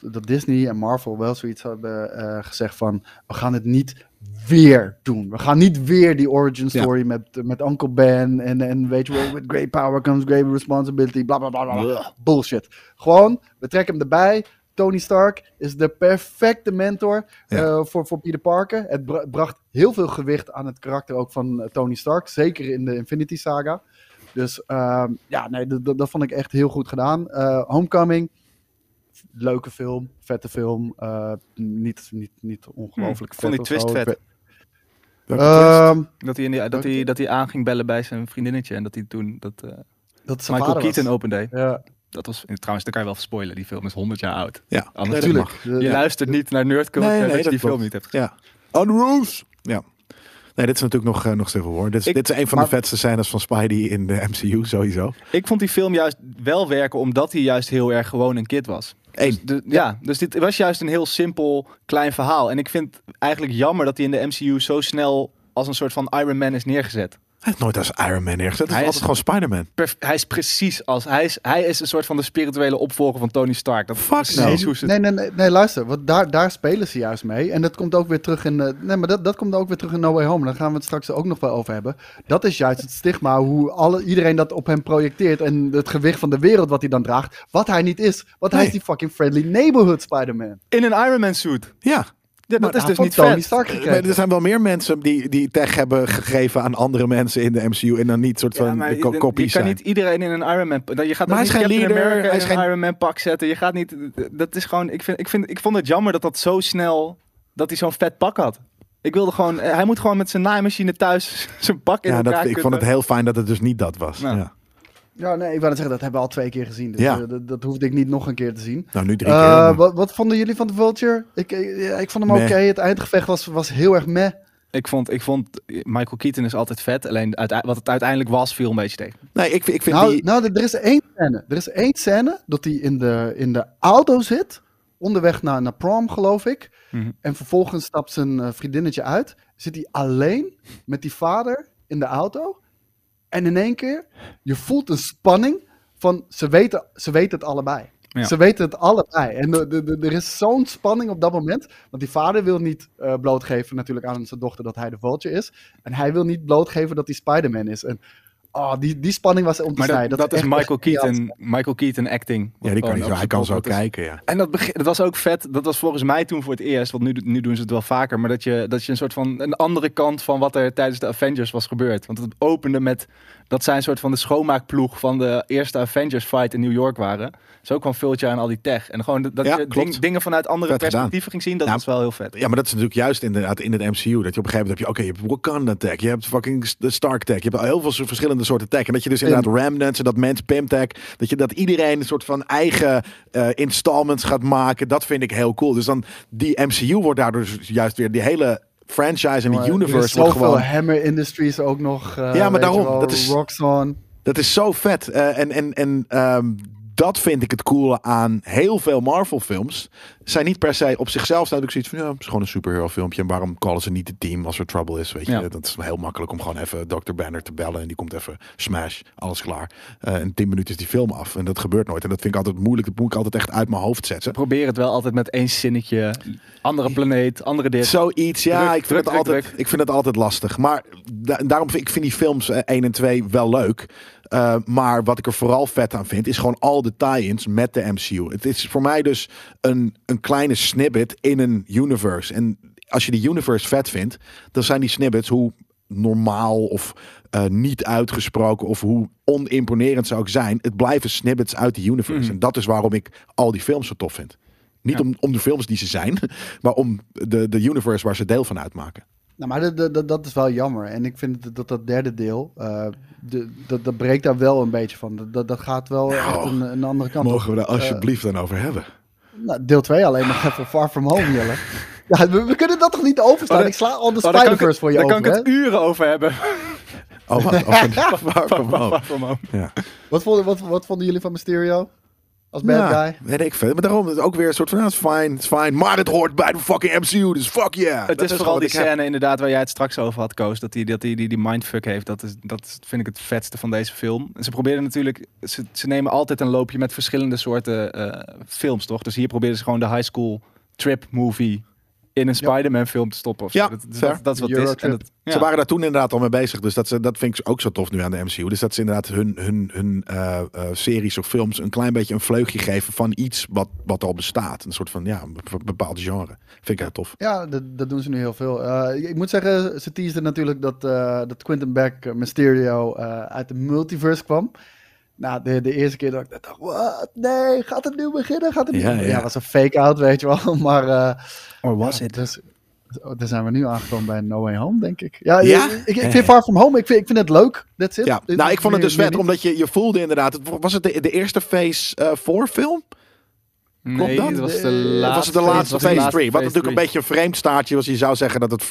[0.01, 4.05] dat, Disney en Marvel wel zoiets hebben eh, gezegd van, we gaan het niet
[4.47, 5.29] weer doen.
[5.29, 6.81] We gaan niet weer die origin Ja.
[6.81, 10.51] story met, met Uncle Ben en, en weet je wel, with great power comes great
[10.51, 12.13] responsibility, bla bla bla.
[12.23, 12.67] Bullshit.
[12.95, 14.45] Gewoon, we trekken hem erbij.
[14.73, 17.57] Tony Stark is de perfecte mentor Ja.
[17.57, 18.85] eh, voor, voor Peter Parker.
[18.87, 22.27] Het bra- bracht heel veel gewicht aan het karakter ook van eh, Tony Stark.
[22.27, 23.81] Zeker in de Infinity Saga.
[24.33, 27.27] Dus ehm, ja, nee, dat- vond ik echt heel goed gedaan.
[27.67, 28.29] Homecoming,
[29.33, 30.93] leuke film, vette film.
[30.97, 33.93] eh, niet, niet, niet ongelooflijk Hm, vond vet die of twist zo.
[33.93, 34.19] vet.
[35.27, 38.75] Ehm, Dat hij, in die, dat, hij, dat hij aan ging bellen bij zijn vriendinnetje.
[38.75, 39.71] En dat hij toen dat eh,
[40.25, 40.79] dat zijn Michael.
[40.79, 41.47] Keaton opende.
[41.51, 43.55] Ja, Dat was, trouwens, dat kan je wel spoilen.
[43.55, 44.63] Die film is 100 jaar oud.
[44.67, 45.49] ja, Anders- natuurlijk.
[45.63, 48.05] Je luistert niet naar Nerdcult Nee, nee, nee, dat je dat die film niet hebt
[48.05, 48.21] gezien.
[48.21, 48.37] Ja.
[49.61, 49.81] Ja.
[50.55, 51.89] Nee, dit is natuurlijk nog, eh, nog Civil War.
[51.91, 54.25] Dit is, Ik- dit is een van maar- de vetste scènes van Spidey in de
[54.29, 55.13] MCU, sowieso.
[55.31, 58.65] Ik vond die film juist wel werken omdat hij juist heel erg gewoon een kid
[58.65, 58.95] was.
[59.19, 59.39] Eén.
[59.43, 62.51] Dus ja, dus dit was juist een heel simpel klein verhaal.
[62.51, 65.73] En ik vind het eigenlijk jammer dat hij in de MCU zo snel als een
[65.73, 67.17] soort van Iron Man is neergezet.
[67.39, 68.57] Hij is nooit als Iron Man neergezet.
[68.59, 69.67] Het is Hij altijd is- gewoon Spider-Man.
[69.99, 73.31] Hij is precies als hij is, hij is een soort van de spirituele opvolger van
[73.31, 73.87] Tony Stark.
[73.87, 74.55] Dat is Fuck no.
[74.65, 75.85] hoe ze Nee, nee, nee, nee, luister.
[75.85, 77.51] Want daar, daar spelen ze juist mee.
[77.51, 78.59] En dat komt ook weer terug in.
[78.61, 80.45] eh, nee, maar dat, dat komt ook weer terug in No Way Home.
[80.45, 81.95] Daar gaan we het straks ook nog wel over hebben.
[82.27, 83.39] Dat is juist het stigma.
[83.39, 85.41] Hoe alle, iedereen dat op hem projecteert.
[85.41, 87.45] En het gewicht van de wereld wat hij dan draagt.
[87.51, 88.25] Wat hij niet is.
[88.39, 90.57] Want hij is die fucking friendly neighborhood Spider-Man.
[90.69, 91.73] in een Iron Man suit.
[91.79, 92.05] Ja.
[92.49, 93.43] Ja, dat Maar is dus niet Tony vet.
[93.43, 97.51] Stark er zijn wel meer mensen die, die tech hebben gegeven aan andere mensen in
[97.53, 97.99] de MCU.
[97.99, 99.65] En dan niet soort Ja, van maar ja, je, je kan zijn.
[99.65, 100.81] niet iedereen in een Iron Man...
[101.07, 102.79] Je gaat Maar hij is niet geen leader, America hij in is een geen- Iron
[102.79, 103.47] Man pak zetten.
[103.47, 103.95] Je gaat niet...
[104.31, 104.89] Dat is gewoon...
[104.89, 107.17] Ik, vind, ik, vind, ik vond het jammer dat dat zo snel...
[107.53, 108.59] Dat hij zo'n vet pak had.
[109.01, 109.59] Ik wilde gewoon...
[109.59, 112.73] Hij moet gewoon met zijn naaimachine thuis zijn pak in Ja, elkaar dat, ik vond
[112.73, 114.19] het heel fijn dat het dus niet dat was.
[114.19, 114.37] Nou.
[114.37, 114.53] Ja.
[115.19, 116.91] Ja, nee, ik wou net zeggen, dat hebben we al twee keer gezien.
[116.91, 117.19] Dus Ja.
[117.19, 118.87] eh, dat, dat hoefde ik niet nog een keer te zien.
[118.91, 119.75] Nou, nu drie Eh, keer.
[119.75, 121.25] wat, wat vonden jullie van The Vulture?
[121.35, 122.53] Ik, ik, ja, ik vond hem oké.
[122.53, 124.29] Het eindgevecht was, was heel erg meh.
[124.71, 125.47] Ik vond, ik vond...
[125.67, 127.07] Michael Keaton is altijd vet.
[127.07, 129.19] Alleen wat het uiteindelijk was, viel een beetje tegen.
[129.33, 130.23] Nee, ik, vind- ik vind Nou, die...
[130.23, 131.43] nou, er is één scène.
[131.47, 134.61] Er is één scène dat hij in de, in de auto zit.
[134.97, 136.69] Onderweg naar, naar prom, geloof ik.
[136.91, 137.11] Mhm.
[137.21, 139.35] En vervolgens stapt zijn eh, vriendinnetje uit.
[139.55, 140.53] Zit hij alleen
[140.85, 142.59] met die vader in de auto.
[143.29, 144.05] En in één keer,
[144.41, 147.89] je voelt een spanning van ze weten, ze weten het allebei.
[148.07, 148.23] Ja.
[148.23, 149.35] Ze weten het allebei.
[149.35, 149.53] En
[150.03, 151.67] er is zo'n spanning op dat moment.
[151.89, 155.35] Want die vader wil niet eh, blootgeven natuurlijk aan zijn dochter dat hij de Vulture
[155.35, 155.53] is.
[155.83, 157.83] En hij wil niet blootgeven dat hij Spider-Man is.
[157.83, 157.99] En
[158.51, 160.17] oh, die, die spanning was om te Maar dat, snijden.
[160.17, 160.79] dat, is Michael.
[160.79, 162.51] Keaton, Michael Keaton acting.
[162.61, 164.21] Ja, die kan, Gewoon niet zo, hij kan zo kijken, ja.
[164.25, 165.47] En dat, begin, dat was ook vet.
[165.51, 166.91] Dat was volgens mij toen voor het eerst.
[166.91, 168.19] Want nu, nu doen ze het wel vaker.
[168.19, 170.99] Maar dat je, dat je een soort van een andere kant van wat er tijdens
[170.99, 172.05] de Avengers was gebeurd.
[172.05, 173.07] Want het opende met
[173.49, 176.97] dat zij een soort van de schoonmaakploeg van de eerste Avengers fight in New York
[176.97, 177.31] waren.
[177.61, 178.89] Zo kwam Vulture aan al die tech.
[178.89, 180.89] En gewoon dat Ja, je ding- dingen vanuit andere Vet gedaan.
[181.09, 181.57] perspectieven ging zien.
[181.57, 182.35] Dat Ja, was wel heel vet.
[182.37, 184.21] Ja, maar dat is natuurlijk juist inderdaad in het MCU.
[184.21, 186.25] Dat je op een gegeven moment heb je, oké, je hebt Wakanda tech, je hebt
[186.27, 188.87] fucking de Stark tech, je hebt heel veel verschillende soorten tech.
[188.87, 190.87] En dat je dus inderdaad Remnants en dat Mens Pim tech,
[191.17, 195.31] dat je dat iedereen een soort van eigen eh, installments gaat maken, dat vind ik
[195.31, 195.73] heel cool.
[195.73, 198.61] Dus dan die MCU wordt daardoor dus juist weer die hele
[198.91, 200.61] franchise en er is universe wordt zoveel gewoon.
[200.61, 202.17] Hammer Industries ook nog.
[202.17, 203.97] eh, Ja, maar daarom, wel, dat is- Roxxon.
[204.23, 205.07] Dat is zo vet.
[205.07, 206.45] Eh, en en, en ehm,
[206.99, 209.89] dat vind ik het coole aan heel veel Marvel films.
[210.23, 212.47] Zijn niet per se op zichzelf staan ik zoiets van ja, het is gewoon een
[212.47, 213.21] superhero filmpje.
[213.21, 215.11] En waarom callen ze niet het team als er trouble is?
[215.11, 215.47] Weet je, Ja.
[215.49, 217.13] dat is heel makkelijk om gewoon even Dr.
[217.15, 219.71] Banner te bellen en die komt even smash, alles klaar.
[219.99, 222.03] Eh en tien minuten is die film af en dat gebeurt nooit.
[222.03, 222.87] En dat vind ik altijd moeilijk.
[222.87, 224.31] Dat moet ik altijd echt uit mijn hoofd Ze zetten.
[224.31, 226.15] proberen het wel altijd met één zinnetje.
[226.61, 227.85] Andere planeet, andere dit.
[227.85, 230.57] Zoiets, ja, Druk, ik, vind druk, het druk, altijd, ik vind het altijd lastig.
[230.57, 230.83] Maar
[231.13, 233.85] da- daarom vind ik vind die films eh, 1 en 2 wel leuk.
[234.29, 237.73] Eh, maar wat ik er vooral vet aan vind, is gewoon al de tie-ins met
[237.73, 238.23] de MCU.
[238.31, 239.29] Het is voor mij dus
[239.61, 242.33] een, een kleine snippet in een universe.
[242.33, 244.17] En als je die universe vet vindt,
[244.51, 245.53] dan zijn die snippets, hoe
[245.87, 246.93] normaal of
[247.29, 252.21] eh, niet uitgesproken of hoe onimponerend ze ook zijn, het blijven snippets uit die universe.
[252.21, 252.31] Mhm.
[252.31, 254.37] En dat is waarom ik al die films zo tof vind.
[254.81, 255.03] Niet Ja.
[255.03, 256.19] om, om de films die ze zijn,
[256.61, 259.03] maar om de, de universe waar ze deel van uitmaken.
[259.35, 260.85] Nou, maar dat, dat- is wel jammer.
[260.85, 262.87] En ik vind dat dat, dat derde deel, eh,
[263.19, 265.15] de, dat, dat breekt daar wel een beetje van.
[265.15, 267.31] Dat, dat, dat gaat wel Nou, echt een, een andere kant op.
[267.31, 268.83] Mogen we daar alsjeblieft dan over hebben?
[269.33, 271.53] Nou, deel 2 alleen nog even Far From Home, Jelle.
[272.07, 273.57] Ja, we, we kunnen dat toch niet overstaan?
[273.57, 275.31] Oh, daar- ik sla al de Oh, daar Spider-Verse voor je daar over, kan ik
[275.31, 275.37] hè?
[275.39, 276.33] het uren over hebben.
[277.27, 277.55] Oh, wat?
[278.33, 278.69] Far From
[279.23, 279.37] Home.
[279.51, 279.73] Ja.
[280.09, 281.89] Wat, vonden, wat, wat vonden jullie van Mysterio?
[282.51, 283.17] Als bad Ja, guy?
[283.23, 283.73] weet ik veel.
[283.73, 285.73] Maar daarom is het ook weer een soort van, het is fijn, het is fijn.
[285.75, 288.07] Maar het hoort bij de fucking MCU, dus fuck yeah.
[288.07, 288.85] Het is vooral die heb.
[288.85, 290.59] scène inderdaad waar jij het straks over had, Koos.
[290.59, 292.05] Dat hij dat die, die, die mindfuck heeft.
[292.05, 294.31] Dat, is, dat is- vind ik het vetste van deze film.
[294.33, 295.25] En ze proberen natuurlijk...
[295.41, 299.01] Ze, ze nemen altijd een loopje met verschillende soorten eh, films, toch?
[299.01, 300.41] Dus hier proberen ze gewoon de high school
[300.75, 301.63] trip movie
[302.13, 303.45] in een Spider-Man film te stoppen.
[303.45, 303.57] Of zo.
[303.57, 304.63] Ja, dat, dat, dat is wat het is.
[304.63, 304.91] Eurotrip.
[304.91, 305.31] En dat, ja.
[305.31, 306.59] Ze waren daar toen inderdaad al mee bezig.
[306.59, 308.49] Dus dat, ze, dat vind ik ook zo tof nu aan de MCU.
[308.49, 312.13] Dus dat ze inderdaad hun, hun, hun eh, eh, series of films een klein beetje
[312.13, 314.65] een vleugje geven van iets wat, wat al bestaat.
[314.65, 316.37] Een soort van, ja, een bepaald genre.
[316.53, 317.13] Vind ik heel tof.
[317.17, 318.63] Ja, dat, dat doen ze nu heel veel.
[318.63, 323.47] Eh, ik moet zeggen, ze teasden natuurlijk dat, eh dat Quentin Beck Mysterio eh, uit
[323.47, 324.51] de multiverse kwam.
[325.19, 327.09] Nou, de, de eerste keer dat ik dacht, wat?
[327.13, 328.53] Nee, gaat het nu beginnen?
[328.53, 328.81] Gaat het nu?
[328.81, 329.21] Ja, Ja, ja.
[329.21, 330.55] was een fake-out, weet je wel.
[330.67, 331.23] Maar eh,
[331.61, 332.13] Or was ja, it?
[332.13, 332.39] Dus,
[333.01, 335.17] oh, daar zijn we nu aangekomen bij No Way Home, denk ik.
[335.19, 335.69] Ja, Ja?
[335.85, 337.65] Ik, ik vind Far From Home, ik vind, ik vind het leuk.
[337.77, 338.05] That's it.
[338.05, 340.33] Ja, nou, ik vond het dus vet, omdat je, je voelde inderdaad.
[340.33, 342.83] Het, was het de, de eerste Phase eh 4 film?
[343.83, 344.27] Nee, dat?
[344.29, 345.15] het was de Eh, laatste.
[345.15, 346.31] Was het de laatste Phase 3?
[346.31, 347.85] Wat Phase natuurlijk een beetje een vreemd staartje was.
[347.85, 348.63] Je zou zeggen dat het,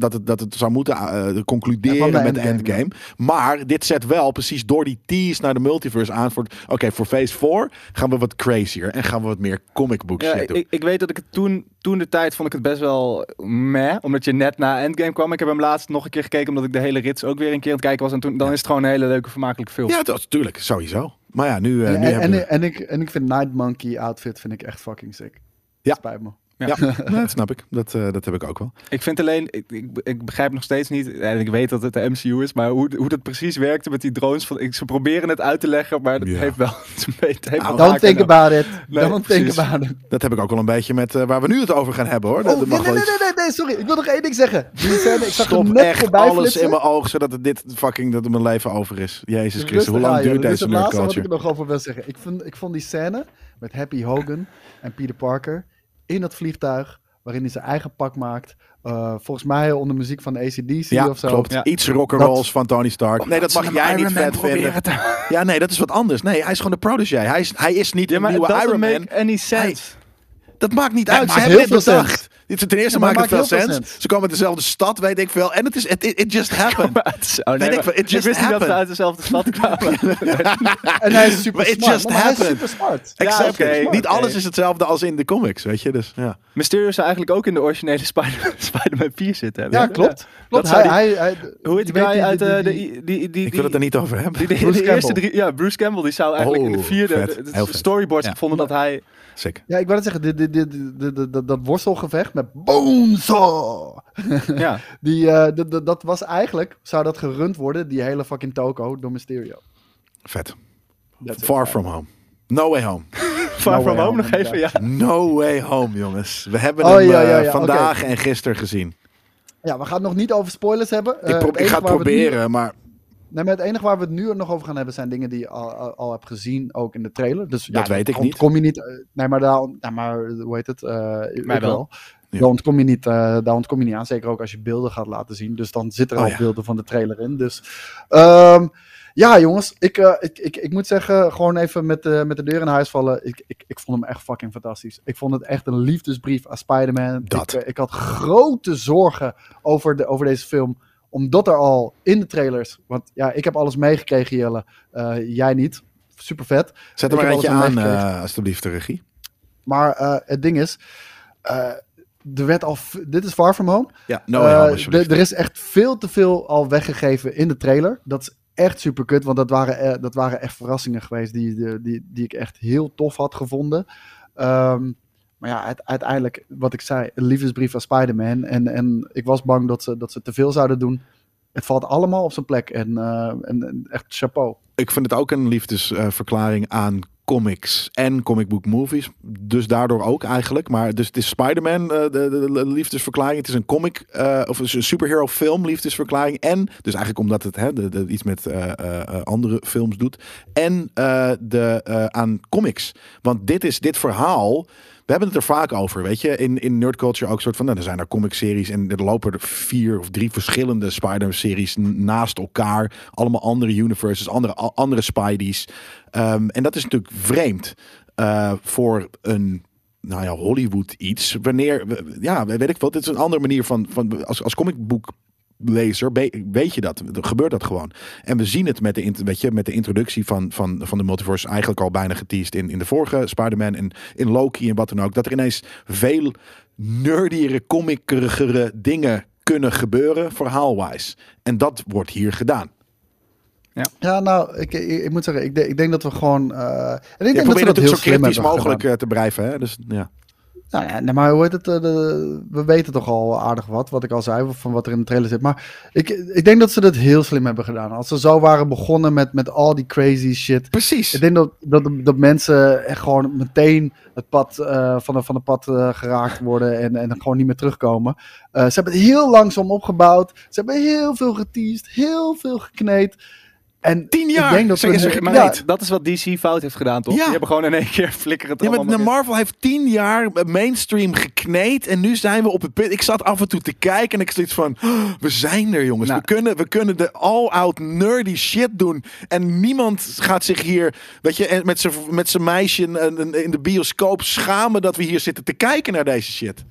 [0.00, 3.02] dat het, dat het zou moeten eh, concluderen Ja, van de met de Endgame, endgame.
[3.16, 6.32] Maar dit zet wel precies door die tease naar de multiverse aan.
[6.32, 8.88] voor Oké, voor Phase 4 gaan we wat crazier.
[8.88, 10.56] En gaan we wat meer comic book Ja, shit doen.
[10.56, 13.26] ik, ik weet dat ik het toen, toen de tijd vond ik het best wel
[13.46, 15.32] meh, omdat je net na Endgame kwam.
[15.32, 17.52] Ik heb hem laatst nog een keer gekeken, omdat ik de hele rits ook weer
[17.52, 18.14] een keer aan het kijken was.
[18.14, 19.88] En toen, dan is het gewoon een hele leuke, vermakelijke film.
[19.88, 20.58] ja, dat is natuurlijk.
[20.58, 21.12] Sowieso.
[21.32, 22.44] Maar ja, nu, En, nu en, hebben we...
[22.44, 25.40] en, en ik, en ik vind Night Monkey outfit vind ik echt fucking sick.
[25.80, 25.94] Ja.
[25.94, 26.30] Spijt me.
[26.66, 27.64] Ja, dat snap ik.
[27.70, 28.72] Dat, eh, dat heb ik ook wel.
[28.88, 31.92] Ik vind alleen, ik, ik, ik begrijp nog steeds niet, en ik weet dat het
[31.92, 34.46] de MCU is, maar hoe, hoe dat precies werkte met die drones.
[34.46, 36.38] Van, ik, ze proberen het uit te leggen, maar dat Ja.
[36.38, 38.66] heeft wel het heeft wel Nou, Don't think about it.
[38.88, 39.94] Nee, Don't think about it.
[40.08, 42.06] Dat heb ik ook wel een beetje met eh, waar we nu het over gaan
[42.06, 42.38] hebben hoor.
[42.38, 43.72] Oh, dat nee, mag nee, nee, nee, nee, sorry.
[43.74, 44.70] Ik wil nog één ding zeggen.
[44.74, 46.62] Scène, ik zag Stop net echt alles flitsen.
[46.62, 49.22] in mijn oog, zodat het dit fucking dat mijn leven over is.
[49.24, 51.22] Jezus Christus, Rustig hoe lang aan, duurt is deze het laatste wat ik nerdculture?
[51.36, 52.02] er nog over wil zeggen.
[52.06, 53.24] Ik, vind, ik vond die scène
[53.58, 54.46] met Happy Hogan
[54.80, 55.64] en Peter Parker
[56.06, 58.54] in dat vliegtuig, waarin hij zijn eigen pak maakt.
[58.82, 61.28] Eh, volgens mij onder muziek van ACDC Ja, of zo.
[61.28, 61.52] klopt.
[61.52, 61.64] Ja.
[61.64, 63.26] Iets rock'n'rolls van Tony Stark.
[63.26, 64.82] Nee, dat ze mag jij niet vet vinden.
[64.82, 66.22] te- Ja, nee, dat is wat anders.
[66.22, 67.16] Nee, hij is gewoon de protégé.
[67.18, 68.90] Hij is, hij is niet Ja, een maar nieuwe Iron Man.
[68.90, 69.82] make any sense.
[70.58, 71.30] Dat maakt niet Nee, uit.
[71.30, 72.28] Ze hebben dit bedacht.
[72.56, 73.96] Ten eerste Ja, maakt het maakt veel sens.
[73.98, 75.52] Ze komen uit dezelfde stad, weet ik veel.
[75.54, 76.92] En het is, it, just happened.
[76.92, 79.22] Maar het is- oh, nee, Weet ik it just wist niet dat ze uit dezelfde
[79.22, 79.98] stad kwamen.
[81.00, 81.84] En hij is super smart.
[81.84, 83.12] just hij is super smart.
[83.16, 83.48] Exact.
[83.50, 85.92] oké, Niet alles is hetzelfde als in de comics, weet je.
[85.92, 86.38] Dus, ja.
[86.52, 89.70] Mysterio zou eigenlijk ook in de originele Spider- Spider-Man 4 zitten.
[89.70, 90.26] Ja, klopt.
[90.48, 90.68] klopt.
[90.68, 92.62] zou Hij, die- hij, hij, Hoe heet die guy uit eh, de...
[92.62, 94.38] Die, die, die, Ik wil het er niet over hebben.
[94.38, 95.30] Die, die, Bruce de eerste Campbell.
[95.30, 98.32] drie, ja, Bruce Campbell, die zou eigenlijk in de Oh, vierde storyboards Ja.
[98.32, 99.02] gevonden dat hij...
[99.34, 99.62] Zeker.
[99.66, 103.98] Ja, ik wou het zeggen, dat- dat worstelgevecht met Bonesaw.
[104.56, 109.12] Ja, Die, eh, dat- was eigenlijk, zou dat gerund worden, die hele fucking toko, door
[109.12, 109.58] Mysterio.
[110.22, 110.54] Vet.
[111.24, 111.44] That's it.
[111.44, 112.06] Far from home.
[112.46, 113.04] No way home.
[113.10, 114.70] Far From way Home home, nog even, ja.
[114.80, 116.46] No way home, jongens.
[116.50, 118.94] We hebben Oh, hem ja, eh, ja, ja, vandaag en gisteren gezien.
[119.62, 121.22] Ja, we gaan het nog niet over spoilers hebben.
[121.22, 122.72] Eh, ik, pro- het ik enige ga het nu- proberen, maar
[123.28, 125.38] Nee, maar het enige waar we het nu nog over gaan hebben zijn dingen die
[125.38, 127.48] je al, al, al hebt gezien, ook in de trailer.
[127.48, 128.24] Dus Dat weet ik niet.
[128.24, 128.78] Ontkom je niet.
[128.78, 130.82] eh, nee, maar daar, nee, maar hoe heet het?
[130.82, 131.70] eh, ik Mij wel.
[131.70, 131.88] wel.
[132.32, 132.38] Ja.
[132.38, 134.06] Daar, ontkom je niet, eh, daar ontkom je niet aan.
[134.06, 135.54] Zeker ook als je beelden gaat laten zien.
[135.54, 136.42] Dus dan zitten er Oh, al ja.
[136.44, 137.36] beelden van de trailer in.
[137.36, 137.62] Dus
[138.08, 138.66] ehm,
[139.14, 139.74] ja, jongens.
[139.78, 142.66] Ik, eh, ik, ik, ik moet zeggen, gewoon even met, de met de deur in
[142.66, 143.26] huis vallen.
[143.26, 145.00] Ik, ik, ik vond hem echt fucking fantastisch.
[145.04, 147.22] Ik vond het echt een liefdesbrief aan Spider-Man.
[147.24, 147.52] Dat.
[147.52, 150.78] Ik, eh, ik had grote zorgen over, de, over deze film
[151.08, 154.64] omdat er al in de trailers, want ja, ik heb alles meegekregen, Jelle.
[154.90, 155.82] Eh, jij niet.
[156.14, 156.72] Super vet.
[156.94, 159.02] zet er maar eentje aan, eh, alsjeblieft, de regie.
[159.64, 160.78] Maar eh, het ding is,
[161.42, 161.70] eh,
[162.34, 162.76] er werd al.
[163.08, 163.88] Dit is Far From Home.
[164.06, 164.40] Ja, no
[164.74, 168.00] d- er is echt veel te veel al weggegeven in de trailer.
[168.04, 171.80] Dat is echt super kut, want dat waren, eh, dat waren echt verrassingen geweest die,
[171.80, 173.84] die, die, ik echt heel tof had gevonden.
[174.34, 174.90] Ehm,
[175.38, 178.44] maar ja, uite- uiteindelijk, wat ik zei, een liefdesbrief aan Spider-Man.
[178.44, 181.00] En, en ik was bang dat ze, dat ze te veel zouden doen.
[181.52, 182.70] Het valt allemaal op zijn plek.
[182.70, 184.54] En, eh, en, en echt chapeau.
[184.74, 189.10] ik vind het ook een liefdesverklaring aan comics en comic book movies.
[189.40, 190.68] Dus daardoor ook eigenlijk.
[190.68, 193.36] Maar dus het is Spider-Man, eh, de, de, de liefdesverklaring.
[193.36, 196.38] Het is een comic eh, of een superhero film liefdesverklaring.
[196.38, 197.70] En dus eigenlijk omdat het hè,
[198.06, 200.18] iets met eh, andere films doet.
[200.52, 200.90] En
[201.40, 202.92] de, aan comics.
[203.22, 204.66] Want dit is dit verhaal.
[205.06, 206.36] We hebben het er vaak over, weet je.
[206.36, 209.32] In, in nerd culture ook soort van, nou, er zijn er comic-series en er lopen
[209.32, 212.92] er vier of drie verschillende Spider-Man-series n- naast elkaar.
[213.10, 215.68] Allemaal andere universes, andere, andere Spideys.
[216.10, 217.74] Ehm, en dat is natuurlijk vreemd
[218.14, 219.64] eh, voor een,
[220.00, 221.36] nou ja, Hollywood iets.
[221.42, 225.12] Wanneer, ja, weet ik wel, dit is een andere manier van, van als, als comicboek
[225.56, 226.12] lezer,
[226.52, 226.98] weet je dat.
[227.16, 227.90] Er gebeurt dat gewoon.
[228.24, 231.04] En we zien het met de, weet je, met de introductie van, van, van de
[231.04, 234.88] multiverse eigenlijk al bijna geteased in, in de vorige Spider-Man en in Loki en wat
[234.88, 235.14] dan ook.
[235.14, 236.32] Dat er ineens veel
[236.76, 241.16] nerdiere, comicere dingen kunnen gebeuren, verhaalwijs.
[241.42, 242.70] En dat wordt hier gedaan.
[243.98, 246.52] Ja, nou, ik, ik, ik moet zeggen, ik, de- ik denk dat we gewoon.
[246.54, 248.80] eh, en ik Je denk dat probeert we dat heel natuurlijk zo slim kritisch mogelijk
[248.80, 248.92] gedaan.
[248.92, 249.44] eh, te blijven.
[249.44, 249.58] Hè?
[249.58, 250.10] Dus, ja.
[250.72, 251.68] Nou ja, maar hoe heet het?
[251.68, 251.80] eh,
[252.50, 255.04] we weten toch al aardig wat, wat ik al zei, van wat er in de
[255.04, 255.40] trailer zit.
[255.40, 257.92] Maar ik, ik denk dat ze dat heel slim hebben gedaan.
[257.92, 260.70] Als ze zo waren begonnen met, met al die crazy shit.
[260.70, 261.14] Precies.
[261.14, 265.34] Ik denk dat, dat, dat mensen echt gewoon meteen het pad eh, van, de, van
[265.34, 268.14] het pad eh, geraakt worden en, en gewoon niet meer terugkomen.
[268.52, 270.32] Ze hebben het heel langzaam opgebouwd.
[270.34, 273.16] Ze hebben heel veel geteased, heel veel gekneed.
[273.82, 275.22] En Tien ik jaar denk dat ze ja, gekneed.
[275.22, 277.14] Maar dat is wat DC fout heeft gedaan, toch?
[277.14, 277.20] Ja.
[277.20, 279.02] Die hebben gewoon in één keer flikkeren het Ja, maar de.
[279.02, 281.86] Marvel heeft tien jaar mainstream gekneed.
[281.86, 282.92] En nu zijn we op het punt.
[282.92, 284.76] Ik zat af en toe te kijken en ik zoiets van...
[284.84, 286.08] "Oh, we zijn er, jongens.
[286.08, 286.20] Nou.
[286.26, 289.04] We, kunnen, we kunnen de all-out nerdy shit doen.
[289.28, 290.94] En niemand gaat zich hier...
[291.22, 294.82] Weet je, met zijn met zijn meisje in- in de bioscoop schamen...
[294.82, 296.64] dat we hier zitten te kijken naar deze shit.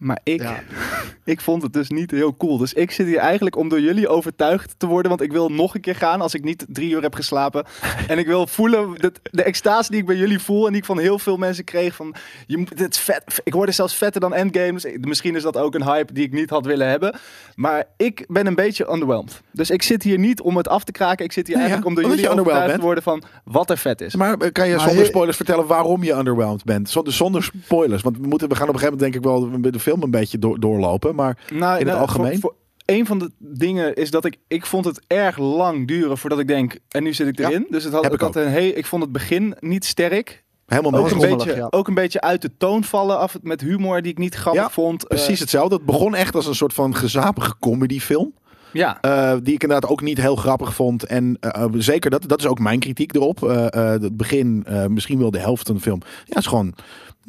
[0.00, 0.60] Maar ik, Ja.
[1.24, 2.58] ik vond het dus niet heel cool.
[2.58, 5.08] Dus ik zit hier eigenlijk om door jullie overtuigd te worden.
[5.08, 7.64] Want ik wil nog een keer gaan als ik niet drie uur heb geslapen.
[8.08, 10.64] en ik wil voelen de, de extase die ik bij jullie voel.
[10.66, 11.94] En die ik van heel veel mensen kreeg.
[11.94, 12.14] Van,
[12.46, 13.40] je, moet- dit vet.
[13.44, 14.86] Ik hoorde zelfs vetter dan Endgames.
[15.00, 17.14] Misschien is dat ook een hype die ik niet had willen hebben.
[17.54, 19.40] Maar ik ben een beetje underwhelmed.
[19.52, 21.24] Dus ik zit hier niet om het af te kraken.
[21.24, 24.00] Ik zit hier Ja, eigenlijk om door jullie overtuigd te worden van wat er vet
[24.00, 24.14] is.
[24.14, 26.90] Maar eh, kan je Maar zonder spoilers vertellen waarom je underwhelmed bent?
[26.90, 28.02] Zonder, zonder spoilers.
[28.02, 30.10] Want we, moeten, we gaan op een gegeven moment denk ik wel de film een
[30.10, 31.14] beetje door, doorlopen.
[31.14, 32.30] Maar Nou, in het nou, algemeen?
[32.32, 32.54] Voor, voor-
[32.96, 36.46] een van de dingen is dat ik, ik vond het erg lang duren voordat ik
[36.48, 37.66] denk, en nu zit ik Ja, erin.
[37.70, 40.44] dus het had, ik ik had een hey, ik vond het begin niet sterk.
[40.66, 41.66] helemaal Ook een, beetje, ja.
[41.70, 44.70] ook een beetje uit de toon vallen af met humor die ik niet grappig Ja,
[44.70, 45.08] vond.
[45.08, 45.74] Precies Eh, hetzelfde.
[45.74, 48.34] Het begon echt als een soort van gezapige comedyfilm.
[48.72, 48.98] ja.
[49.00, 51.04] eh, die ik inderdaad ook niet heel grappig vond.
[51.04, 53.40] En eh, zeker, dat, dat is ook mijn kritiek erop.
[53.70, 56.00] Het begin, misschien wel de helft van de film.
[56.24, 56.74] Ja, is gewoon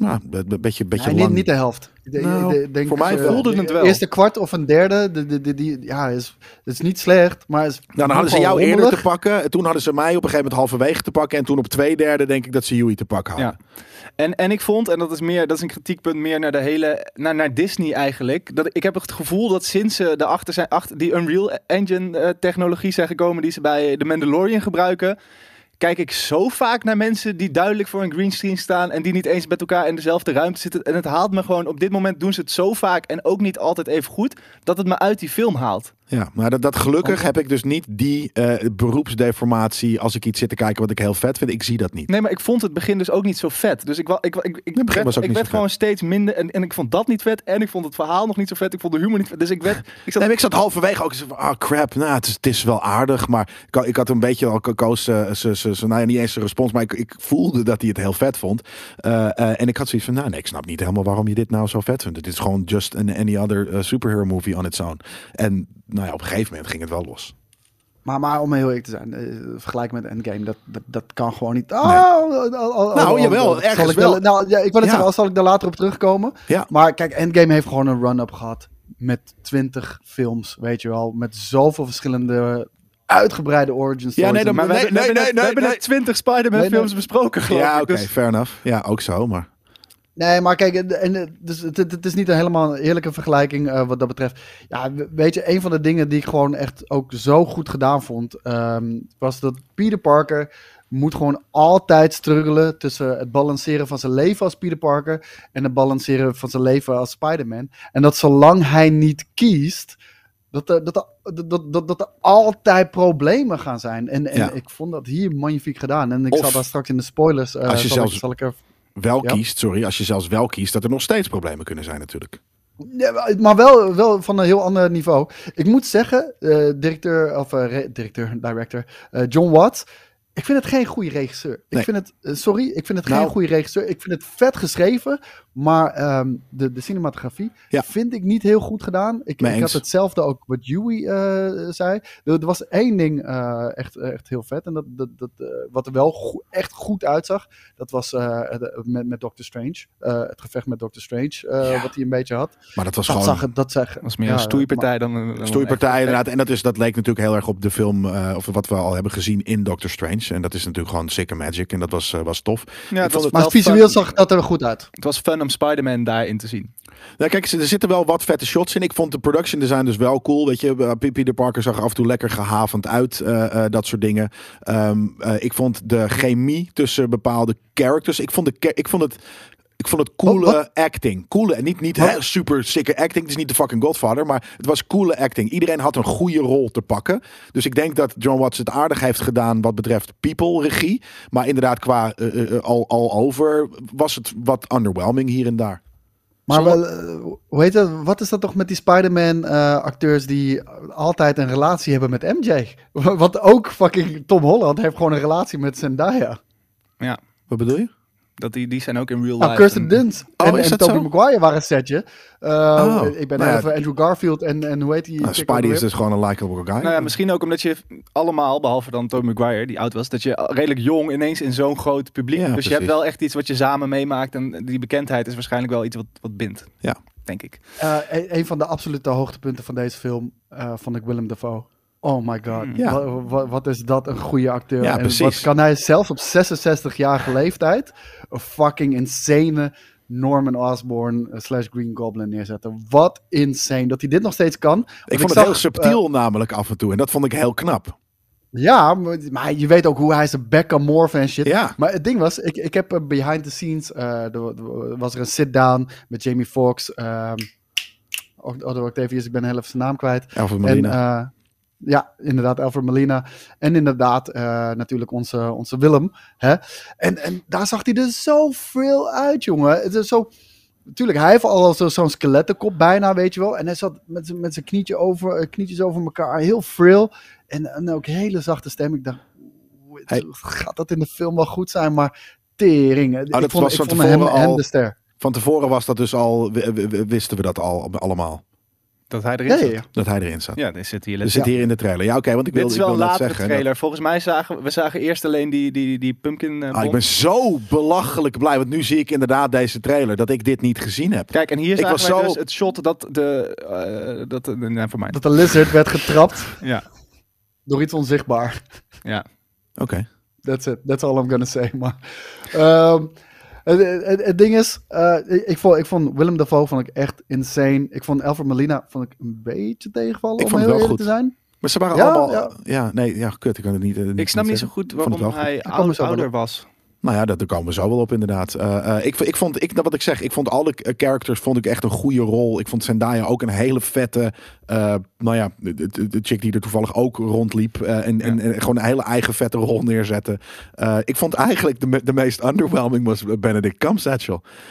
[0.02, 1.26] nou, een een beetje, beetje Nee, lang.
[1.28, 1.90] niet, niet de helft.
[2.02, 3.84] Ik denk- Nou, denk, voor mij voelde de het wel.
[3.84, 7.66] eerste kwart of een derde, de, de, de, die, ja, is, is niet slecht, maar
[7.66, 9.50] is Nou, dan hadden ze jou eerder te pakken.
[9.50, 11.38] Toen hadden ze mij op een gegeven moment halverwege te pakken.
[11.38, 13.56] En toen op twee derde denk ik dat ze Yui te pakken hadden.
[13.60, 13.84] Ja.
[14.16, 16.60] En, en ik vond, en dat is meer, dat is een kritiekpunt meer naar de
[16.60, 18.56] hele, naar, naar Disney eigenlijk.
[18.56, 22.18] Dat, ik heb het gevoel dat sinds ze de achter zijn, achter die Unreal Engine
[22.18, 25.18] eh, technologie zijn gekomen die ze bij The Mandalorian gebruiken.
[25.82, 29.26] Kijk ik zo vaak naar mensen die duidelijk voor een greenscreen staan en die niet
[29.26, 30.82] eens met elkaar in dezelfde ruimte zitten.
[30.82, 33.40] En het haalt me gewoon, op dit moment doen ze het zo vaak en ook
[33.40, 35.92] niet altijd even goed, dat het me uit die film haalt.
[36.12, 40.38] Ja, maar dat, dat gelukkig heb ik dus niet die eh, beroepsdeformatie als ik iets
[40.38, 41.50] zit te kijken wat ik heel vet vind.
[41.50, 42.08] Ik zie dat niet.
[42.08, 43.86] Nee, maar ik vond het begin dus ook niet zo vet.
[43.86, 46.34] Dus ik, ik, ik, ik, werd, ik werd gewoon steeds minder.
[46.34, 47.42] En, en ik vond dat niet vet.
[47.42, 48.74] En ik vond het verhaal nog niet zo vet.
[48.74, 49.38] Ik vond de humor niet vet.
[49.38, 49.78] Dus ik werd.
[50.04, 52.46] Ik zat, Nee, ik zat halverwege ook zo van, ah crap, nou, het is, het
[52.46, 53.28] is wel aardig.
[53.28, 56.06] Maar ik, had- ik had een beetje al Koos, eh, ze, ze, ze, nou ja,
[56.06, 58.60] niet eens een respons, maar ik, ik voelde dat hij het heel vet vond.
[58.96, 61.50] Eh, en ik had zoiets van, nou nee, ik snap niet helemaal waarom je dit
[61.50, 62.16] nou zo vet vindt.
[62.16, 65.00] Het is gewoon just an any other superhero movie on its own.
[65.32, 67.36] En nou ja, op een gegeven moment ging het wel los.
[68.02, 71.32] Maar, maar om heel eerlijk te zijn, eh, vergelijk met Endgame, dat, dat, dat kan
[71.32, 71.72] gewoon niet.
[71.72, 74.16] Oh, al- al- al- Nou, jawel, zal ergens ik wel.
[74.18, 74.88] Nou, ja, ik wil het Ja.
[74.88, 76.32] zeggen, al zal ik daar later op terugkomen.
[76.46, 76.66] Ja.
[76.68, 81.36] Maar kijk, Endgame heeft gewoon een run-up gehad met 20 films, weet je wel, met
[81.36, 82.68] zoveel verschillende
[83.06, 84.32] uitgebreide origin stories.
[84.32, 85.72] nee, dan- maar we nee, hebben, we nee, hebben nee, net- we hebben nee.
[85.72, 86.78] net 20 Spider-Man Nee, nee.
[86.78, 87.82] films besproken, geloof Ja, ik.
[87.82, 88.50] oké, Dus- fair enough.
[88.62, 89.48] Ja, ook zo, maar...
[90.14, 93.98] Nee, maar kijk, en, dus het, het, is niet een helemaal eerlijke vergelijking eh, wat
[93.98, 94.40] dat betreft.
[94.68, 97.68] Ja, we- weet je, een van de dingen die ik gewoon echt ook zo goed
[97.68, 100.54] gedaan vond, ehm, was dat Peter Parker
[100.88, 105.74] moet gewoon altijd struggelen tussen het balanceren van zijn leven als Peter Parker en het
[105.74, 107.68] balanceren van zijn leven als Spider-Man.
[107.92, 109.96] En dat zolang hij niet kiest,
[110.50, 114.08] dat er, dat, er, dat, dat, dat er altijd problemen gaan zijn.
[114.08, 114.50] En, en Ja.
[114.50, 116.12] ik vond dat hier magnifiek gedaan.
[116.12, 118.18] En ik Of- zal daar straks in de spoilers, eh, Als je zal, zelfs- ik,
[118.20, 118.54] zal ik er
[118.92, 119.32] Wel Ja.
[119.34, 122.40] kiest, sorry, als je zelfs wel kiest, dat er nog steeds problemen kunnen zijn natuurlijk.
[122.96, 125.28] Ja, maar wel, wel van een heel ander niveau.
[125.54, 129.84] Ik moet zeggen, eh, directeur, of eh, re- directeur, director, eh, John Watts.
[130.34, 131.64] Ik vind het geen goede regisseur.
[131.68, 131.80] Nee.
[131.80, 133.20] Ik vind het, sorry, ik vind het Nou.
[133.22, 133.88] geen goede regisseur.
[133.88, 135.20] Ik vind het vet geschreven,
[135.52, 137.82] maar ehm, de, de cinematografie Ja.
[137.82, 139.20] vind ik niet heel goed gedaan.
[139.24, 142.00] Ik, ik had hetzelfde ook wat Yui eh, zei.
[142.24, 145.46] Er, er was één ding eh, echt, echt heel vet en dat, dat, dat, eh,
[145.70, 147.46] wat er wel echt goed uitzag,
[147.76, 148.40] dat was eh,
[148.82, 149.84] met, met Doctor Strange.
[149.98, 151.82] Eh, het gevecht met Doctor Strange, eh, Ja.
[151.82, 152.56] wat hij een beetje had.
[152.74, 153.30] Maar dat was Dat gewoon...
[153.34, 155.34] zag het, dat zag Dat was meer ja, een stoeipartij dan een...
[155.34, 156.26] dan Stoeipartij echt- inderdaad.
[156.28, 158.74] En dat, is, dat leek natuurlijk heel erg op de film, eh, of wat we
[158.74, 160.26] al hebben gezien in Doctor Strange.
[160.28, 161.72] En dat is natuurlijk gewoon sick magic.
[161.72, 162.64] En dat was, eh, was tof.
[162.90, 163.88] Ja, het was, Maar visueel fun.
[163.88, 164.88] zag dat er goed uit.
[164.90, 166.74] Het was fun om Spider-Man daarin te zien.
[167.18, 168.82] Nou, kijk, er zitten wel wat vette shots in.
[168.82, 170.46] Ik vond de production design dus wel cool.
[170.46, 173.20] Weet je, eh, Peter Parker zag af en toe lekker gehavend uit.
[173.20, 174.30] eh, eh, dat soort dingen.
[174.60, 178.20] Ehm, eh, ik vond de chemie tussen bepaalde characters.
[178.20, 179.16] Ik vond, de, ik vond het.
[179.82, 180.70] Ik vond het coole Oh, wat?
[180.74, 181.28] acting.
[181.28, 182.10] Coole, en niet, niet Wat?
[182.10, 183.20] hè, super sikke acting.
[183.20, 184.26] Het is niet de fucking Godfather.
[184.26, 185.50] Maar het was coole acting.
[185.50, 187.20] Iedereen had een goede rol te pakken.
[187.50, 191.02] Dus ik denk dat John Watts het aardig heeft gedaan wat betreft people-regie.
[191.30, 195.82] Maar inderdaad, qua eh, eh, al, al over was het wat underwhelming hier en daar.
[196.44, 197.16] Maar wel, eh,
[197.48, 197.88] hoe heet het?
[198.04, 202.66] Wat is dat toch met die Spider-Man-acteurs die altijd een relatie hebben met MJ?
[203.22, 206.38] Want ook fucking Tom Holland heeft gewoon een relatie met Zendaya.
[206.98, 207.18] Ja,
[207.48, 207.88] Wat bedoel je?
[208.34, 209.62] Dat die, die zijn ook in real Nou, life.
[209.62, 211.00] Kirsten En- Dunst Oh, en, is en Tobey?
[211.00, 212.04] Maguire waren een setje.
[212.40, 213.56] Uh, Oh, ik ben nou ja.
[213.56, 215.20] even Andrew Garfield en, en hoe heet die?
[215.20, 216.82] Nou, Spidey is dus gewoon een likable guy.
[216.82, 217.76] Nou ja, misschien ook omdat je
[218.12, 221.78] allemaal, behalve dan Tobey Maguire, die oud was, dat je redelijk jong ineens in zo'n
[221.78, 222.38] groot publiek.
[222.38, 222.70] Ja, dus precies.
[222.70, 224.34] je hebt wel echt iets wat je samen meemaakt.
[224.34, 226.64] En die bekendheid is waarschijnlijk wel iets wat, wat bindt.
[226.78, 226.96] Ja.
[227.24, 227.60] Denk ik.
[227.78, 231.64] Eh, een, een van de absolute hoogtepunten van deze film eh, vond ik Willem Dafoe.
[232.04, 232.66] Oh my god.
[232.74, 233.04] Ja.
[233.46, 234.82] Wat, is dat een goede acteur.
[234.82, 235.20] Ja, en precies.
[235.20, 237.92] wat kan hij zelfs op 66-jarige leeftijd
[238.30, 239.74] een fucking insane
[240.06, 242.84] Norman Osborn eh, slash Green Goblin neerzetten.
[242.88, 244.88] Wat insane dat hij dit nog steeds kan.
[245.04, 246.90] Ik vond het heel subtiel namelijk af en toe.
[246.90, 247.86] En dat vond ik heel knap.
[247.86, 248.94] eh, ja,
[249.30, 251.46] maar, je weet ook hoe hij zijn bek kan morfen en shit.
[251.46, 251.74] Ja.
[251.76, 254.26] Maar het ding was, ik, ik heb eh, behind the scenes, eh,
[254.98, 256.94] was er een sit-down met Jamie Foxx.
[256.94, 257.34] ehm
[258.36, 260.26] oh, oh, dat Octavius, ik ben heel even zijn naam kwijt.
[260.34, 261.32] Alfred En, Molina.
[261.84, 263.24] Ja, inderdaad, Alfred Molina.
[263.58, 266.12] En inderdaad, eh, natuurlijk onze, onze Willem.
[266.36, 266.54] Hè?
[266.96, 269.80] En, en daar zag hij er zo veel uit, jongen.
[269.82, 270.28] Het is zo...
[270.94, 273.58] Tuurlijk, hij heeft al zo- zo'n skelettenkop bijna, weet je wel.
[273.58, 277.12] En hij zat met zijn met zijn knietje over, eh, knietjes over elkaar, heel frail.
[277.46, 278.94] En, en ook hele zachte stem.
[278.94, 279.18] Ik dacht,
[280.30, 281.94] gaat dat in de film wel goed zijn?
[281.94, 283.20] Maar tering.
[283.20, 284.98] ik Oh, dat vond, was ik van vond hem, tevoren hem al- de ster.
[285.18, 286.52] Van tevoren was dat dus al,
[287.06, 288.44] wisten we dat al allemaal.
[289.12, 289.66] Dat hij erin Ja, zit.
[289.68, 289.82] ja, ja.
[289.90, 290.56] Dat hij erin zat.
[290.56, 292.04] Ja, dit zit hier zit hier in de trailer.
[292.06, 293.44] Ja, oké, want ik Dit wil, is ik wel wil een zeggen.
[293.44, 293.76] trailer.
[293.76, 296.62] Volgens mij zagen we zagen eerst alleen die, die, die pumpkin.
[296.62, 300.30] eh, Ah, ik ben zo belachelijk blij, want nu zie ik inderdaad deze trailer dat
[300.30, 301.30] ik dit niet gezien heb.
[301.30, 303.54] Kijk, en hier Ik zagen was zo- dus het shot dat de...
[304.18, 305.10] eh dat, uh, nee, voor mij.
[305.10, 306.82] Dat de lizard werd getrapt Ja,
[307.64, 308.62] door iets onzichtbaar.
[309.02, 309.24] ja.
[309.74, 310.06] Oké.
[310.40, 310.78] That's it.
[310.86, 311.70] That's all I'm gonna say.
[311.78, 311.96] Maar,
[312.52, 313.04] ehm,
[313.64, 316.94] het, het, het ding is, eh, ik, ik, vond, ik vond Willem Dafoe vond ik
[316.94, 317.86] echt insane.
[317.90, 320.98] Ik vond Alfred Molina vond ik een beetje tegenvallen, Ik om vond heel wel eerlijk
[320.98, 321.06] goed.
[321.06, 321.36] te zijn.
[321.60, 322.30] Maar ze waren Ja, allemaal...
[322.32, 322.50] ja.
[322.62, 322.90] Ja.
[322.92, 323.56] nee, ja, kut.
[323.58, 326.66] Ik kan het niet, eh, Ik snap niet zo goed waarom hij ouder was.
[327.02, 328.54] Nou ja, dat, daar komen we zo wel op inderdaad.
[328.54, 331.40] Eh, eh, ik, ik vond, ik, nou, wat ik zeg, ik vond alle k- characters
[331.40, 332.60] vond ik echt een goede rol.
[332.60, 334.32] Ik vond Zendaya ook een hele vette,
[334.66, 337.80] eh, nou ja, de, de, de chick die er toevallig ook rondliep.
[337.80, 340.38] eh, en, en, en gewoon een hele eigen vette rol neerzetten.
[340.74, 344.26] Eh, ik vond eigenlijk de, de meest underwhelming was Benedict Cumberbatch.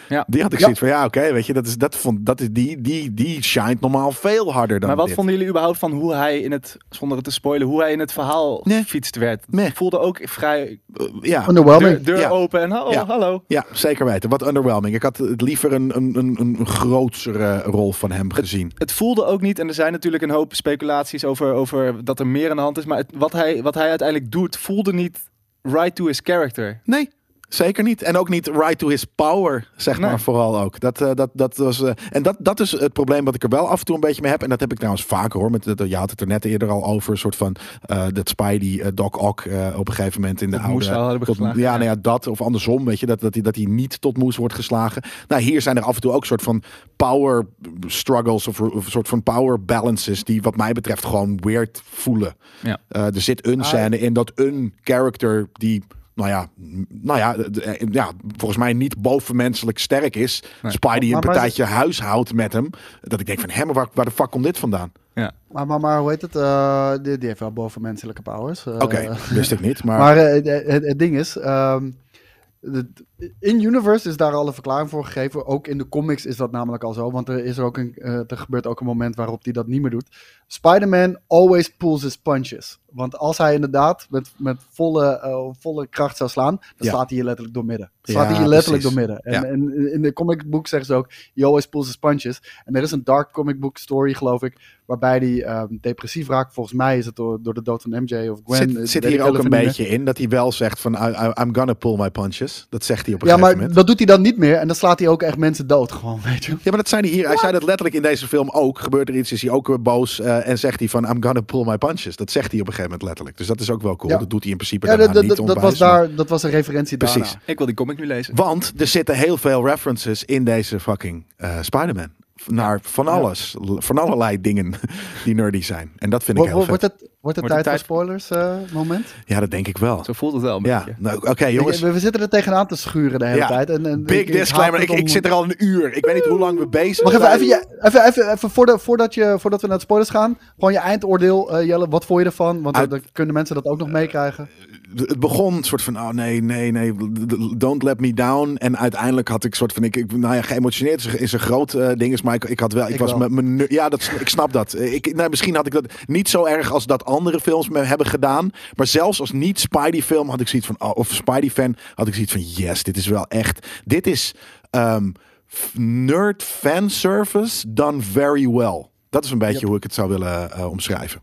[0.09, 0.23] Ja.
[0.27, 0.63] Die had ik Ja.
[0.63, 3.43] zoiets van, ja oké, weet je, dat is, dat vond, dat is die, die, die
[3.43, 5.15] shined normaal veel harder dan Maar wat dit.
[5.15, 7.99] vonden jullie überhaupt van hoe hij in het, zonder het te spoilen, hoe hij in
[7.99, 8.83] het verhaal Nee.
[8.83, 9.43] fietst werd?
[9.49, 9.65] Nee.
[9.65, 11.47] Het voelde ook vrij Eh, ja.
[11.47, 12.05] Underwhelming.
[12.21, 12.29] Ja.
[12.29, 13.05] open en oh, Ja.
[13.05, 13.43] hallo.
[13.47, 14.29] Ja, zeker weten.
[14.29, 14.95] Wat underwhelming.
[14.95, 18.71] Ik had het liever een, een, een, een grotere rol van hem gezien.
[18.77, 22.27] Het voelde ook niet, en er zijn natuurlijk een hoop speculaties over, over dat er
[22.27, 25.19] meer aan de hand is, maar het, wat, hij, wat hij uiteindelijk doet, voelde niet
[25.61, 26.81] right to his character.
[26.83, 27.09] Nee,
[27.55, 28.01] zeker niet.
[28.01, 30.09] En ook niet right to his power, zeg Nee.
[30.09, 30.79] maar vooral ook.
[30.79, 33.49] Dat, eh, dat, dat was, eh, en dat, dat is het probleem wat ik er
[33.49, 34.43] wel af en toe een beetje mee heb.
[34.43, 35.51] En dat heb ik trouwens vaker hoor.
[35.51, 37.11] Met, je had het er net eerder al over.
[37.11, 39.43] Een soort van eh, dat Spidey, Doc Ock
[39.75, 40.85] op een gegeven moment in de oude...
[40.85, 41.77] hebben tot- geslagen, ja, ja.
[41.77, 42.27] nou ja, dat.
[42.27, 43.05] Of andersom, weet je.
[43.05, 45.01] Dat, dat, hij, dat hij niet tot moes wordt geslagen.
[45.27, 46.63] Nou, hier zijn er af en toe ook soort van
[46.95, 47.45] power
[47.87, 48.47] struggles.
[48.47, 50.23] Of, of een soort van power balances.
[50.23, 52.35] Die wat mij betreft gewoon weird voelen.
[52.61, 52.77] Ja.
[52.89, 55.83] Er zit een Ah, scène in dat een character die,
[56.21, 56.47] nou ja,
[56.89, 60.43] nou ja, eh, ja volgens mij niet bovenmenselijk sterk is.
[60.61, 60.71] Nee.
[60.71, 62.69] Spidey een Maar- maar- partijtje huishoudt met hem.
[63.01, 64.91] Dat ik denk van, hem, waar, waar de fuck komt dit vandaan?
[65.13, 65.31] Ja.
[65.51, 66.35] Maar, maar, maar hoe heet het?
[66.35, 68.65] eh, die, die heeft wel bovenmenselijke powers.
[68.65, 68.75] eh.
[68.79, 69.83] Oké, wist ik niet.
[69.83, 71.91] Maar, Maar het, het, het ding is, ehm,
[72.61, 73.03] het-
[73.39, 75.45] in Universe is daar al een verklaring voor gegeven.
[75.45, 77.11] Ook in de comics is dat namelijk al zo.
[77.11, 79.67] Want er, is er, ook een, eh, er gebeurt ook een moment waarop hij dat
[79.67, 80.09] niet meer doet.
[80.47, 82.79] Spider-Man always pulls his punches.
[82.91, 86.89] Want als hij inderdaad met, met volle, eh, volle kracht zou slaan, dan Ja.
[86.89, 87.91] slaat hij je letterlijk door midden.
[88.01, 89.19] Slaat Ja, hij je letterlijk door midden.
[89.19, 89.43] En, Ja.
[89.43, 92.41] en in de comic book zeggen ze ook, he always pulls his punches.
[92.65, 96.53] En er is een dark comic book story, geloof ik, waarbij hij ehm, depressief raakt.
[96.53, 98.57] Volgens mij is het door, door de dood van MJ of Gwen.
[98.69, 101.41] zit, eh, zit hier ook een beetje in dat hij wel zegt van, I, I-
[101.41, 102.67] I'm gonna pull my punches.
[102.69, 104.55] Dat zegt hij op een Ja, gegeven maar dat doet hij dan niet meer.
[104.55, 106.51] En dan slaat hij ook echt mensen dood, gewoon, weet je.
[106.51, 107.27] Ja, maar dat zei hij hier.
[107.27, 108.79] Hij zei dat letterlijk in deze film ook.
[108.79, 110.19] Gebeurt er iets, is hij ook weer boos.
[110.19, 112.15] eh, en zegt hij van, I'm gonna pull my punches.
[112.15, 113.37] Dat zegt hij op een gegeven moment letterlijk.
[113.37, 114.11] Dus dat is ook wel cool.
[114.11, 114.17] Ja.
[114.19, 116.49] Dat doet hij in principe Ja, daarna dat, niet dat, was daar, dat was een
[116.51, 117.23] referentie Precies.
[117.23, 117.39] daarna.
[117.45, 118.35] Ik wil die comic nu lezen.
[118.35, 122.07] Want er zitten heel veel references in deze fucking eh Spider-Man.
[122.47, 123.55] Naar van alles.
[123.61, 124.73] Van allerlei dingen
[125.25, 125.91] die nerdy zijn.
[125.97, 126.65] En dat vind ik Wo- heel.
[126.67, 129.05] Wordt het, wordt het Wordt tijd voor spoilers eh, moment?
[129.25, 130.03] Ja, dat denk ik wel.
[130.03, 130.95] Zo voelt het wel een Ja, beetje.
[131.01, 131.79] nou, oké jongens.
[131.79, 133.69] We, we zitten er tegenaan te schuren de hele Ja, tijd.
[133.69, 134.81] En, en Big ik- disclaimer.
[134.81, 135.93] Ik, ik zit er al een uur.
[135.95, 137.39] Ik weet niet hoe lang we bezig Wacht even, zijn.
[137.41, 140.37] even, ja, even, even, even voordat, voordat, je, voordat we naar de spoilers gaan.
[140.55, 141.87] Gewoon je eindoordeel, eh, Jelle.
[141.89, 142.61] Wat vond je ervan?
[142.61, 144.49] Want Uit- dan kunnen mensen dat ook nog meekrijgen.
[144.95, 146.93] het begon een soort van, oh nee, nee, nee,
[147.57, 148.55] don't let me down.
[148.55, 151.73] En uiteindelijk had ik soort van, ik, ik nou ja, geëmotioneerd is, is een groot
[151.73, 154.11] eh, ding, is, maar ik, ik had wel, ik, Ik was met mijn, ja, dat,
[154.19, 154.75] ik snap dat.
[154.79, 158.07] Ik, nou, misschien had ik dat niet zo erg als dat andere films me hebben
[158.07, 161.75] gedaan, maar zelfs als niet Spidey film had ik zoiets van, oh, of Spidey fan,
[161.95, 164.33] had ik zoiets van, yes, dit is wel echt, dit is
[164.69, 165.11] ehm,
[165.53, 168.85] f- nerd fanservice done very well.
[169.09, 169.67] Dat is een beetje Yep.
[169.67, 171.21] hoe ik het zou willen eh, omschrijven.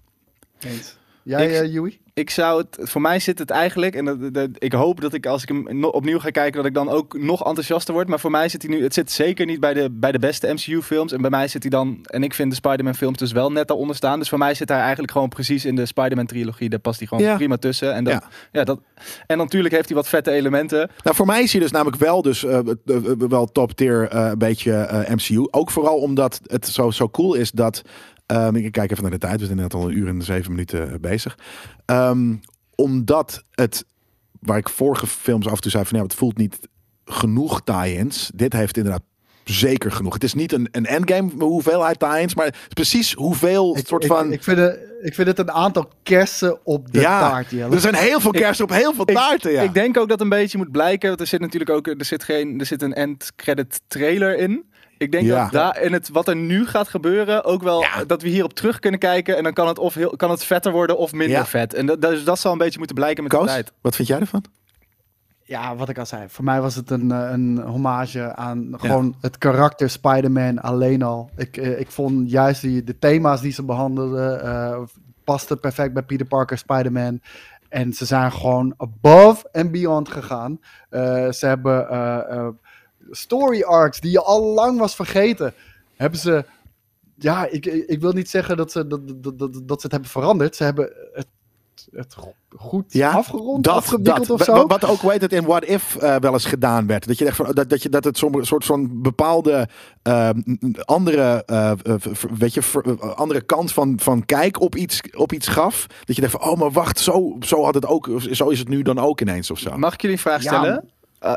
[0.58, 0.96] Eens.
[1.22, 1.98] Jij, Ik- eh Joey?
[2.18, 5.26] Ik zou het, voor mij zit het eigenlijk, en dat, dat- ik hoop dat ik
[5.26, 8.08] als ik hem no- opnieuw ga kijken, dat ik dan ook nog enthousiaster word.
[8.08, 10.52] Maar voor mij zit hij nu, het zit zeker niet bij de, bij de beste
[10.52, 11.12] MCU-films.
[11.12, 13.96] En bij mij zit hij dan, en ik vind de Spider-Man-films dus wel net daaronder
[13.96, 14.18] staan.
[14.18, 16.68] Dus voor mij zit hij eigenlijk gewoon precies in de Spider-Man-trilogie.
[16.68, 17.36] Daar past hij gewoon Ja.
[17.36, 17.94] prima tussen.
[17.94, 18.22] En, dat, Ja.
[18.52, 18.64] ja.
[18.64, 18.80] dat,
[19.26, 20.90] en natuurlijk heeft hij wat vette elementen.
[21.04, 22.64] Nou, voor mij is hij dus namelijk wel, dus, eh, eh,
[23.28, 25.46] wel top tier eh, een beetje MCU.
[25.50, 27.82] Ook vooral omdat het zo, zo cool is dat...
[28.28, 30.50] ehm, ik kijk even naar de tijd, we zijn net al een uur en zeven
[30.50, 31.38] minuten eh, bezig.
[31.84, 32.34] Ehm,
[32.74, 33.84] omdat het,
[34.40, 36.58] waar ik vorige films af en toe zei van ja, het voelt niet
[37.04, 38.30] genoeg tie-ins.
[38.34, 39.02] Dit heeft inderdaad
[39.44, 40.14] zeker genoeg.
[40.14, 44.32] Het is niet een, een endgame hoeveelheid tie-ins, maar precies hoeveel Ik, soort ik- van...
[44.32, 47.50] ik, vind het, ik vind het een aantal kersen op de ja, taart.
[47.50, 47.74] Jelle.
[47.74, 49.62] er zijn heel veel kerst op heel veel taarten, ja.
[49.62, 51.08] Ik denk ook dat een beetje moet blijken.
[51.08, 54.64] Want er zit natuurlijk ook er zit geen, er zit een end credit trailer in.
[54.98, 55.42] Ik denk Ja.
[55.42, 58.04] dat daar in het wat er nu gaat gebeuren ook wel Ja.
[58.04, 60.72] dat we hierop terug kunnen kijken en dan kan het of heel, kan het vetter
[60.72, 61.46] worden of minder Ja.
[61.46, 61.74] vet.
[61.74, 63.72] En dat, dus dat zal een beetje moeten blijken met de tijd.
[63.80, 64.44] wat vind jij ervan?
[65.42, 66.24] Ja, wat ik al zei.
[66.28, 71.30] Voor mij was het een, eh, een hommage aan gewoon het karakter Spider-Man alleen al.
[71.36, 74.78] Ik, eh, ik vond juist die, de thema's die ze behandelden eh
[75.24, 77.20] pasten perfect bij Peter Parker, Spider-Man.
[77.68, 80.60] En ze zijn gewoon above and beyond gegaan.
[80.90, 82.46] Eh, ze hebben eh, eh,
[83.10, 85.54] story arcs die je al lang was vergeten.
[85.96, 86.44] Hebben ze...
[87.20, 90.10] Ja, ik, ik wil niet zeggen dat ze, dat, dat, dat, dat ze het hebben
[90.10, 90.56] veranderd.
[90.56, 91.26] Ze hebben het,
[91.90, 92.16] het
[92.56, 94.30] goed Ja, afgerond, dat, afgewikkeld dat.
[94.40, 94.52] of zo.
[94.52, 97.06] Wa- Wat ook, heet het, in What If eh, wel eens gedaan werd.
[97.06, 99.68] Dat je echt van, dat, dat, je, dat het zo'n soort van bepaalde
[100.02, 100.30] eh,
[100.84, 101.72] andere, eh,
[102.38, 102.62] weet je,
[103.00, 105.86] eh, andere kant van, van kijk op iets, op iets gaf.
[106.04, 108.68] Dat je dacht van, oh, maar wacht, zo, zo had het ook, zo is het
[108.68, 109.76] nu dan ook ineens of zo.
[109.78, 110.88] Mag ik jullie een vraag Ja, stellen?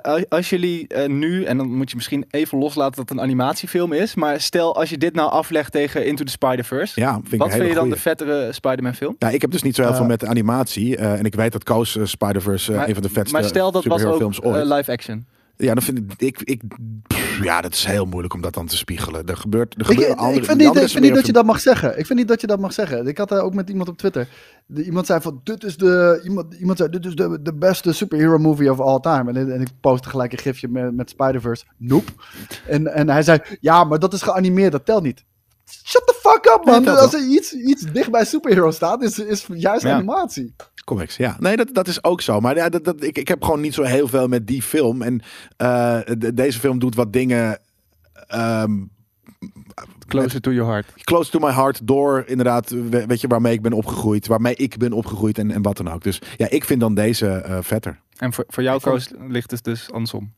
[0.05, 3.23] Uh, als jullie eh, nu, en dan moet je misschien even loslaten dat het een
[3.23, 7.33] animatiefilm is, maar stel als je dit nou aflegt tegen Into the Spider-Verse, Ja, vind
[7.33, 7.93] ik wat vind je dan goeie.
[7.93, 9.15] de vettere Spider-Man film?
[9.19, 10.97] Ja, ik heb dus niet zo heel Eh, veel met de animatie.
[10.97, 13.71] eh, en ik weet dat Koos eh, Spider-Verse eh, een van de vetste maar stel
[13.71, 14.55] dat was ook films ooit.
[14.69, 15.25] eh, live action.
[15.61, 16.61] Ja, dan vind ik, ik, ik
[17.07, 19.25] pff, ja, dat is heel moeilijk om dat dan te spiegelen.
[19.25, 21.45] Er gebeurt, er Ik, gebeuren ik andere, vind niet, ik vind niet dat je dat
[21.45, 21.99] mag zeggen.
[21.99, 23.07] Ik vind niet dat je dat mag zeggen.
[23.07, 24.27] Ik had er ook met iemand op Twitter.
[24.65, 27.93] De, iemand zei van, dit is de, iemand, iemand zei, dit is de, de beste
[27.93, 29.31] superhero movie of all time.
[29.31, 31.65] En, en ik postte gelijk een gifje met, met Spider-Verse.
[31.77, 32.11] Nope.
[32.67, 35.23] En, en hij zei, ja, maar dat is geanimeerd, dat telt niet.
[35.85, 36.83] Shut the fuck up, man.
[36.83, 39.93] Nee, Als er iets, iets dicht bij superhero staat, is, is juist Ja.
[39.93, 40.55] animatie.
[40.85, 41.35] Comics, ja.
[41.39, 42.39] Nee, dat, dat is ook zo.
[42.39, 45.01] Maar ja, dat, dat, ik, ik heb gewoon niet zo heel veel met die film.
[45.01, 45.21] En
[45.57, 47.59] eh, de- deze film doet wat dingen
[48.27, 48.79] ehm,
[50.07, 51.03] Closer to your heart.
[51.03, 54.27] close to my heart door inderdaad, we- weet je, waarmee ik ben opgegroeid.
[54.27, 56.03] Waarmee ik ben opgegroeid en, en wat dan ook.
[56.03, 57.99] Dus ja, ik vind dan deze eh, vetter.
[58.17, 60.33] En voor, voor jou, Koos, ligt het dus andersom.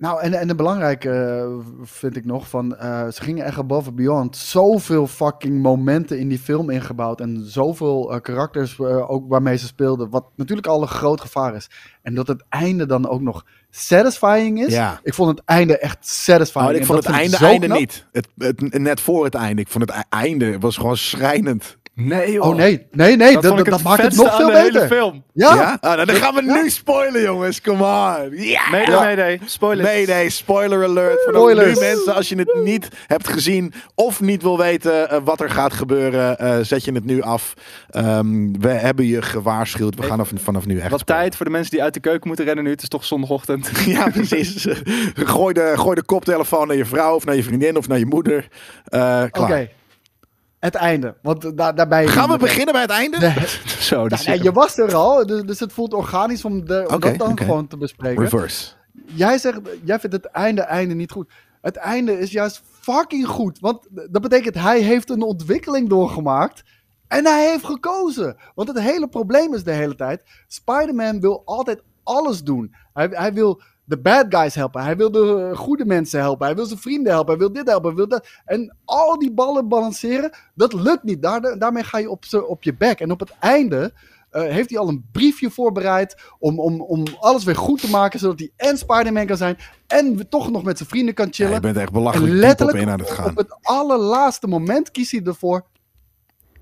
[0.00, 3.88] Nou, en, en de belangrijke eh, vind ik nog van, eh, ze gingen echt above
[3.88, 4.36] and beyond.
[4.36, 10.10] Zoveel fucking momenten in die film ingebouwd en zoveel eh, karakters ook waarmee ze speelden,
[10.10, 11.70] wat natuurlijk al een groot gevaar is.
[12.02, 14.72] En dat het einde dan ook nog satisfying is.
[14.72, 15.00] Ja.
[15.02, 16.68] Ik vond het einde echt satisfying.
[16.68, 17.78] Oh, ik vond het einde, einde knap.
[17.78, 18.06] niet.
[18.12, 19.62] Het, het, net voor het einde.
[19.62, 21.78] Ik vond het e- einde was gewoon schrijnend.
[22.06, 24.72] Nee, Oh nee, nee, nee, dat, dat, het maakt het nog veel aan de hele
[24.72, 24.88] beter.
[24.88, 25.24] film.
[25.32, 25.78] Ja, Ja?
[25.80, 27.60] Ah, dan gaan we nu spoilen, jongens.
[27.60, 28.36] Come on.
[28.36, 28.70] Ja.
[28.70, 29.40] Nee, nee, nee.
[29.44, 29.88] Spoilers.
[29.88, 31.28] Nee, nee, spoiler alert.
[31.32, 35.40] Voor nu mensen, als je het niet hebt gezien of niet wil weten eh, wat
[35.40, 37.54] er gaat gebeuren, eh, zet je het nu af.
[37.90, 39.94] Ehm, we hebben je gewaarschuwd.
[39.94, 41.24] We gaan vanaf, nu echt Wat spoilen.
[41.24, 42.70] tijd voor de mensen die uit de keuken moeten rennen nu.
[42.70, 43.70] Het is toch zondagochtend.
[43.86, 44.66] Ja, precies.
[45.14, 48.06] gooi, de, gooi de koptelefoon naar je vrouw of naar je vriendin of naar je
[48.06, 48.48] moeder.
[48.84, 49.50] Eh, klaar.
[49.50, 49.68] oké.
[50.60, 52.06] Het einde, want daar, daarbij...
[52.06, 53.18] Gaan we beginnen bij het einde?
[53.18, 53.46] Nee,
[53.90, 56.88] Zo, ja, dus nee, je was er al, dus, dus het voelt organisch om, de,
[56.88, 58.22] om dat dan gewoon te bespreken.
[58.22, 58.72] Reverse.
[59.04, 61.30] jij zegt, jij vindt het einde, einde niet goed.
[61.60, 63.58] Het einde is juist fucking goed.
[63.58, 66.62] Want dat betekent, hij heeft een ontwikkeling doorgemaakt.
[67.08, 68.36] En hij heeft gekozen.
[68.54, 72.74] Want het hele probleem is de hele tijd: Spider-Man wil altijd alles doen.
[72.92, 73.60] Hij, hij wil
[73.90, 74.82] de bad guys helpen.
[74.82, 76.46] Hij wil de eh, goede mensen helpen.
[76.46, 77.30] Hij wil zijn vrienden helpen.
[77.30, 77.86] Hij wil dit helpen.
[77.88, 78.26] Hij wil dat.
[78.44, 81.22] En al die ballen balanceren, dat lukt niet.
[81.22, 83.00] Daar, daarmee ga je op, op je bek.
[83.00, 83.92] En op het einde.
[84.30, 88.18] eh, heeft hij al een briefje voorbereid om, om, om alles weer goed te maken,
[88.18, 89.56] zodat hij en Spider-Man kan zijn
[89.86, 91.52] en we toch nog met zijn vrienden kan Ja, chillen.
[91.54, 93.30] je bent echt en belachelijk op letterlijk in aan het gaan.
[93.30, 95.64] op het allerlaatste moment kiest hij ervoor.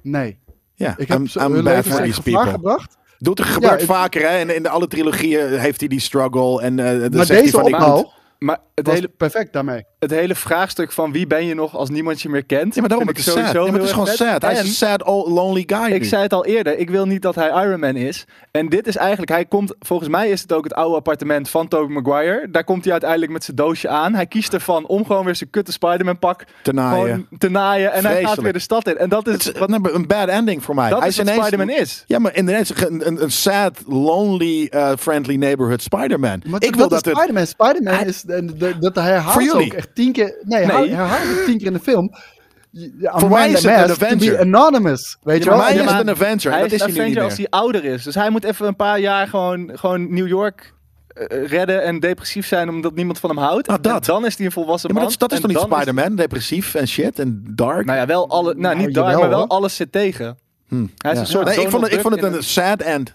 [0.03, 0.39] Nee,
[0.75, 2.51] Ja, ik heb I'm, I'm hun bad for these people.
[2.51, 2.97] gebracht.
[3.19, 4.37] Doet er gebeurt vaker, hè?
[4.39, 6.63] En in de alle trilogieën heeft hij die struggle.
[6.63, 9.09] En eh dan Maar zegt deze hij van, ik opbouw moet- Maar het was hele...
[9.09, 9.85] perfect daarmee.
[9.99, 12.75] Het hele vraagstuk van wie ben je nog als niemand je meer kent.
[12.75, 13.35] Ja, maar daarom het is sad.
[13.35, 14.43] sowieso Ja, maar het is gewoon sad.
[14.43, 16.07] Hij is een En- sad, old, lonely guy ik nu.
[16.07, 18.25] zei het al eerder, ik wil niet dat hij Iron Man is.
[18.51, 21.69] En dit is eigenlijk, hij komt, volgens mij is het ook het oude appartement van
[21.69, 22.51] Tobey Maguire.
[22.51, 24.15] Daar komt hij uiteindelijk met zijn doosje aan.
[24.15, 27.05] Hij kiest ervan om gewoon weer zijn kutte Spider-Man pak Te naaien.
[27.09, 27.93] gewoon te naaien.
[27.93, 28.97] En hij gaat weer de stad in.
[28.99, 30.91] En dat is, wat, een bad ending voor mij.
[30.91, 32.05] dat hij is wat Spider-Man is.
[32.07, 36.43] Ja, maar inderdaad, een, een, een sad, lonely, uh, friendly neighborhood Spider-Man.
[36.47, 36.99] Maar Ik wil dat.
[36.99, 37.47] Spider-Man.
[37.47, 38.23] Spider-Man is,
[38.81, 39.67] dat herhaalt ze jullie.
[39.67, 40.37] ook echt tien keer.
[40.43, 40.77] Nee, Nee.
[40.77, 42.11] hij herhaalt het tien keer in de film.
[42.71, 45.17] Ja, Voor mij is het een be anonymous.
[45.23, 45.61] Weet je Voor wel?
[45.63, 46.51] mij En is het een Avenger.
[46.53, 48.03] Hij is dat een is niet als hij ouder is.
[48.05, 50.75] Dus hij moet even een paar jaar gewoon, gewoon New York
[51.09, 53.67] eh, redden en depressief zijn omdat niemand van hem houdt.
[53.67, 53.93] Nou, dat.
[54.09, 55.13] En dan is hij een volwassen Ja, maar man.
[55.19, 56.17] dat, is- dat is toch niet Spider-Man?
[56.17, 57.85] Depressief en shit en dark?
[57.87, 59.49] Nou ja, wel alle, nou, Nou, niet dark, jawel, maar wel hoor.
[59.49, 60.39] alles zit tegen.
[60.69, 61.25] Hm, Hij is ja.
[61.25, 63.15] een soort Nee, ik, vond het, ik vond het een sad end.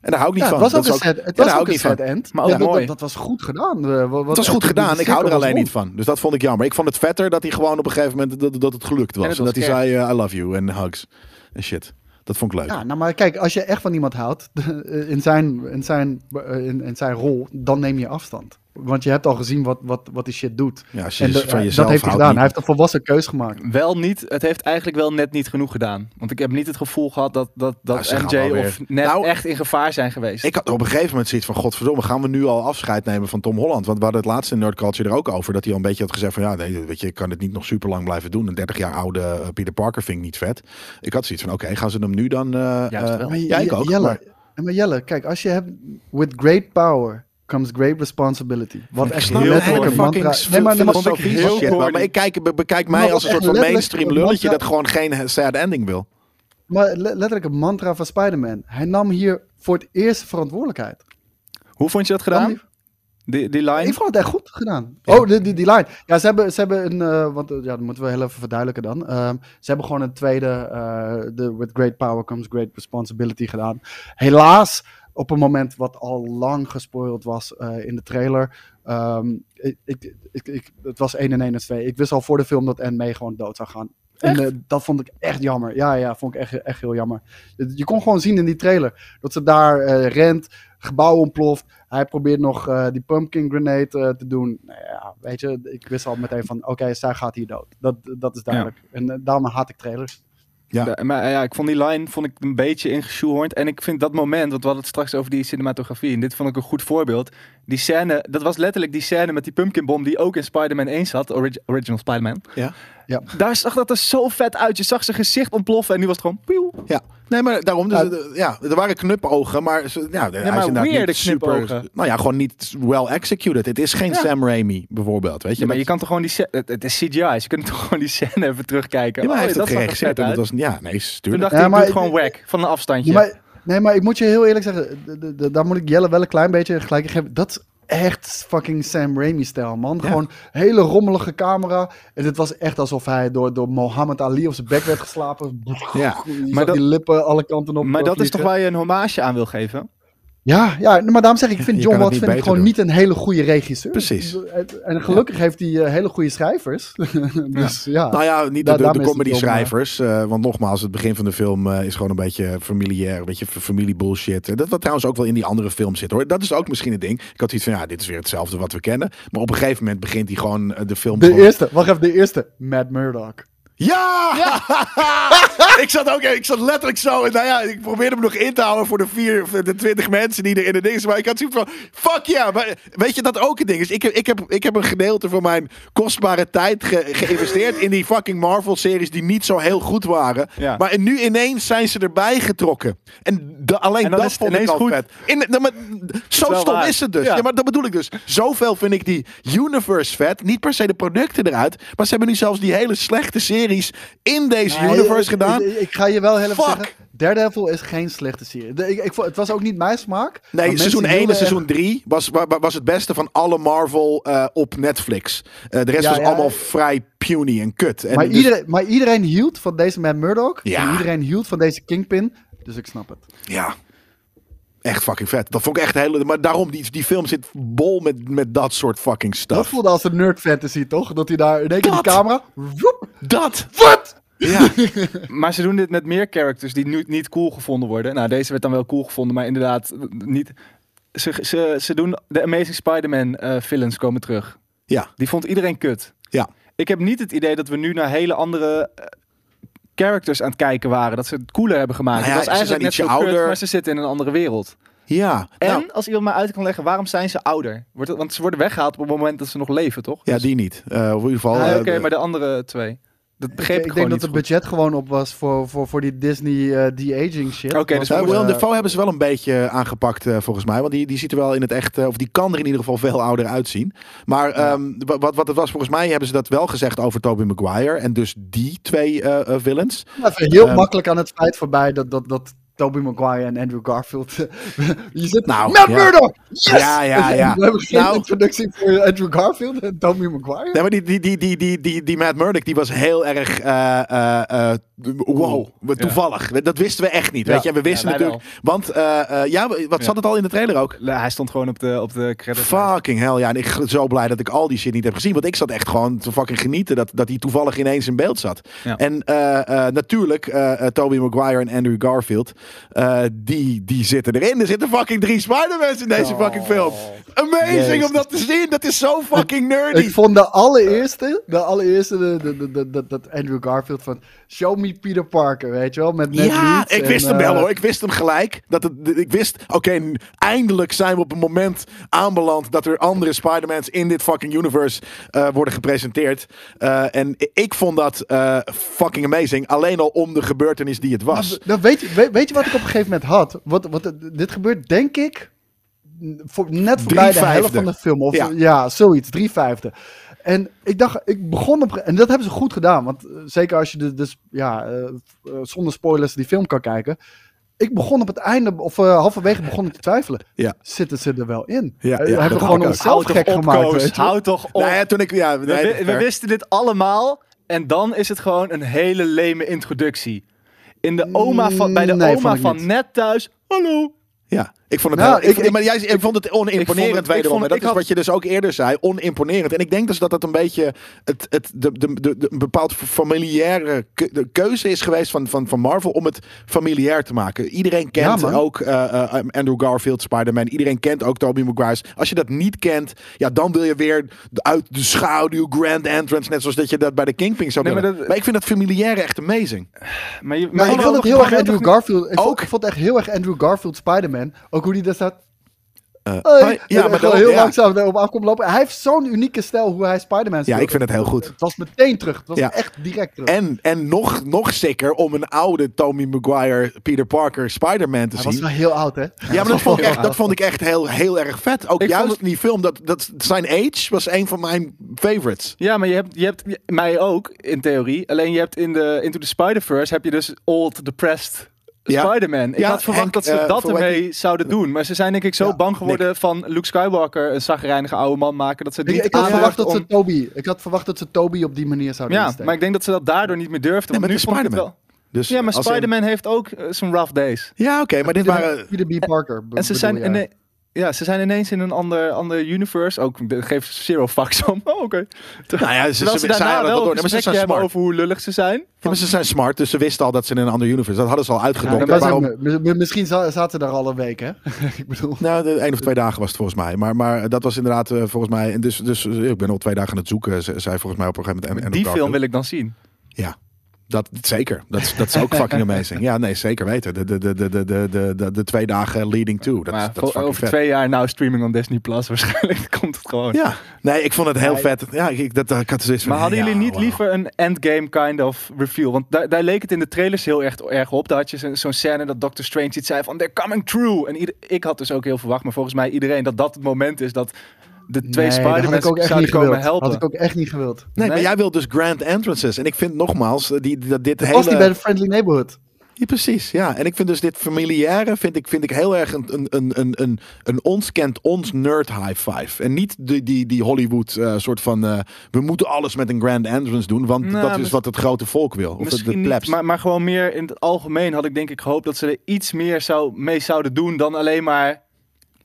[0.00, 0.62] En daar hou ik niet Ja, van.
[0.62, 2.32] het was Dat ook een ja, het was ook een end.
[2.32, 2.78] Maar ook Ja, dat, mooi.
[2.86, 3.84] dat, dat was goed gedaan.
[3.92, 5.00] Eh, wat- Het was goed gedaan.
[5.00, 5.92] Ik hou er alleen niet van.
[5.96, 6.66] Dus dat vond ik jammer.
[6.66, 9.16] Ik vond het vetter dat hij gewoon op een gegeven moment dat, dat het gelukt
[9.16, 9.38] was.
[9.38, 11.06] En dat hij zei eh, I love you en hugs
[11.52, 11.94] en shit.
[12.24, 12.68] Dat vond ik leuk.
[12.68, 14.48] Ja, nou maar kijk, als je echt van iemand houdt
[15.08, 18.58] in zijn, in zijn, eh, in, in zijn rol, dan neem je afstand.
[18.82, 20.84] Want je hebt al gezien wat, wat, wat die shit doet.
[20.90, 22.26] Ja, als je En de- van jezelf dat heeft hij gedaan.
[22.28, 23.60] niet- Hij heeft een volwassen keus gemaakt.
[23.72, 26.08] Wel niet, het heeft eigenlijk wel net niet genoeg gedaan.
[26.16, 29.04] Want ik heb niet het gevoel gehad dat, dat, Nou, dat gaan MJ of net
[29.04, 30.44] Nou, echt in gevaar zijn geweest.
[30.44, 33.28] Ik had op een gegeven moment zoiets van, godverdomme, gaan we nu al afscheid nemen
[33.28, 33.86] van Tom Holland?
[33.86, 35.84] Want we hadden het laatste in Nerd Culture er ook over, dat hij al een
[35.86, 38.04] beetje had gezegd van, ja, nee, weet je, ik kan het niet nog super lang
[38.04, 38.46] blijven doen.
[38.48, 40.62] Een 30 jaar oude eh, Peter Parker vind ik niet vet.
[41.00, 42.48] Ik had zoiets van, oké, gaan ze hem nu dan...
[42.48, 43.88] Maar ja, ik ook.
[43.88, 44.20] Jelle, maar-
[44.64, 45.70] maar Jelle, kijk, als je hebt,
[46.10, 48.80] with great power comes great responsibility.
[48.90, 50.50] Wat ik echt heel letterlijk een fucking mantra...
[50.50, 51.78] Nee, maar, nee, maar, filosofie heel shit, man.
[51.78, 51.92] corny.
[51.92, 54.86] maar ik kijk, be- bekijk mij als een soort van mainstream lulletje mantra- dat gewoon
[54.86, 56.06] geen sad ending wil.
[56.66, 58.62] maar le- letterlijk een mantra van Spider-Man.
[58.66, 61.04] Hij nam hier voor het eerst verantwoordelijkheid.
[61.70, 62.46] Hoe vond je dat gedaan?
[62.48, 62.60] die-
[63.24, 63.84] Die, die line?
[63.86, 64.98] Ik vond het echt goed gedaan.
[65.02, 65.16] Ja.
[65.16, 65.86] Oh, die, die, die line.
[66.06, 67.02] Ja, ze hebben, ze hebben een...
[67.02, 69.06] eh, want eh, ja, dat moeten we heel even verduidelijken dan.
[69.08, 70.46] Ehm, ze hebben gewoon een tweede...
[70.72, 73.80] eh, de With great power comes great responsibility gedaan.
[74.14, 78.56] Helaas, op een moment wat al lang gespoild was eh, in de trailer.
[78.84, 81.84] Ehm, ik, ik, ik, ik- het was 1 en 1 en 2.
[81.84, 83.88] Ik wist al voor de film dat Anne gewoon dood zou gaan.
[84.18, 85.76] En eh, dat vond ik echt jammer.
[85.76, 87.22] Ja, ja, vond ik echt, echt heel jammer.
[87.56, 91.64] Je, je kon gewoon zien in die trailer dat ze daar eh, rent, gebouw ontploft.
[91.88, 94.58] Hij probeert nog eh, die pumpkin grenade eh, te doen.
[94.62, 97.66] Nou ja, weet je, ik wist al meteen van, oké, zij gaat hier dood.
[97.78, 98.80] Dat, dat is duidelijk.
[98.90, 100.22] En daarom haat ik trailers.
[100.72, 100.96] Ja.
[101.02, 103.54] Maar ja, ik vond die line vond ik een beetje ingeshoehorned.
[103.54, 106.12] En ik vind dat moment, want we hadden het straks over die cinematografie.
[106.14, 107.30] En dit vond ik een goed voorbeeld.
[107.66, 111.06] Die scène, dat was letterlijk die scène met die pumpkinbom die ook in Spider-Man 1
[111.06, 111.32] zat.
[111.32, 112.40] Orig- original Spider-Man.
[112.54, 112.72] Ja.
[113.10, 113.20] Ja.
[113.36, 114.76] Daar zag dat er zo vet uit.
[114.76, 116.40] Je zag zijn gezicht ontploffen en nu was het gewoon...
[116.44, 116.70] Pieuw.
[116.86, 117.88] Ja, nee, maar daarom.
[117.88, 118.04] Dus, Ja.
[118.10, 121.82] eh, ja, er waren knipogen, maar ze- ja, hij maar is inderdaad niet super.
[121.92, 123.66] Nou ja, gewoon niet well executed.
[123.66, 124.14] Het is geen Ja.
[124.18, 125.60] Sam Raimi bijvoorbeeld, weet je.
[125.60, 126.32] Ja, maar je kan toch gewoon die...
[126.50, 129.22] Het, het is CGI, dus je kunt toch gewoon die scène even terugkijken.
[129.22, 130.18] ja, maar hij Oh, heeft het dat er geregisseerd.
[130.18, 131.42] en Dat was, ja, nee, stuurlijk.
[131.42, 132.42] dacht Ja, ik, ik maar- doe het gewoon wack.
[132.46, 133.12] Van een afstandje.
[133.12, 134.98] Ja, maar, nee, maar ik moet je heel eerlijk zeggen,
[135.52, 137.34] daar moet ik Jelle wel een klein beetje gelijk geven.
[137.34, 139.98] Dat echt fucking Sam Raimi-stijl, man.
[140.02, 140.08] Ja.
[140.08, 141.90] Gewoon hele rommelige camera.
[142.14, 145.62] En het was echt alsof hij door, door Mohammed Ali op zijn bek werd geslapen.
[145.92, 147.84] Ja, maar dat- die lippen alle kanten op.
[147.84, 149.90] maar dat is toch waar je een hommage aan wil geven?
[150.42, 152.64] Ja, ja, maar daarom zeg ik, ik vind John Watts vind ik gewoon doen.
[152.66, 153.92] niet een hele goede regisseur.
[153.92, 154.36] Precies.
[154.84, 156.92] En gelukkig heeft hij eh, hele goede schrijvers.
[157.50, 158.10] dus ja.
[158.10, 159.98] Nou ja, niet de, de, daarmee is het comedy om, eh, schrijvers.
[159.98, 163.18] eh, want nogmaals, het begin van de film is gewoon een beetje familiair.
[163.18, 164.48] Een beetje f- familie bullshit.
[164.48, 166.26] En Dat wat trouwens ook wel in die andere film zit hoor.
[166.26, 167.20] Dat is ook misschien het ding.
[167.34, 169.10] Ik had iets van, ja, dit is weer hetzelfde wat we kennen.
[169.30, 171.18] Maar op een gegeven moment begint hij gewoon de film...
[171.18, 172.46] de gewoon- eerste, wacht even, de eerste.
[172.56, 173.44] Matt Murdock.
[173.84, 174.32] Ja!
[175.84, 177.24] ik zat ook, ik zat letterlijk zo.
[177.24, 179.74] En nou ja, ik probeerde me nog in te houden voor de vier, voor de
[179.74, 181.08] twintig mensen die er in de ding zijn.
[181.08, 182.50] Maar ik had zoiets van, fuck ja.
[182.50, 183.90] Maar weet je dat ook een ding is?
[183.90, 187.90] Ik heb, ik heb, ik heb een gedeelte van mijn kostbare tijd ge- geïnvesteerd in
[187.90, 190.48] die fucking Marvel-series die niet zo heel goed waren.
[190.56, 190.76] Ja.
[190.76, 192.98] Maar nu ineens zijn ze erbij getrokken.
[193.22, 194.90] En de, alleen En dat is vond ik al goed.
[194.92, 195.10] vet.
[195.24, 195.70] In, nou, maar,
[196.28, 196.88] zo stom waar.
[196.88, 197.26] is het dus.
[197.26, 197.36] Ja.
[197.36, 197.42] Ja.
[197.42, 198.08] maar dat bedoel ik dus.
[198.24, 200.42] Zoveel vind ik die universe vet.
[200.42, 201.76] Niet per se de producten eruit.
[201.96, 203.38] Maar ze hebben nu zelfs die hele slechte
[203.70, 203.92] series
[204.22, 205.62] in deze universe ik- gedaan.
[205.62, 206.76] Ik, ik ga je wel heel even Fuck.
[206.76, 206.94] zeggen.
[207.12, 208.72] Daredevil is geen slechte serie.
[208.72, 210.40] De- ik, ik, het was ook niet mijn smaak.
[210.52, 214.24] Nee, seizoen 1 en seizoen 3 was, wa- wa- was het beste van alle Marvel
[214.24, 215.44] eh, op Netflix.
[215.68, 216.24] Eh, de rest Ja, was ja.
[216.24, 218.04] allemaal vrij puny en kut.
[218.04, 220.58] En maar, dus- iedereen, maar iedereen hield van deze Matt Murdock.
[220.58, 222.34] En iedereen hield van deze Kingpin.
[222.62, 223.18] Dus ik snap het.
[223.42, 223.74] Ja.
[224.80, 225.50] Echt fucking vet.
[225.50, 226.24] Dat vond ik echt heel...
[226.24, 229.68] Maar daarom, die, die film zit bol met, met dat soort fucking Dat stuff.
[229.68, 231.12] voelde als een nerd fantasy, toch?
[231.12, 232.14] Dat hij daar in één keer die Dat.
[232.14, 232.42] camera...
[232.54, 233.66] woep, Dat!
[233.76, 234.20] Wat?
[234.36, 234.68] Ja.
[235.28, 238.14] Maar ze doen dit met meer characters die nu niet cool gevonden worden.
[238.14, 240.52] Nou, deze werd dan wel cool gevonden, maar inderdaad niet.
[241.12, 244.58] Ze, ze, ze doen de Amazing Spider-Man eh, villains komen terug.
[244.84, 245.06] Ja.
[245.16, 246.14] Die vond iedereen kut.
[246.20, 246.48] Ja.
[246.76, 249.04] Ik heb niet het idee dat we nu naar hele andere eh,
[249.94, 251.16] characters aan het kijken waren.
[251.16, 252.20] Dat ze het cooler hebben gemaakt.
[252.20, 253.46] Nou ja, was ze eigenlijk zijn net ietsje zo kut, ouder.
[253.46, 254.76] maar ze zitten in een andere wereld.
[255.04, 257.84] Ja, En nou, als iemand mij uit kan leggen, waarom zijn ze ouder?
[257.92, 260.20] Wordt het, want ze worden weggehaald op het moment dat ze nog leven, toch?
[260.24, 260.82] ja Dus- die niet.
[260.88, 261.54] Eh, of in ieder geval.
[261.54, 262.98] Ah, eh, Oké, maar de andere twee.
[263.40, 266.00] Dat Ik, begreep ik, ik denk dat het budget gewoon op was voor, voor, voor
[266.00, 267.74] die Disney eh de-aging shit.
[267.76, 270.80] Oké, Was dus Willem eh, Dafoe hebben ze wel een beetje aangepakt eh, volgens mij.
[270.80, 272.64] Want die, die ziet er wel in het echt, eh, of die kan er in
[272.64, 273.92] ieder geval veel ouder uitzien.
[274.24, 277.20] Maar ehm, wa- wat, wat het was, volgens mij hebben ze dat wel gezegd over
[277.20, 277.98] Tobey Maguire.
[277.98, 280.06] En dus die twee villains.
[280.24, 283.80] Even heel Ehm, makkelijk aan het feit voorbij dat, dat, dat Tobey Maguire en Andrew
[283.82, 284.32] Garfield.
[285.12, 285.46] je zit.
[285.46, 285.94] Nou, Matt ja.
[285.94, 286.34] Murdock!
[286.48, 286.80] Yes!
[286.80, 287.54] Ja, ja, ja.
[287.56, 290.72] We hebben geen Nou- introductie voor Andrew Garfield en Tobey Maguire.
[290.72, 293.60] Nee, maar die, die, die, die, die, die, die Matt Murdock, die was heel erg,
[293.60, 294.76] eh, eh, eh,
[295.16, 296.50] wow, toevallig.
[296.50, 297.52] Dat wisten we echt niet, Ja.
[297.52, 297.72] weet je.
[297.72, 300.96] We wisten natuurlijk, want eh, eh, ja, wat zat het al in de trailer ook?
[301.04, 302.66] Hij stond gewoon op de, op de credits.
[302.66, 303.48] Fucking hell, ja.
[303.48, 305.32] En ik ben zo blij dat ik al die shit niet heb gezien.
[305.32, 308.38] Want ik zat echt gewoon te fucking genieten dat, dat hij toevallig ineens in beeld
[308.38, 308.60] zat.
[308.84, 308.96] Ja.
[308.96, 310.44] En eh, eh, natuurlijk,
[310.92, 312.52] Tobey Maguire en Andrew Garfield,
[312.90, 314.60] eh, die, die zitten erin.
[314.60, 316.92] Er zitten fucking drie Spider-Mans in deze fucking film.
[317.34, 318.06] Amazing Jezus.
[318.06, 318.66] om dat te zien.
[318.70, 320.00] Dat is zo fucking nerdy.
[320.00, 324.20] Ik vond de allereerste, de allereerste, de, de, de, de- de- dat Andrew Garfield van
[324.48, 327.46] Show me Peter Parker, weet je wel, met Ned ja, ik en, wist hem eh,
[327.50, 327.70] wel hoor.
[327.70, 328.60] Ik wist hem gelijk.
[328.68, 333.32] Dat het, ik wist, oké, eindelijk zijn we op een moment aanbeland dat er andere
[333.32, 336.46] Spider-Mans in dit fucking universe eh, worden gepresenteerd.
[336.78, 339.66] Eh, en ik vond dat eh, fucking amazing.
[339.66, 341.58] Alleen al om de gebeurtenis die het was.
[341.80, 343.60] Weet, je, weet, weet je wat ik op een gegeven moment had?
[343.64, 345.50] Wat, wat, dit gebeurt denk ik
[346.44, 348.22] voor, net voorbij de helft van de film.
[348.22, 348.50] Of, Ja.
[348.54, 348.88] ja.
[348.88, 349.92] zoiets, drie vijfde.
[350.42, 351.96] En ik dacht, ik begon op...
[351.96, 353.04] En dat hebben ze goed gedaan.
[353.04, 355.10] Want eh, zeker als je de, dus, ja, eh, eh,
[355.62, 357.16] zonder spoilers die film kan kijken.
[357.76, 360.44] Ik begon op het einde, of eh, halverwege begon ik te twijfelen.
[360.54, 360.74] Ja.
[360.82, 361.96] Zitten ze er wel in?
[361.98, 364.10] Ja, ja, hebben we gewoon onszelf gek op, gemaakt, Koos.
[364.10, 364.80] Houd toch op.
[364.80, 367.42] Nou ja, toen ik, ja, we, we wisten dit allemaal.
[367.66, 370.44] En dan is het gewoon een hele leme introductie.
[371.00, 373.50] In de oma van, bij de Nee, oma van net thuis.
[373.68, 374.14] Hallo.
[374.46, 377.32] Ja, ik vond het Nou, heel, ik, maar jij ik vond het onimponerend het- ik
[377.32, 377.58] wederom.
[377.58, 379.72] vond- dat ik is had- wat je dus ook eerder zei, onimponerend.
[379.72, 380.94] En ik denk dus dat dat een beetje
[381.24, 384.06] het, het, de, de, de, de- een bepaald familiaire
[384.52, 387.68] keuze is geweest van, van, van Marvel om het familiair te maken.
[387.68, 389.04] Iedereen kent Ja, ook eh,
[389.34, 390.66] eh, Andrew Garfield, Spider-Man.
[390.66, 392.00] Iedereen kent ook Tobey Maguire.
[392.16, 396.06] Als je dat niet kent, ja, dan wil je weer de- uit de schaduw, grand
[396.06, 398.08] entrance, net zoals dat je dat bij de Kingpin zou Nee, willen.
[398.10, 399.88] maar maar, dat- ik vind dat familiaire echt amazing.
[400.40, 402.30] Maar, je, Maar ik vond het heel erg Andrew Garfield.
[402.30, 402.60] Ik vond, Ook?
[402.62, 404.52] ik vond het echt heel erg Andrew Garfield Spider-Man.
[404.80, 405.34] Ook hoe die daar staat.
[406.22, 407.56] Eh, Hey, maar- ja, maar gewoon dat- heel ja.
[407.62, 408.68] langzaam erop af komt lopen.
[408.70, 410.80] Hij heeft zo'n unieke stijl hoe hij Spider-Man Ja, speelt.
[410.80, 411.44] ik vind het heel goed.
[411.46, 412.38] Het was meteen terug.
[412.38, 412.72] Het was Ja.
[412.72, 413.48] echt direct terug.
[413.50, 418.44] En, en nog, nog sicker om een oude Tommy Maguire, Peter Parker, Spider-Man te hij
[418.44, 418.62] was zien.
[418.62, 419.22] wel heel oud, hè?
[419.22, 421.88] Ja, maar dat vond, ik echt, dat vond ik echt heel, heel erg vet.
[421.88, 425.74] Ook Ik juist in die film, dat, dat, zijn age was een van mijn favorites.
[425.76, 428.28] Ja, maar je hebt, je hebt mij ook, in theorie.
[428.30, 431.69] Alleen je hebt in de Into the Spider-Verse heb je dus old, depressed
[432.02, 432.26] Ja.
[432.26, 432.72] Spider-Man.
[432.72, 434.90] Ik Ja, had verwacht dat ze eh, dat ermee zouden doen.
[434.92, 438.36] Maar ze zijn denk ik zo Ja, bang geworden van Luke Skywalker, een zagrijnige oude
[438.36, 440.48] man maken, dat ze het Ik, niet ik had verwacht dat om- ze Toby.
[440.54, 442.64] Ik had verwacht dat ze Toby op die manier zouden Ja, insteken.
[442.66, 444.20] maar ik denk dat ze dat daardoor niet meer durfden.
[444.20, 444.84] Nee, want maar nu Spider-Man.
[444.84, 444.98] wel.
[445.32, 447.72] Dus Ja, maar in- Spider-Man heeft ook eh, zijn rough days.
[447.74, 448.86] Ja, oké, maar dit waren...
[448.86, 449.26] Peter B.
[449.26, 449.62] Parker.
[449.74, 450.48] En ze zijn.
[450.92, 453.20] Ja, ze zijn ineens in een ander, ander universe.
[453.20, 454.80] Ook geef zero fucks om.
[454.84, 455.26] Oh, oké.
[455.80, 457.14] Nou ja, ze, ze, ze daarna wel door.
[457.14, 457.82] maar ze zijn smart.
[457.82, 458.78] over hoe lullig ze zijn.
[458.78, 461.18] Ja, maar ze zijn smart, dus ze wisten al dat ze in een ander universe...
[461.20, 462.54] Dat hadden ze al Ja, was waarom...
[462.98, 464.48] misschien za- zaten ze daar al een week, hè?
[464.96, 465.36] ik bedoel.
[465.38, 466.96] Nou, de, één of twee dagen was het volgens mij.
[466.96, 468.72] Maar, maar dat was inderdaad eh, volgens mij...
[468.72, 471.20] En dus, dus eh, ik ben al twee dagen aan het zoeken, ze- zei volgens
[471.20, 471.84] mij op een gegeven moment.
[471.84, 472.94] En, en Die film wil ik dan zien.
[473.28, 473.56] Ja,
[474.10, 476.20] dat, zeker, dat, dat is ook fucking amazing.
[476.20, 477.14] Ja, nee, zeker weten.
[477.14, 479.82] De, de, de, de, de, de, de, de twee dagen leading to.
[479.82, 480.68] Dat, maar, dat over vet.
[480.68, 483.52] twee jaar nou streaming on Disney Plus waarschijnlijk komt het gewoon.
[483.52, 485.04] Ja, nee, ik vond het heel vet.
[485.10, 489.12] Ja, ik, dat, ik had Maar hadden jullie niet liever een endgame kind of reveal?
[489.12, 491.28] Want daar, daar leek het in de trailers heel erg, erg op.
[491.28, 494.28] dat had je zo'n scène dat Doctor Strange iets zei van they're coming true.
[494.28, 496.84] En ieder, ik had dus ook heel verwacht, maar volgens mij iedereen dat dat het
[496.84, 497.52] moment is dat
[498.10, 499.82] de twee Nee, echt zouden niet komen gewild.
[499.82, 500.06] helpen.
[500.06, 501.06] Had ik ook echt niet gewild.
[501.14, 502.78] Nee, maar jij wilt dus grand entrances.
[502.78, 504.58] En ik vind nogmaals, eh, die, dat dit Dat hele...
[504.58, 505.78] was die bij de Friendly Neighborhood.
[506.14, 506.96] Ja, precies, ja.
[506.96, 510.00] En ik vind dus dit familiaire, vind ik, vind ik heel erg een, een, een,
[510.00, 512.82] een, een, een ons kent ons nerd high five.
[512.82, 515.18] En niet die, die, die Hollywood eh, soort van, eh,
[515.50, 518.46] we moeten alles met een grand entrance doen, want Nou, dat is wat het grote
[518.46, 518.90] volk wil.
[518.90, 519.68] Of de, de Misschien niet, plebs.
[519.68, 522.36] maar, maar gewoon meer in het algemeen had ik denk ik gehoopt dat ze er
[522.44, 525.08] iets meer zou, mee zouden doen dan alleen maar...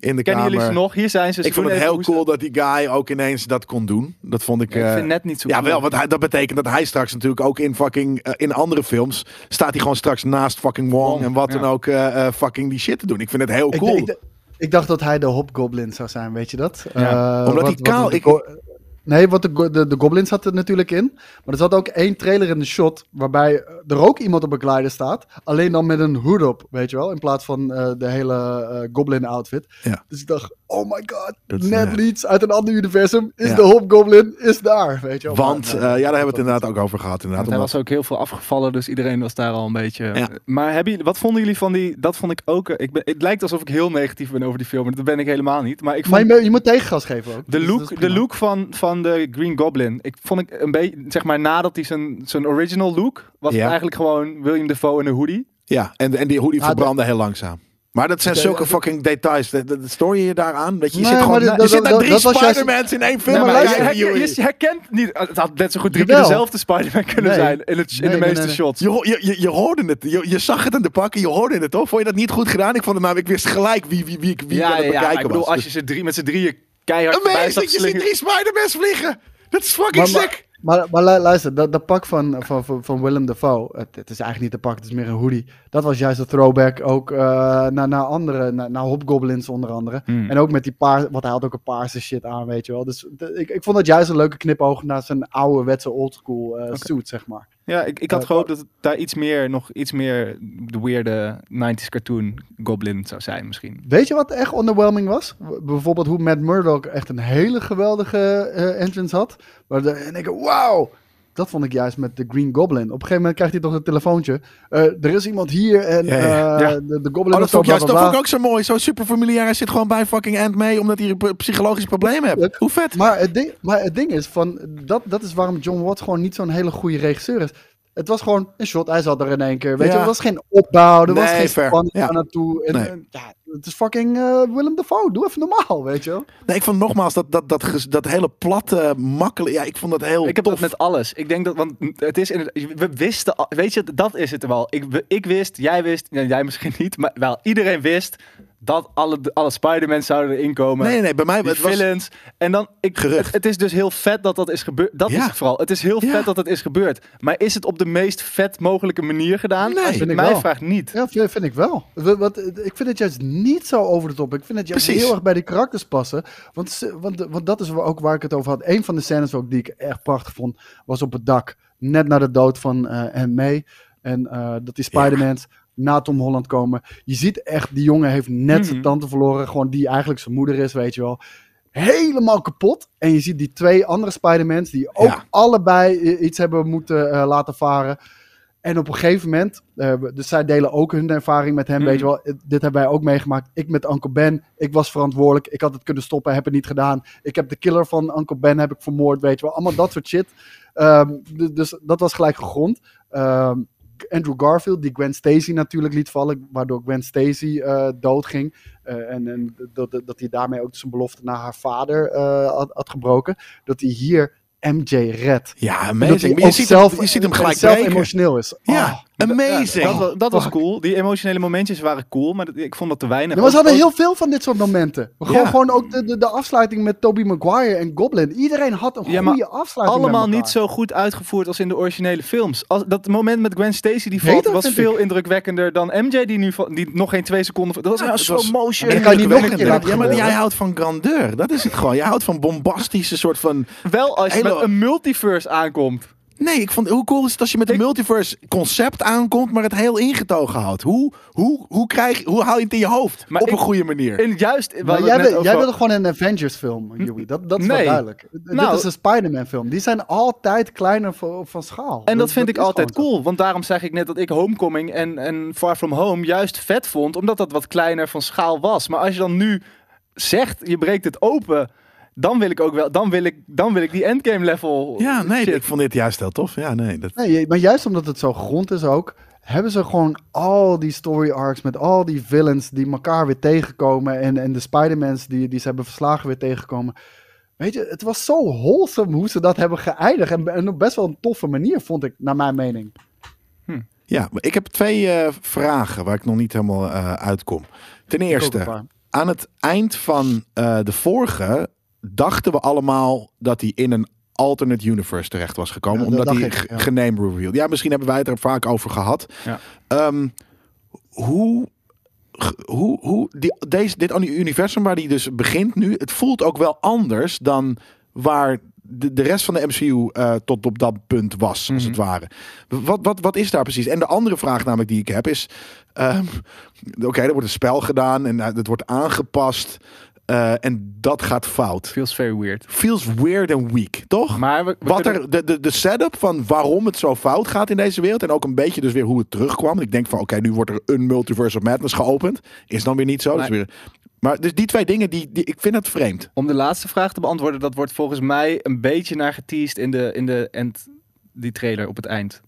[0.06, 0.58] in de Kennen kamer.
[0.60, 0.94] jullie ze nog?
[0.94, 1.42] Hier zijn ze.
[1.42, 4.16] ik vond het heel cool dat die guy ook ineens dat kon doen.
[4.22, 4.74] Dat vond ik...
[4.74, 5.68] Ja, ik eh, vind net niet zo Ja, cool.
[5.70, 8.84] wel, want hij, dat betekent dat hij straks natuurlijk ook in fucking eh, in andere
[8.84, 11.60] films staat hij gewoon straks naast fucking Wong, Wong, en wat ja.
[11.60, 13.20] dan ook eh, eh, fucking die shit te doen.
[13.20, 13.98] Ik vind het heel cool.
[13.98, 14.16] ik,
[14.58, 16.86] ik dacht dat hij de Hobgoblin zou zijn, weet je dat?
[16.94, 17.12] Ja,
[17.42, 18.64] Eh, Omdat wat- hij kaal- wat- ik-
[19.06, 21.12] Nee, want de, de, de Goblin zat er natuurlijk in.
[21.14, 23.06] Maar er zat ook één trailer in de shot.
[23.10, 25.26] waarbij er ook iemand op een glider staat.
[25.44, 27.12] Alleen dan met een hood op, weet je wel.
[27.12, 28.34] In plaats van eh, de hele
[28.72, 29.68] eh, Goblin outfit.
[29.84, 30.04] Ja.
[30.08, 31.34] Dus ik dacht, oh my god.
[31.48, 32.02] Dat- net ja.
[32.04, 33.32] iets uit een ander universum.
[33.36, 33.56] Is Ja.
[33.56, 35.38] de Hobgoblin, is daar, weet je wel.
[35.38, 37.24] Want, Maar, eh, ja, daar hebben we het inderdaad ook over gehad.
[37.24, 39.74] Inderdaad, Want hij omdat- was ook heel veel afgevallen, dus iedereen was daar al een
[39.74, 40.06] beetje.
[40.14, 40.28] Ja.
[40.46, 41.96] Maar hebben jullie, wat vonden jullie van die?
[42.00, 42.70] Dat vond ik ook.
[42.70, 45.06] eh, Ik ben, het lijkt alsof ik heel negatief ben over die film, maar dat
[45.06, 45.82] ben ik helemaal niet.
[45.82, 47.44] Maar ik Maar vond je, moet- je moet tegengas geven ook.
[47.46, 50.00] de Dus look, de look van, van de Green Goblin.
[50.02, 53.60] Ik vond ik een beetje, zeg maar, nadat hij zijn, zijn original look was het
[53.62, 53.66] Ja.
[53.66, 55.48] eigenlijk gewoon William Defoe in een hoodie.
[55.66, 57.60] Ja, en, en die hoodie Ah, verbrandde heel langzaam.
[57.92, 59.50] Maar dat zijn zulke de- fucking details.
[59.50, 60.80] Dat, stoor je je daaraan?
[60.80, 63.20] Dat je, je Nee, zit gewoon, maar je zit naar dat- drie Spider-Mans in één
[63.20, 63.36] film.
[63.36, 65.10] Te maar je, herkent niet.
[65.14, 67.40] Het had net zo goed drie keer dezelfde Spider-Man kunnen Nee.
[67.40, 68.56] zijn in, het, in Nee, de nee, meeste nee, nee.
[68.56, 68.80] shots.
[68.80, 68.90] Je,
[69.20, 70.04] je, je, je hoorde het.
[70.04, 71.22] Je, je zag het in de pakken.
[71.22, 71.90] Je hoorde het, toch?
[71.90, 72.76] Vond je dat niet goed gedaan?
[72.76, 73.28] Ik vond het namelijk...
[73.28, 75.28] Ik wist gelijk wie, wie, wie, wie ja, aan het ja, ja, maar bekijken ik
[75.28, 75.56] bedoel, was.
[75.56, 76.56] als je ze drie, met z'n drieën
[76.86, 79.20] keihard Amazing, staat je ziet drie Spider-Mans vliegen.
[79.50, 80.44] Dat is fucking Maar- sick.
[80.62, 84.10] Maar, maar lu- luister, dat, dat pak van, van, van, van Willem Dafoe, het, het
[84.10, 85.46] is eigenlijk niet een pak, het is meer een hoodie.
[85.70, 87.18] Dat was juist een throwback ook eh,
[87.68, 90.02] naar, naar andere, naar, naar Hobgoblins onder andere.
[90.06, 90.30] Hmm.
[90.30, 92.72] En ook met die paars, want hij had ook een paarse shit aan, weet je
[92.72, 92.86] wel.
[92.86, 96.74] Dus de- ik, ik vond dat juist een leuke knipoog naar zijn ouderwetse oldschool eh
[96.74, 97.48] suit, zeg maar.
[97.66, 100.80] Ja, ik, ik had Eh, gehoopt dat het daar iets meer, nog iets meer de
[100.80, 103.84] weirde 90s cartoon Goblin zou zijn misschien.
[103.88, 105.36] Weet je wat echt underwhelming was?
[105.62, 108.18] Bijvoorbeeld hoe Matt Murdock echt een hele geweldige
[108.56, 109.36] eh, entrance had.
[109.68, 110.90] Waar de, en ik, wauw!
[111.36, 112.84] Dat vond ik juist met de Green Goblin.
[112.86, 114.42] Op een gegeven moment krijgt hij toch een telefoontje.
[114.70, 116.56] Eh, er is iemand hier en Ja, ja.
[116.56, 116.80] eh, Ja.
[116.80, 118.10] De, de Goblin Oh, dat vond ik, bla, juist, bla, dat vond bla.
[118.12, 118.64] ik ook zo mooi.
[118.64, 119.44] Zo super familiair.
[119.44, 120.80] Hij zit gewoon bij fucking Ant mee.
[120.80, 122.56] Omdat hij een p- psychologisch probleem heeft.
[122.58, 122.96] Hoe vet.
[122.96, 126.22] Maar het ding, maar het ding is, van, dat, dat is waarom John Watts gewoon
[126.22, 127.50] niet zo'n hele goede regisseur is.
[127.96, 129.78] Het was gewoon een shot, hij zat er in één keer.
[129.78, 129.94] Weet Ja.
[129.94, 132.12] je, er was geen opbouw, er was geen spanning Ja.
[132.12, 132.66] naartoe.
[132.66, 132.88] En, Nee.
[132.88, 136.26] en, ja, het is fucking eh, Willem Dafoe, doe even normaal, weet je wel.
[136.46, 139.56] Nee, ik vond nogmaals dat, dat, dat, dat hele platte, makkelijk.
[139.56, 140.54] Ja, ik vond dat heel Ik heb tof.
[140.54, 141.14] dat met alles.
[141.14, 144.68] Ik denk dat, want het is in we wisten, weet je, dat is het wel.
[144.70, 148.16] Ik, we- ik wist, jij wist, jij misschien niet, maar wel iedereen wist
[148.66, 150.88] dat alle, alle Spider-Man zouden erin komen.
[150.88, 151.72] Nee, nee, bij mij die het was...
[151.72, 152.10] villains.
[152.38, 153.26] En dan, ik, Gerucht.
[153.26, 154.90] Het, het is dus heel vet dat dat is gebeurd.
[154.94, 155.18] Dat Ja.
[155.18, 155.58] is het vooral.
[155.58, 156.12] Het is heel Ja.
[156.12, 157.06] vet dat het is gebeurd.
[157.20, 159.74] Maar is het op de meest vet mogelijke manier gedaan?
[159.74, 159.84] Nee.
[159.84, 160.40] Als je Vind ik mij wel.
[160.40, 160.92] vraagt niet.
[160.94, 161.86] Ja, vind, ik wel.
[162.64, 164.34] Ik vind het juist niet zo over de top.
[164.34, 165.04] Ik vind het juist Precies.
[165.04, 166.24] heel erg bij die karakters passen.
[166.54, 168.62] Want, want, want dat is ook waar ik het over had.
[168.66, 171.56] Een van de scènes ook die ik echt prachtig vond, was op het dak.
[171.78, 173.66] Net na de dood van eh en May.
[174.02, 176.82] En eh, dat die Spider-Mans na Tom Holland komen.
[177.04, 178.84] Je ziet echt, die jongen heeft net zijn Mhm.
[178.88, 179.48] tante verloren.
[179.48, 181.20] Gewoon die eigenlijk zijn moeder is, weet je wel.
[181.72, 182.90] Helemaal kapot.
[182.98, 185.24] En je ziet die twee andere Spider-Mans die ook Ja.
[185.30, 187.98] allebei iets hebben moeten eh, laten varen.
[188.62, 191.86] En op een gegeven moment, eh, dus zij delen ook hun ervaring met hem, Mm.
[191.86, 192.22] weet je wel.
[192.22, 193.50] Eh, Dit hebben wij ook meegemaakt.
[193.54, 195.48] Ik met Uncle Ben, ik was verantwoordelijk.
[195.48, 197.02] Ik had het kunnen stoppen, heb het niet gedaan.
[197.22, 199.56] Ik heb de killer van Uncle Ben heb ik vermoord, weet je wel.
[199.56, 200.26] Allemaal dat soort shit.
[200.74, 201.10] Ehm,
[201.54, 202.80] dus dat was gelijk gegrond.
[203.10, 203.60] Ehm,
[204.10, 208.56] Andrew Garfield, die Gwen Stacy natuurlijk liet vallen, waardoor Gwen Stacy eh doodging.
[208.84, 212.72] Eh, en en dat, dat, hij daarmee ook zijn belofte naar haar vader eh, had,
[212.74, 213.36] had gebroken.
[213.64, 215.54] Dat hij hier MJ redt.
[215.58, 216.34] Ja, En dat hij amazing.
[216.40, 217.92] Maar je ziet, zelf, hem, je ziet hem gelijk zelf breken.
[217.92, 218.58] emotioneel is.
[218.62, 219.00] Ja, Ah.
[219.18, 219.86] Amazing.
[219.86, 220.80] Dat, was, dat was cool.
[220.82, 223.36] Die emotionele momentjes waren cool, maar dat- ik vond dat te weinig.
[223.36, 225.12] Ja, maar ze hadden ook- heel veel van dit soort momenten.
[225.20, 225.48] Gewoon, Ja.
[225.48, 228.32] gewoon ook de, de, de afsluiting met Tobey Maguire en Goblin.
[228.32, 231.78] Iedereen had een Ja, maar goede afsluiting allemaal niet zo goed uitgevoerd als in de
[231.78, 232.64] originele films.
[232.68, 235.00] Als, dat moment met Gwen Stacy die valt, was veel ik.
[235.00, 237.84] indrukwekkender dan MJ die nu die nog geen twee seconden.
[237.84, 238.90] Dat was Ja, het slow motion.
[238.90, 241.36] En kan nog een keer Ja, maar jij houdt van grandeur.
[241.36, 241.96] Dat is het gewoon.
[241.96, 243.66] Jij houdt van bombastische soort van...
[243.92, 246.08] Wel als je Hele- met een multiverse aankomt.
[246.38, 249.64] Nee, ik vond, hoe cool is het als je met een multiverse concept aankomt, maar
[249.64, 250.82] het heel ingetogen houdt?
[250.82, 253.26] Hoe, hoe, hoe, krijg, hoe haal je het in je hoofd?
[253.28, 254.20] Maar op ik- een goede manier.
[254.20, 257.26] En juist, Maar jij, wil- jij wilde gewoon een Avengers film, Joey.
[257.26, 258.28] Dat, dat is wel duidelijk.
[258.44, 259.70] Nou- Dit is een Spider-Man film.
[259.70, 262.02] Die zijn altijd kleiner van, van schaal.
[262.06, 263.24] En dat vind ik altijd cool.
[263.24, 266.88] Want daarom zeg ik net dat ik Homecoming en, en Far From Home juist vet
[266.88, 267.16] vond.
[267.16, 268.88] Omdat dat wat kleiner van schaal was.
[268.88, 269.62] Maar als je dan nu
[270.14, 271.70] zegt, je breekt het open.
[272.18, 274.96] Dan wil ik ook wel, dan wil ik, dan wil ik die endgame level.
[274.98, 275.56] ja, nee, shit.
[275.56, 276.56] ik vond dit juist heel tof.
[276.56, 279.16] Ja, nee, dat, Nee, maar juist omdat het zo grond is ook,
[279.46, 284.20] hebben ze gewoon al die story arcs met al die villains die elkaar weer tegenkomen
[284.20, 286.94] en, en de Spider-Mans die, die ze hebben verslagen weer tegenkomen.
[287.56, 290.96] Weet je, het was zo wholesome hoe ze dat hebben geëindigd en, en op best
[290.96, 292.94] wel een toffe manier, vond ik, naar mijn mening.
[294.06, 297.66] ja, maar ik heb twee eh, vragen waar ik nog niet helemaal eh, uitkom.
[298.08, 301.70] Ten eerste, aan het eind van eh, de vorige
[302.12, 306.00] dachten we allemaal dat hij in een alternate universe terecht was gekomen.
[306.02, 306.78] Ja, omdat hij ik, ja.
[306.78, 307.56] gename revealed.
[307.56, 309.26] Ja, misschien hebben wij het er vaak over gehad.
[309.46, 309.60] Ja.
[309.88, 310.28] Ehm,
[311.10, 311.68] hoe,
[312.66, 316.78] hoe, hoe die, deze, dit universum waar die dus begint nu, het voelt ook wel
[316.82, 317.78] anders dan
[318.12, 321.88] waar de, de rest van de MCU eh, tot op dat punt was, als Mhm.
[321.88, 322.30] het ware.
[322.68, 323.88] Wat, wat, wat is daar precies?
[323.88, 325.50] En de andere vraag namelijk die ik heb is...
[325.94, 326.26] ehm,
[327.02, 329.78] Oké, er wordt een spel gedaan en uh, het wordt aangepast.
[330.26, 331.88] Eh, en dat gaat fout.
[331.88, 332.66] Feels very weird.
[332.68, 334.38] Feels weird and weak, toch?
[334.40, 337.48] Maar we, we Wat kunnen- er, de, de, de setup van waarom het zo fout
[337.48, 338.24] gaat in deze wereld.
[338.24, 339.80] En ook een beetje dus weer hoe het terugkwam.
[339.80, 342.40] Ik denk van oké, nu wordt er een Multiverse of Madness geopend.
[342.68, 343.36] Is dan weer niet zo.
[343.38, 343.50] Nee.
[343.50, 343.70] weer,
[344.20, 346.30] maar dus die twee dingen, die, die, ik vind het vreemd.
[346.34, 349.92] Om de laatste vraag te beantwoorden, dat wordt volgens mij een beetje naar geteased in
[349.92, 350.88] de, in de end,
[351.34, 352.42] die trailer op het eind.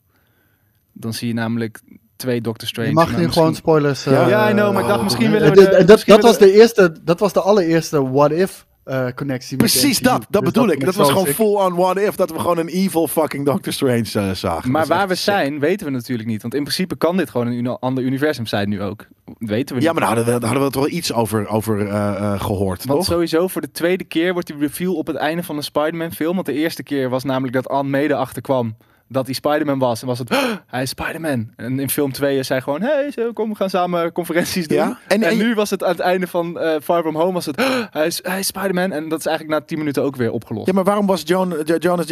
[0.93, 1.81] Dan zie je namelijk
[2.17, 2.87] twee Doctor Strange.
[2.89, 4.03] Je mag nu misschien- gewoon spoilers.
[4.03, 5.03] Ja, eh, Ja, I know, maar ik dacht Oh.
[5.03, 5.55] misschien eh, willen we...
[5.55, 9.57] de- dat, misschien dat was de eerste, dat was de allereerste What If eh, connectie.
[9.57, 10.85] met de Precies dat, dat Dus bedoel ik.
[10.85, 11.35] Dat was gewoon sick.
[11.35, 12.15] full on what if.
[12.15, 14.71] Dat we gewoon een evil fucking Doctor Strange eh, zagen.
[14.71, 15.23] Maar waar we sick.
[15.33, 16.41] zijn, weten we natuurlijk niet.
[16.41, 19.05] Want in principe kan dit gewoon een ander universum zijn nu ook.
[19.37, 19.99] Weten we Ja, niet.
[19.99, 22.85] maar daar hadden we, daar hadden we toch wel iets over, over eh, eh, gehoord,
[22.85, 23.07] Want toch?
[23.09, 26.33] sowieso voor de tweede keer wordt die reveal op het einde van een Spider-Man film.
[26.33, 28.75] Want de eerste keer was namelijk dat Anne Mede achterkwam
[29.09, 30.01] dat hij Spider-Man was.
[30.01, 31.51] En was het, "Oh, hij is Spider-Man.
[31.55, 34.77] En in film 2 is hij gewoon, hey, zo, kom, we gaan samen conferenties doen.
[34.77, 37.33] Ja, En, en- en- nu was het aan het einde van eh, Far From Home
[37.33, 38.91] was het, "Oh, hij is, hij is Spider-Man.
[38.91, 40.67] En dat is eigenlijk na 10 minuten ook weer opgelost.
[40.67, 42.05] Ja, maar waarom was John, Jo- Jonas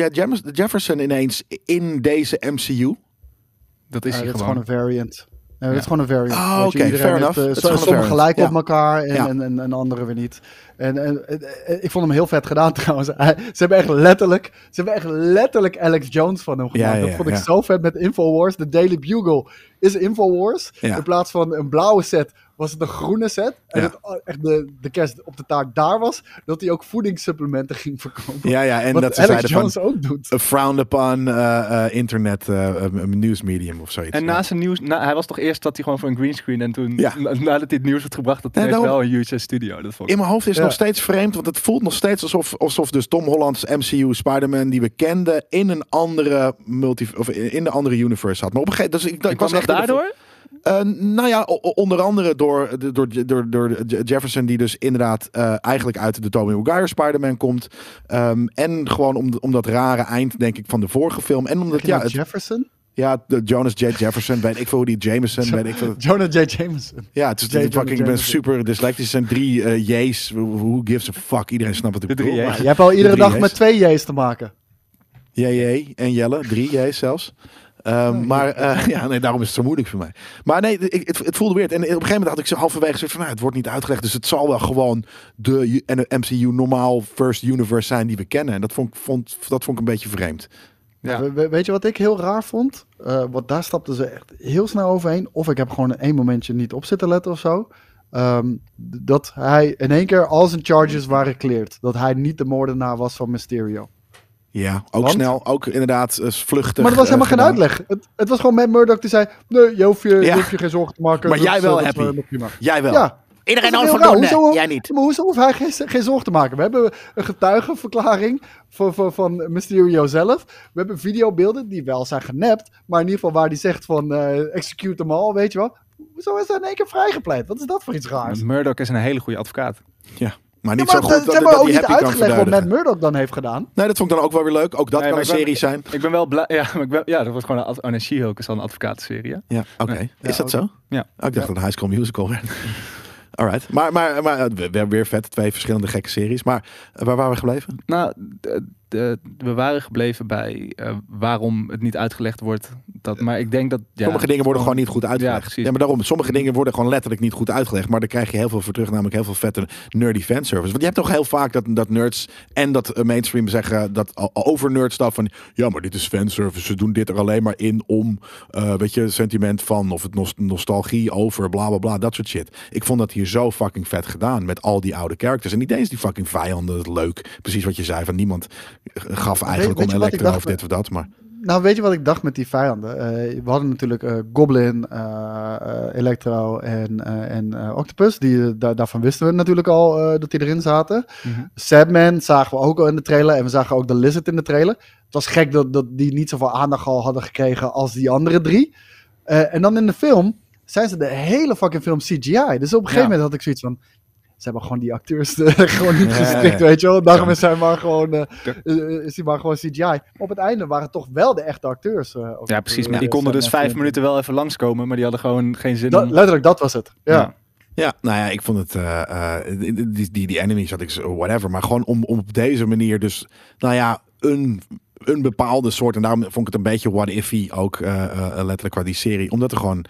[0.52, 2.96] Jefferson ineens in deze MCU?
[3.90, 5.28] dat is Ja, hij dit is gewoon een variant.
[5.66, 6.72] Ja, dit is gewoon een variant.
[6.72, 7.38] Je, oké, iedereen fair heeft, enough.
[7.40, 8.46] eh, Het Sommigen Ja.
[8.48, 9.28] op elkaar en, Ja.
[9.28, 10.42] en, en, en anderen weer niet.
[10.78, 13.10] En, en, en- en ik vond hem heel vet gedaan trouwens.
[13.16, 16.92] Hij- ze hebben echt letterlijk, ze hebben echt letterlijk Alex Jones van hem gemaakt.
[16.94, 18.56] Ja, ja, dat vond ik zo vet met Infowars.
[18.56, 19.48] De Daily Bugle
[19.80, 20.70] is Infowars.
[20.80, 20.96] Ja.
[20.98, 23.62] In plaats van een blauwe set was het een groene set.
[23.68, 23.88] En Ja.
[23.88, 27.76] het, oh, echt de, de kerst op de taak daar was, dat hij ook voedingssupplementen
[27.76, 28.50] ging verkopen.
[28.50, 29.82] Ja, ja, en Wat dat ze Alex zeiden Jones van...
[29.84, 30.34] ook doet.
[30.34, 34.18] A frowned upon eh, eh, internet uh, nieuwsmedium of zoiets.
[34.18, 34.32] En ja.
[34.34, 36.72] na zijn nieuws, na, hij was toch eerst dat hij gewoon voor een greenscreen en
[36.72, 37.14] toen, Ja.
[37.18, 39.82] nadat hij het nieuws werd gebracht, dat hij wel een huge studio.
[39.82, 40.64] Dat vond ik In mijn hoofd is het Ja.
[40.64, 44.70] nog steeds vreemd, want het voelt nog steeds alsof, alsof dus Tom Holland's MCU Spider-Man
[44.70, 48.54] die we kenden in een andere multi of in de andere universe had.
[48.54, 50.14] Maar op een gegeven dus ik, ik Ik was echt daardoor?
[50.62, 55.56] Eh, nou ja, onder andere door, door, door, door Je- Jefferson, die dus inderdaad eh,
[55.62, 57.68] eigenlijk uit de Tobey Maguire Spider-Man komt.
[58.08, 61.48] Ehm, en gewoon om, om dat rare eind, denk ik, van de vorige film.
[61.48, 62.70] En omdat, ja, nou het, Jefferson?
[62.94, 63.86] ja de Jonas J.
[63.98, 65.96] Jefferson, weet ik veel hoe die Jameson, weet ik veel.
[65.98, 66.44] Jonah J.
[66.58, 67.08] Jameson.
[67.12, 69.04] Ja, het is fucking, ik ben super dyslectisch.
[69.06, 70.32] Er zijn drie eh, J's.
[70.36, 71.52] Who gives a fuck?
[71.52, 72.50] Iedereen snapt wat ik De drie bedoel.
[72.50, 72.58] J's.
[72.58, 73.40] Je hebt al iedere dag J's.
[73.40, 74.54] met twee J's te maken.
[75.32, 77.34] JJ en Jelle, drie J's zelfs.
[77.86, 80.12] Ehm, maar eh, ja, nee, daarom is het zo moeilijk voor mij.
[80.44, 81.72] Maar nee, ik, het, het voelde weird.
[81.72, 83.68] En op een gegeven moment had ik zo halverwege zoiets van, nou, het wordt niet
[83.68, 84.02] uitgelegd.
[84.02, 85.04] Dus het zal wel gewoon
[85.36, 88.54] de U- en de MCU normaal first universe zijn die we kennen.
[88.54, 90.48] En dat vond, ik- vond, dat vond ik een beetje vreemd.
[91.02, 91.20] Ja.
[91.22, 92.86] We- we- weet je wat ik heel raar vond?
[93.04, 95.28] Eh want daar stapten ze echt heel snel overheen.
[95.32, 97.68] Of ik heb gewoon een één momentje niet op zitten letten of zo.
[98.12, 101.78] Ehm, dat hij in één keer al zijn charges waren cleared.
[101.82, 103.90] Dat hij niet de moordenaar was van Mysterio.
[104.62, 105.14] Ja, ook Want?
[105.14, 105.46] snel.
[105.46, 106.84] Ook inderdaad eh, vluchtig.
[106.84, 107.82] Maar er was eh, helemaal geen uitleg.
[107.88, 109.26] Het, het was gewoon Matt Murdock die zei...
[109.48, 111.30] Nee, je hoeft je, hoeft je geen zorgen te maken.
[111.30, 112.22] Maar Dat jij is, wel eh, happy.
[112.60, 112.94] Jij wel.
[112.94, 114.18] Ja, Iedereen al voldoende.
[114.36, 114.90] Hoezo- Jij niet.
[114.90, 116.56] Maar hoezo hoeft hij geen, geen zorgen te maken?
[116.56, 120.44] We hebben een getuigenverklaring van, van, van Mysterio zelf.
[120.46, 122.70] We hebben videobeelden die wel zijn genept.
[122.86, 125.78] Maar in ieder geval waar hij zegt van eh, execute them all, weet je wel.
[126.14, 127.48] Hoezo is hij in één keer vrijgepleit?
[127.48, 128.44] Wat is dat voor iets raars?
[128.44, 129.82] Murdoch is een hele goede advocaat.
[130.16, 130.34] Ja,
[130.66, 132.02] maar Ja, niet maar zo het- goed ze dat, hebben dat ook hij niet happy
[132.04, 132.66] kan uitgelegd wat Matt.
[132.66, 133.68] Murdock dan heeft gedaan.
[133.74, 134.80] Nee, dat vond ik dan ook wel weer leuk.
[134.80, 135.84] Ook dat Nee, kan een serie zijn.
[135.92, 136.46] Ik ben wel blij.
[136.48, 138.56] Ja, maar ik ben, ja dat was gewoon een, ad- oh, nee, She-Hulk is al
[138.56, 139.32] een advocatenserie.
[139.34, 139.56] hè?
[139.56, 139.94] Ja, oké.
[139.94, 140.12] Nee.
[140.22, 140.70] Is Ja, dat zo?
[140.90, 141.00] Ja.
[141.00, 142.44] Oh, ik dacht dat het High School Musical werd.
[143.32, 143.74] Alright.
[143.74, 145.32] Maar, maar, maar eh, we, we hebben weer vet.
[145.32, 146.44] Twee verschillende gekke series.
[146.44, 147.84] Maar eh, waar waren we gebleven?
[147.86, 148.14] Nou,
[148.88, 152.70] de- we waren gebleven bij eh, waarom het niet uitgelegd wordt.
[152.86, 153.82] Dat, maar ik denk dat.
[153.94, 155.40] Ja, sommige dingen worden gewoon niet goed uitgelegd.
[155.40, 155.64] precies.
[155.64, 157.90] Ja, maar daarom, sommige dingen worden gewoon letterlijk niet goed uitgelegd.
[157.90, 160.70] Maar daar krijg je heel veel voor terug, namelijk heel veel vette nerdy fanservice.
[160.72, 164.12] Want je hebt toch heel vaak dat, dat nerds en dat eh, mainstream zeggen dat
[164.34, 166.66] over nerd stuff van ja, maar dit is fanservice.
[166.66, 170.16] Ze doen dit er alleen maar in om, eh, weet je, sentiment van of het
[170.16, 172.58] nos- nostalgie over, bla bla bla, dat soort shit.
[172.70, 175.54] Ik vond dat hier zo fucking vet gedaan met al die oude characters.
[175.54, 177.38] En niet eens die fucking vijanden, leuk.
[177.42, 178.48] Precies wat je zei, van niemand
[178.94, 180.36] gaf eigenlijk weet om dacht?
[180.36, 180.90] of dit of dat.
[180.90, 181.08] Maar
[181.42, 182.98] Nou, weet je wat ik dacht met die vijanden?
[183.00, 185.56] Eh, we hadden natuurlijk eh, Goblin, eh,
[185.94, 187.00] Electro en,
[187.30, 188.20] en Octopus.
[188.20, 191.06] Die, da- daarvan wisten we natuurlijk al dat die erin zaten.
[191.56, 193.36] Sadman zagen we ook al in de trailer.
[193.36, 194.76] En we zagen ook de Lizard in de trailer.
[195.06, 198.42] Het was gek dat, dat die niet zoveel aandacht al hadden gekregen als die andere
[198.42, 198.76] drie.
[199.24, 202.58] En dan in de film zijn ze de hele fucking film CGI.
[202.60, 203.02] Dus op een gegeven Ja.
[203.04, 203.80] moment had ik zoiets van...
[204.38, 206.66] Ze hebben gewoon die acteurs eh, gewoon niet Ja, gestrikt, ja.
[206.66, 207.02] weet je wel.
[207.02, 208.14] Daarom is hij maar gewoon...
[208.14, 208.22] eh,
[208.64, 210.00] eh, is hij maar gewoon CGI.
[210.18, 212.16] Op het einde waren het toch wel de echte acteurs.
[212.16, 212.88] eh, ook Ja, precies.
[212.88, 214.86] Maar die konden dus vijf en minuten wel even langskomen.
[214.88, 216.12] Maar die hadden gewoon geen zin Dat, om...
[216.12, 216.94] letterlijk, dat was het.
[217.04, 217.36] Ja.
[217.74, 219.02] Ja, nou ja, ik vond het, eh,
[219.38, 222.66] eh, die, die, die enemies had ik zo, whatever, maar gewoon om, om op deze
[222.66, 224.62] manier dus, nou ja, een,
[224.98, 225.96] een bepaalde soort.
[225.96, 228.94] En daarom vond ik het een beetje what ify ook eh, eh, letterlijk qua die
[228.94, 229.32] serie.
[229.32, 229.86] Omdat er gewoon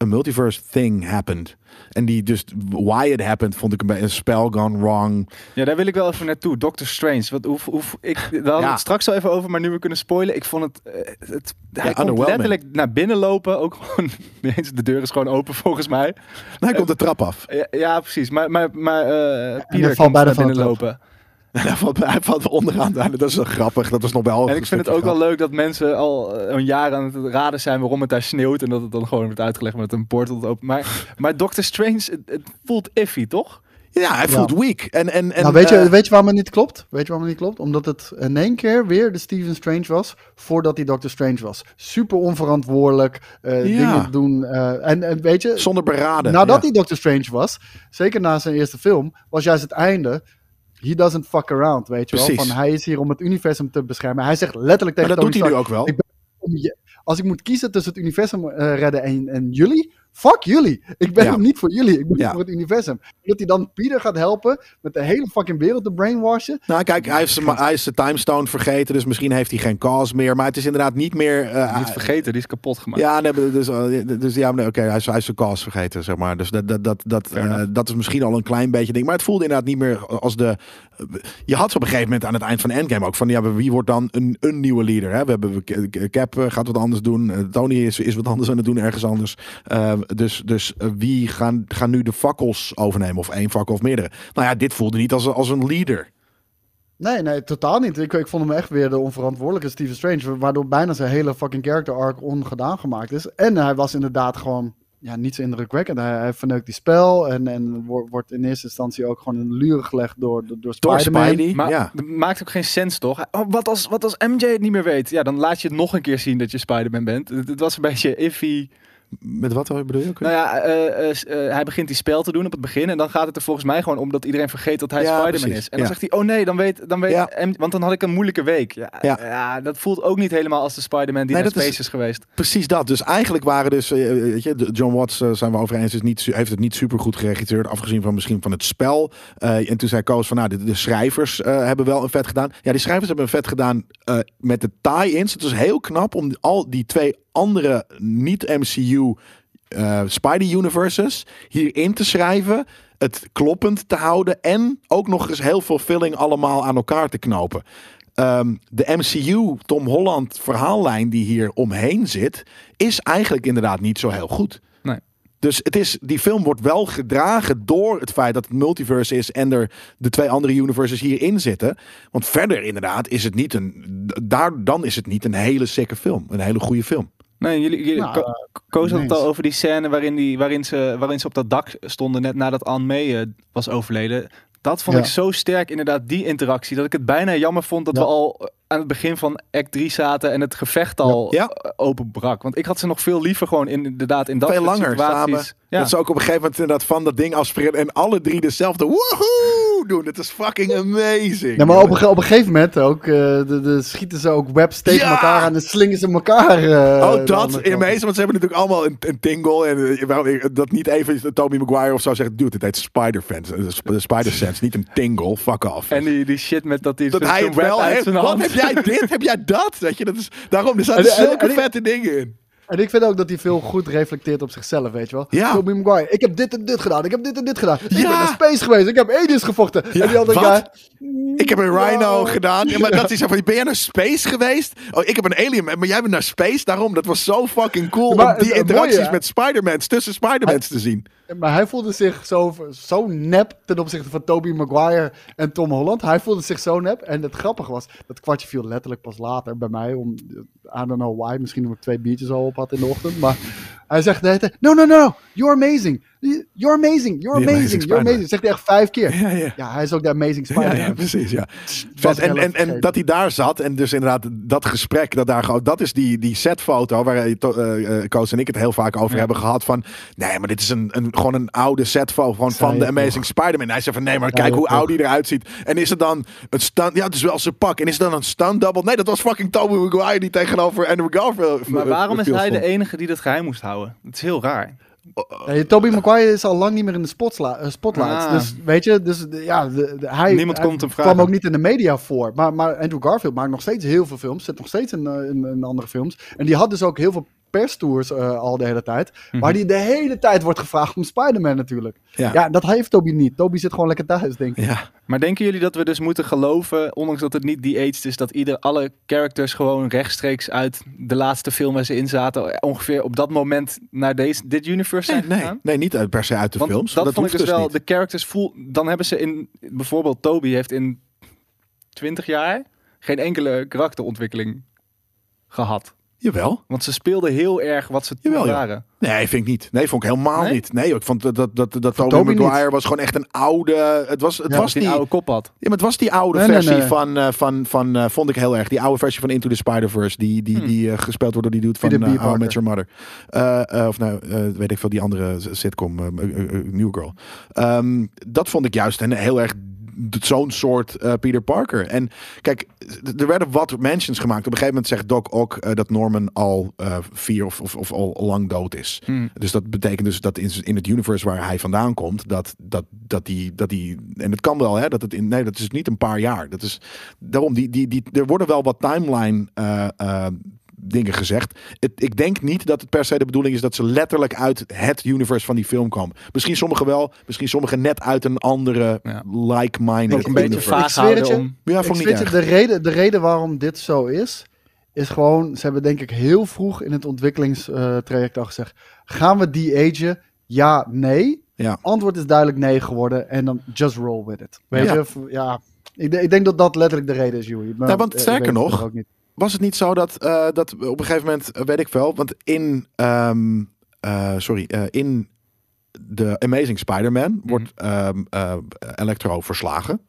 [0.00, 1.56] een multiverse thing happened.
[1.90, 5.30] En die dus why it happened vond ik een spell gone wrong.
[5.54, 6.56] Ja, daar wil ik wel even naartoe.
[6.56, 7.26] Doctor Strange.
[7.30, 8.70] Wat, hoe, hoe, ik, daar hadden we Ja.
[8.70, 10.36] het straks al even over, maar nu we kunnen spoilen.
[10.36, 10.80] Ik vond het...
[10.94, 13.58] eh, het hij komt letterlijk naar binnen lopen.
[13.58, 14.10] Ook gewoon...
[14.42, 16.14] niet eens, de deur is gewoon open volgens mij.
[16.14, 16.16] Nou,
[16.58, 17.44] hij komt de trap af.
[17.48, 18.30] Ja, ja precies.
[18.30, 21.00] Maar, maar, maar eh Pieter valt komt bijna naar binnen lopen.
[21.58, 22.92] hij, valt, hij valt onderaan.
[22.92, 23.90] Dat is wel grappig.
[23.90, 24.48] Dat is nog wel.
[24.48, 27.32] En ik vind het ook wel leuk dat mensen al eh, een jaar aan het
[27.32, 28.62] raden zijn waarom het daar sneeuwt.
[28.62, 30.66] En dat het dan gewoon wordt uitgelegd met een portal open.
[30.66, 30.86] Maar,
[31.18, 33.60] maar Doctor Strange, het, het voelt iffy, toch?
[33.92, 34.32] Ja, hij Ja.
[34.32, 34.80] voelt weak.
[34.80, 36.86] En, en, en, nou, weet, je, eh, weet je waarom het niet klopt?
[36.90, 37.60] Weet je waarom het niet klopt?
[37.60, 41.64] Omdat het in één keer weer de Stephen Strange was voordat hij Doctor Strange was.
[41.76, 43.88] Super onverantwoordelijk, eh, Ja.
[43.98, 44.44] dingen doen.
[44.44, 46.32] eh, en, en weet je, zonder beraden.
[46.32, 46.60] nadat ja.
[46.62, 47.58] hij Doctor Strange was,
[47.90, 50.22] zeker na zijn eerste film, was juist het einde.
[50.80, 52.24] He doesn't fuck around, weet je wel.
[52.24, 52.46] Precies.
[52.46, 54.24] Van, hij is hier om het universum te beschermen.
[54.24, 55.88] Hij zegt letterlijk Maar tegen dat doet hij nu ook wel.
[55.88, 55.96] Ik
[57.04, 60.82] als ik moet kiezen tussen het universum eh, redden en, en jullie, fuck jullie.
[60.98, 61.32] Ik ben Ja.
[61.32, 62.30] er niet voor jullie, ik ben Ja.
[62.30, 63.00] voor het universum.
[63.22, 66.60] Dat hij dan Peter gaat helpen met de hele fucking wereld te brainwashen.
[66.66, 69.78] Nou, kijk, hij heeft, zijn, hij is zijn timestone vergeten, dus misschien heeft hij geen
[69.78, 70.36] cause meer.
[70.36, 71.44] Maar het is inderdaad niet meer.
[71.50, 73.02] eh, Niet vergeten, die is kapot gemaakt.
[73.02, 76.04] Ja, nee, dus, eh, dus ja, nee, oké, hij, is, hij is zijn cause vergeten,
[76.04, 76.36] zeg maar.
[76.36, 79.04] Dus dat, dat, dat, dat, eh, dat is misschien al een klein beetje ding.
[79.04, 80.56] Maar het voelde inderdaad niet meer als de...
[81.44, 83.28] Je had op een gegeven moment aan het eind van Endgame ook van...
[83.28, 85.12] Ja, wie wordt dan een, een nieuwe leader?
[85.12, 85.24] Hè?
[85.24, 85.64] We hebben
[86.10, 87.48] Cap gaat wat anders doen.
[87.50, 89.36] Tony is, is wat anders aan het doen ergens anders.
[89.64, 93.16] Eh, dus dus eh, wie gaan, gaan nu de fakkels overnemen?
[93.16, 94.10] Of één fakkel of meerdere?
[94.32, 96.10] Nou ja, dit voelde niet als, als een leader.
[96.96, 97.98] Nee, nee, totaal niet.
[97.98, 100.38] Ik, ik vond hem echt weer de onverantwoordelijke Stephen Strange.
[100.38, 103.26] Waardoor bijna zijn hele fucking character arc ongedaan gemaakt is.
[103.34, 105.98] En hij was inderdaad gewoon ja, niet zo indrukwekkend.
[105.98, 107.28] Hij, hij verneukt die spel.
[107.28, 110.74] En, en wo- wordt in eerste instantie ook gewoon in de luren gelegd door, door,
[110.74, 111.68] Spider-Man.
[111.68, 111.90] Ja.
[111.94, 113.24] het maakt ook geen sens, toch?
[113.30, 115.10] Oh, wat, als, wat als MJ het niet meer weet?
[115.10, 117.28] Ja, dan laat je het nog een keer zien dat je Spider-Man bent.
[117.28, 118.68] Het, het was een beetje iffy.
[119.18, 120.12] Met wat bedoel je?
[120.18, 122.90] Nou ja, eh, eh, eh, hij begint die spel te doen op het begin.
[122.90, 125.06] En dan gaat het er volgens mij gewoon om dat iedereen vergeet dat hij Ja,
[125.20, 125.58] Spider-Man precies.
[125.58, 125.64] is.
[125.68, 125.86] En dan Ja.
[125.86, 127.28] zegt hij, oh nee, dan weet, dan weet Ja.
[127.44, 128.72] M- Want dan had ik een moeilijke week.
[129.00, 131.88] Ja, dat voelt ook niet helemaal als de Spider-Man die Nee, naar is- space is,
[131.88, 132.24] geweest.
[132.34, 132.86] Precies dat.
[132.86, 136.50] Dus eigenlijk waren dus, weet je, John Watts zijn we over eens, is niet, heeft
[136.50, 139.12] het niet super goed geregisseerd, afgezien van misschien van het spel.
[139.38, 142.50] En toen zei Koos van, nou, de, de schrijvers hebben wel een vet gedaan.
[142.62, 143.84] Ja, die schrijvers hebben een vet gedaan
[144.38, 145.32] met de tie-ins.
[145.32, 149.14] Het was heel knap om al die twee andere niet-MCU
[149.68, 152.66] eh Spidey-universes hierin te schrijven.
[152.98, 157.18] Het kloppend te houden en ook nog eens heel veel filling allemaal aan elkaar te
[157.18, 157.62] knopen.
[158.14, 162.42] Ehm, de MCU Tom Holland verhaallijn die hier omheen zit,
[162.76, 164.60] is eigenlijk inderdaad niet zo heel goed.
[164.82, 164.98] Nee.
[165.38, 169.30] Dus het is, die film wordt wel gedragen door het feit dat het multiverse is
[169.30, 171.76] en er de twee andere universes hierin zitten.
[172.10, 173.84] Want verder inderdaad is het niet een,
[174.22, 176.26] daar, dan is het niet een hele sikke film.
[176.28, 177.10] Een hele goede film.
[177.40, 178.32] Nee, jullie, jullie Nou, Ko-
[178.68, 181.50] Koos had het al over die scène waarin, die, waarin, ze, waarin ze op dat
[181.50, 184.28] dak stonden net nadat Anne May eh, was overleden.
[184.60, 185.02] Dat vond Ja.
[185.02, 186.76] ik zo sterk, inderdaad, die interactie.
[186.76, 188.00] Dat ik het bijna jammer vond dat Ja.
[188.02, 191.48] we al eh, aan het begin van act 3 zaten en het gevecht al Ja.
[191.48, 192.42] eh, openbrak.
[192.42, 195.34] Want ik had ze nog veel liever gewoon in, inderdaad in dat Veel langer situaties.
[195.34, 195.44] samen.
[195.68, 198.40] Dat ze ook op een gegeven moment inderdaad van dat ding afspringen en alle drie
[198.40, 200.06] dezelfde woehoe doen.
[200.06, 201.56] Het is fucking amazing.
[201.56, 204.48] Ja, maar op een, op een gegeven moment ook, eh, de, de schieten ze ook
[204.52, 205.10] webs tegen Ja!
[205.10, 206.58] elkaar aan en slingen ze elkaar.
[206.62, 209.66] eh, Oh, dat in meeste, want ze hebben natuurlijk allemaal een, een tingle.
[209.66, 213.52] En eh, waarom dat niet even Toby Maguire of zo zegt, dude, het heet Spider-Fans.
[213.52, 215.36] eh, sp- Spider-Sense, niet een tingle.
[215.36, 215.90] Fuck off.
[215.90, 218.10] En die, die shit met dat hij dat zo'n hij het wel uit heeft.
[218.20, 219.04] Wat, heb jij dit?
[219.08, 219.76] heb jij dat?
[219.78, 222.38] Weet je, dat is, daarom, er zaten en- zulke vette dingen in.
[222.70, 225.26] En ik vind ook dat hij veel goed reflecteert op zichzelf, weet je wel.
[225.30, 225.52] Ja.
[225.52, 227.78] Tobey Maguire, ik heb dit en dit gedaan, ik heb dit en dit gedaan.
[227.88, 227.96] Ik Ja.
[228.02, 229.84] ben naar space geweest, ik heb aliens gevochten.
[229.92, 230.70] Ja, en die andere wat?
[230.98, 232.30] guy, Ik heb een Rhino Ja.
[232.32, 232.68] gedaan.
[232.68, 234.72] Ja, maar dat is van, ben jij naar space geweest?
[234.90, 236.64] Oh, ik heb een alien, maar jij bent naar space.
[236.64, 240.68] Daarom, dat was zo fucking cool maar om die interacties mooie, met Spider-Mans, tussen Spider-Mans
[240.68, 241.06] te zien.
[241.38, 246.02] Maar hij voelde zich zo, zo nep ten opzichte van Tobey Maguire en Tom Holland.
[246.02, 247.00] Hij voelde zich zo nep.
[247.00, 249.92] En het grappige was, dat kwartje viel letterlijk pas later bij mij.
[249.92, 250.14] Om,
[250.64, 253.20] I don't know why, misschien omdat ik twee biertjes al op had in de ochtend.
[253.20, 253.36] Maar
[253.86, 256.04] hij zegt de hele no, no, no, you're amazing.
[256.52, 258.28] You're amazing, you're The amazing, amazing you're amazing.
[258.28, 259.14] Zegt hij echt vijf keer.
[259.20, 259.52] Ja, ja.
[259.56, 260.86] Ja, hij is ook de amazing Ja, Spider-Man.
[260.86, 261.46] ja, precies, ja.
[261.94, 262.18] Vet.
[262.18, 265.44] ik En, en, en dat hij daar zat en dus inderdaad dat gesprek, dat, daar,
[265.44, 268.72] gewoon- dat is die, die setfoto waar eh, eh, eh, Koos en ik het heel
[268.72, 269.18] vaak over Ja.
[269.18, 269.84] hebben gehad van,
[270.16, 273.24] nee, maar dit is een, een, gewoon een oude setfoto gewoon van de Amazing.
[273.24, 273.68] Spider-Man.
[273.70, 275.48] Hij zei van, nee, maar kijk hoe oud hij eruit ziet.
[275.64, 277.80] En is het dan een stunt, ja, het is wel zijn pak.
[277.80, 278.82] En is het dan een stunt double?
[278.82, 282.60] Nee, dat was fucking Toby Maguire die tegenover Andrew Garfield Maar waarom is hij de
[282.62, 283.96] enige die dat geheim moest houden?
[284.04, 284.76] Het is heel raar.
[285.46, 288.24] Nee, Tobey Maguire is al lang niet meer in de spotla- eh, spotlights.
[288.24, 288.32] Ah.
[288.32, 291.22] Dus weet je, dus ja, de, de- hij, Niemand hij komt hem kwam vragen.
[291.22, 292.32] ook niet in de media voor.
[292.34, 294.44] Maar, maar Andrew Garfield maakt nog steeds heel veel films.
[294.44, 296.18] Zit nog steeds in, eh, in, in andere films.
[296.36, 299.12] En die had dus ook heel veel perstours eh, al de hele tijd.
[299.32, 299.42] Mhm.
[299.42, 301.96] Waar die de hele tijd wordt gevraagd om Spider-Man natuurlijk.
[302.10, 302.30] Ja.
[302.32, 302.48] Ja.
[302.48, 303.36] dat heeft Toby niet.
[303.36, 304.64] Toby zit gewoon lekker thuis, denk ik.
[304.64, 304.90] Ja.
[305.06, 308.16] Maar denken jullie dat we dus moeten geloven, ondanks dat het niet die aged is,
[308.16, 313.02] dat ieder, alle characters gewoon rechtstreeks uit de laatste film waar ze in zaten, ongeveer
[313.02, 315.58] op dat moment naar deze, dit universe Nee, zijn nee, gegaan?
[315.62, 316.92] nee, niet uit- per se uit de Want films.
[316.94, 317.72] dat, vond ik hoeft dus wel, niet.
[317.72, 321.00] de characters voel, dan hebben ze in, bijvoorbeeld Toby heeft in
[321.88, 322.62] 20 jaar
[322.98, 324.62] geen enkele karakterontwikkeling
[325.48, 325.94] gehad.
[326.22, 326.62] Jawel.
[326.68, 328.52] Want ze speelden heel erg wat ze toen Jawel, ja.
[328.52, 328.84] waren.
[328.98, 329.68] Nee, vind ik niet.
[329.72, 330.52] Nee, vond ik helemaal Nee?
[330.52, 330.72] niet.
[330.72, 334.04] Nee, ik vond dat, dat, dat, dat Maguire was gewoon echt een oude...
[334.08, 335.46] Het was, het Ja, was die oude kop had.
[335.46, 336.82] Ja, maar het was die oude Nee, versie nee.
[336.82, 338.68] van, eh, van, van eh, vond ik heel erg.
[338.68, 340.66] Die oude versie van Into the Spider-Verse, die, die, Hmm.
[340.66, 342.52] die eh, gespeeld wordt door die dude van Peter uh, How Met.
[342.52, 342.88] Your Mother.
[343.28, 346.88] Eh, eh, of nou, eh, weet ik veel, die andere sitcom, eh, eh, eh, New
[346.94, 347.14] Girl.
[347.52, 349.52] Ehm, dat vond ik juist een heel erg
[350.20, 351.86] zo'n soort eh, Peter Parker.
[351.86, 352.10] En
[352.40, 352.66] kijk,
[353.16, 354.46] er werden wat mentions gemaakt.
[354.46, 357.74] Op een gegeven moment zegt Doc ook eh, dat Norman al eh, vier of, of,
[357.74, 359.02] of al lang dood is.
[359.04, 359.30] Hmm.
[359.34, 362.84] Dus dat betekent dus dat in, in het universe waar hij vandaan komt, dat, dat,
[362.90, 363.96] dat, die, dat die.
[364.14, 364.88] En het kan wel, hè?
[364.88, 365.28] Dat het in.
[365.28, 366.48] Nee, dat is niet een paar jaar.
[366.48, 366.80] Dat is
[367.18, 369.48] daarom, die, die, die, er worden wel wat timeline.
[370.82, 371.58] Dingen gezegd.
[371.78, 374.64] Het, ik denk niet dat het per se de bedoeling is dat ze letterlijk uit
[374.66, 376.16] het universe van die film komen.
[376.32, 379.22] Misschien sommigen wel, misschien sommigen net uit een andere Ja.
[379.30, 380.68] like-minded Ook een beetje universe.
[380.68, 381.56] vaag houden om...
[381.64, 384.44] Ja, Ik vond ik weet niet je, de, reden, de reden waarom dit zo is,
[384.92, 388.72] is gewoon, ze hebben denk ik heel vroeg in het ontwikkelingstraject al gezegd,
[389.04, 390.18] gaan we die agen?
[390.46, 391.42] Ja, nee.
[391.54, 391.78] Ja.
[391.82, 394.60] Antwoord is duidelijk nee geworden en dan just roll with it.
[394.68, 394.94] Weet Ja.
[394.94, 395.60] je, ja.
[395.94, 397.74] Ik, ik denk dat dat letterlijk de reden is, Joey.
[397.76, 398.90] Maar, Ja, want eh, ik sterker nog.
[399.34, 402.14] Was het niet zo dat, eh, dat op een gegeven moment, eh, weet ik wel,
[402.14, 403.62] want in, ehm,
[404.00, 405.28] eh, sorry, eh, in
[406.00, 408.54] de Amazing Spider-Man wordt ehm, eh,
[408.94, 410.00] Electro verslagen.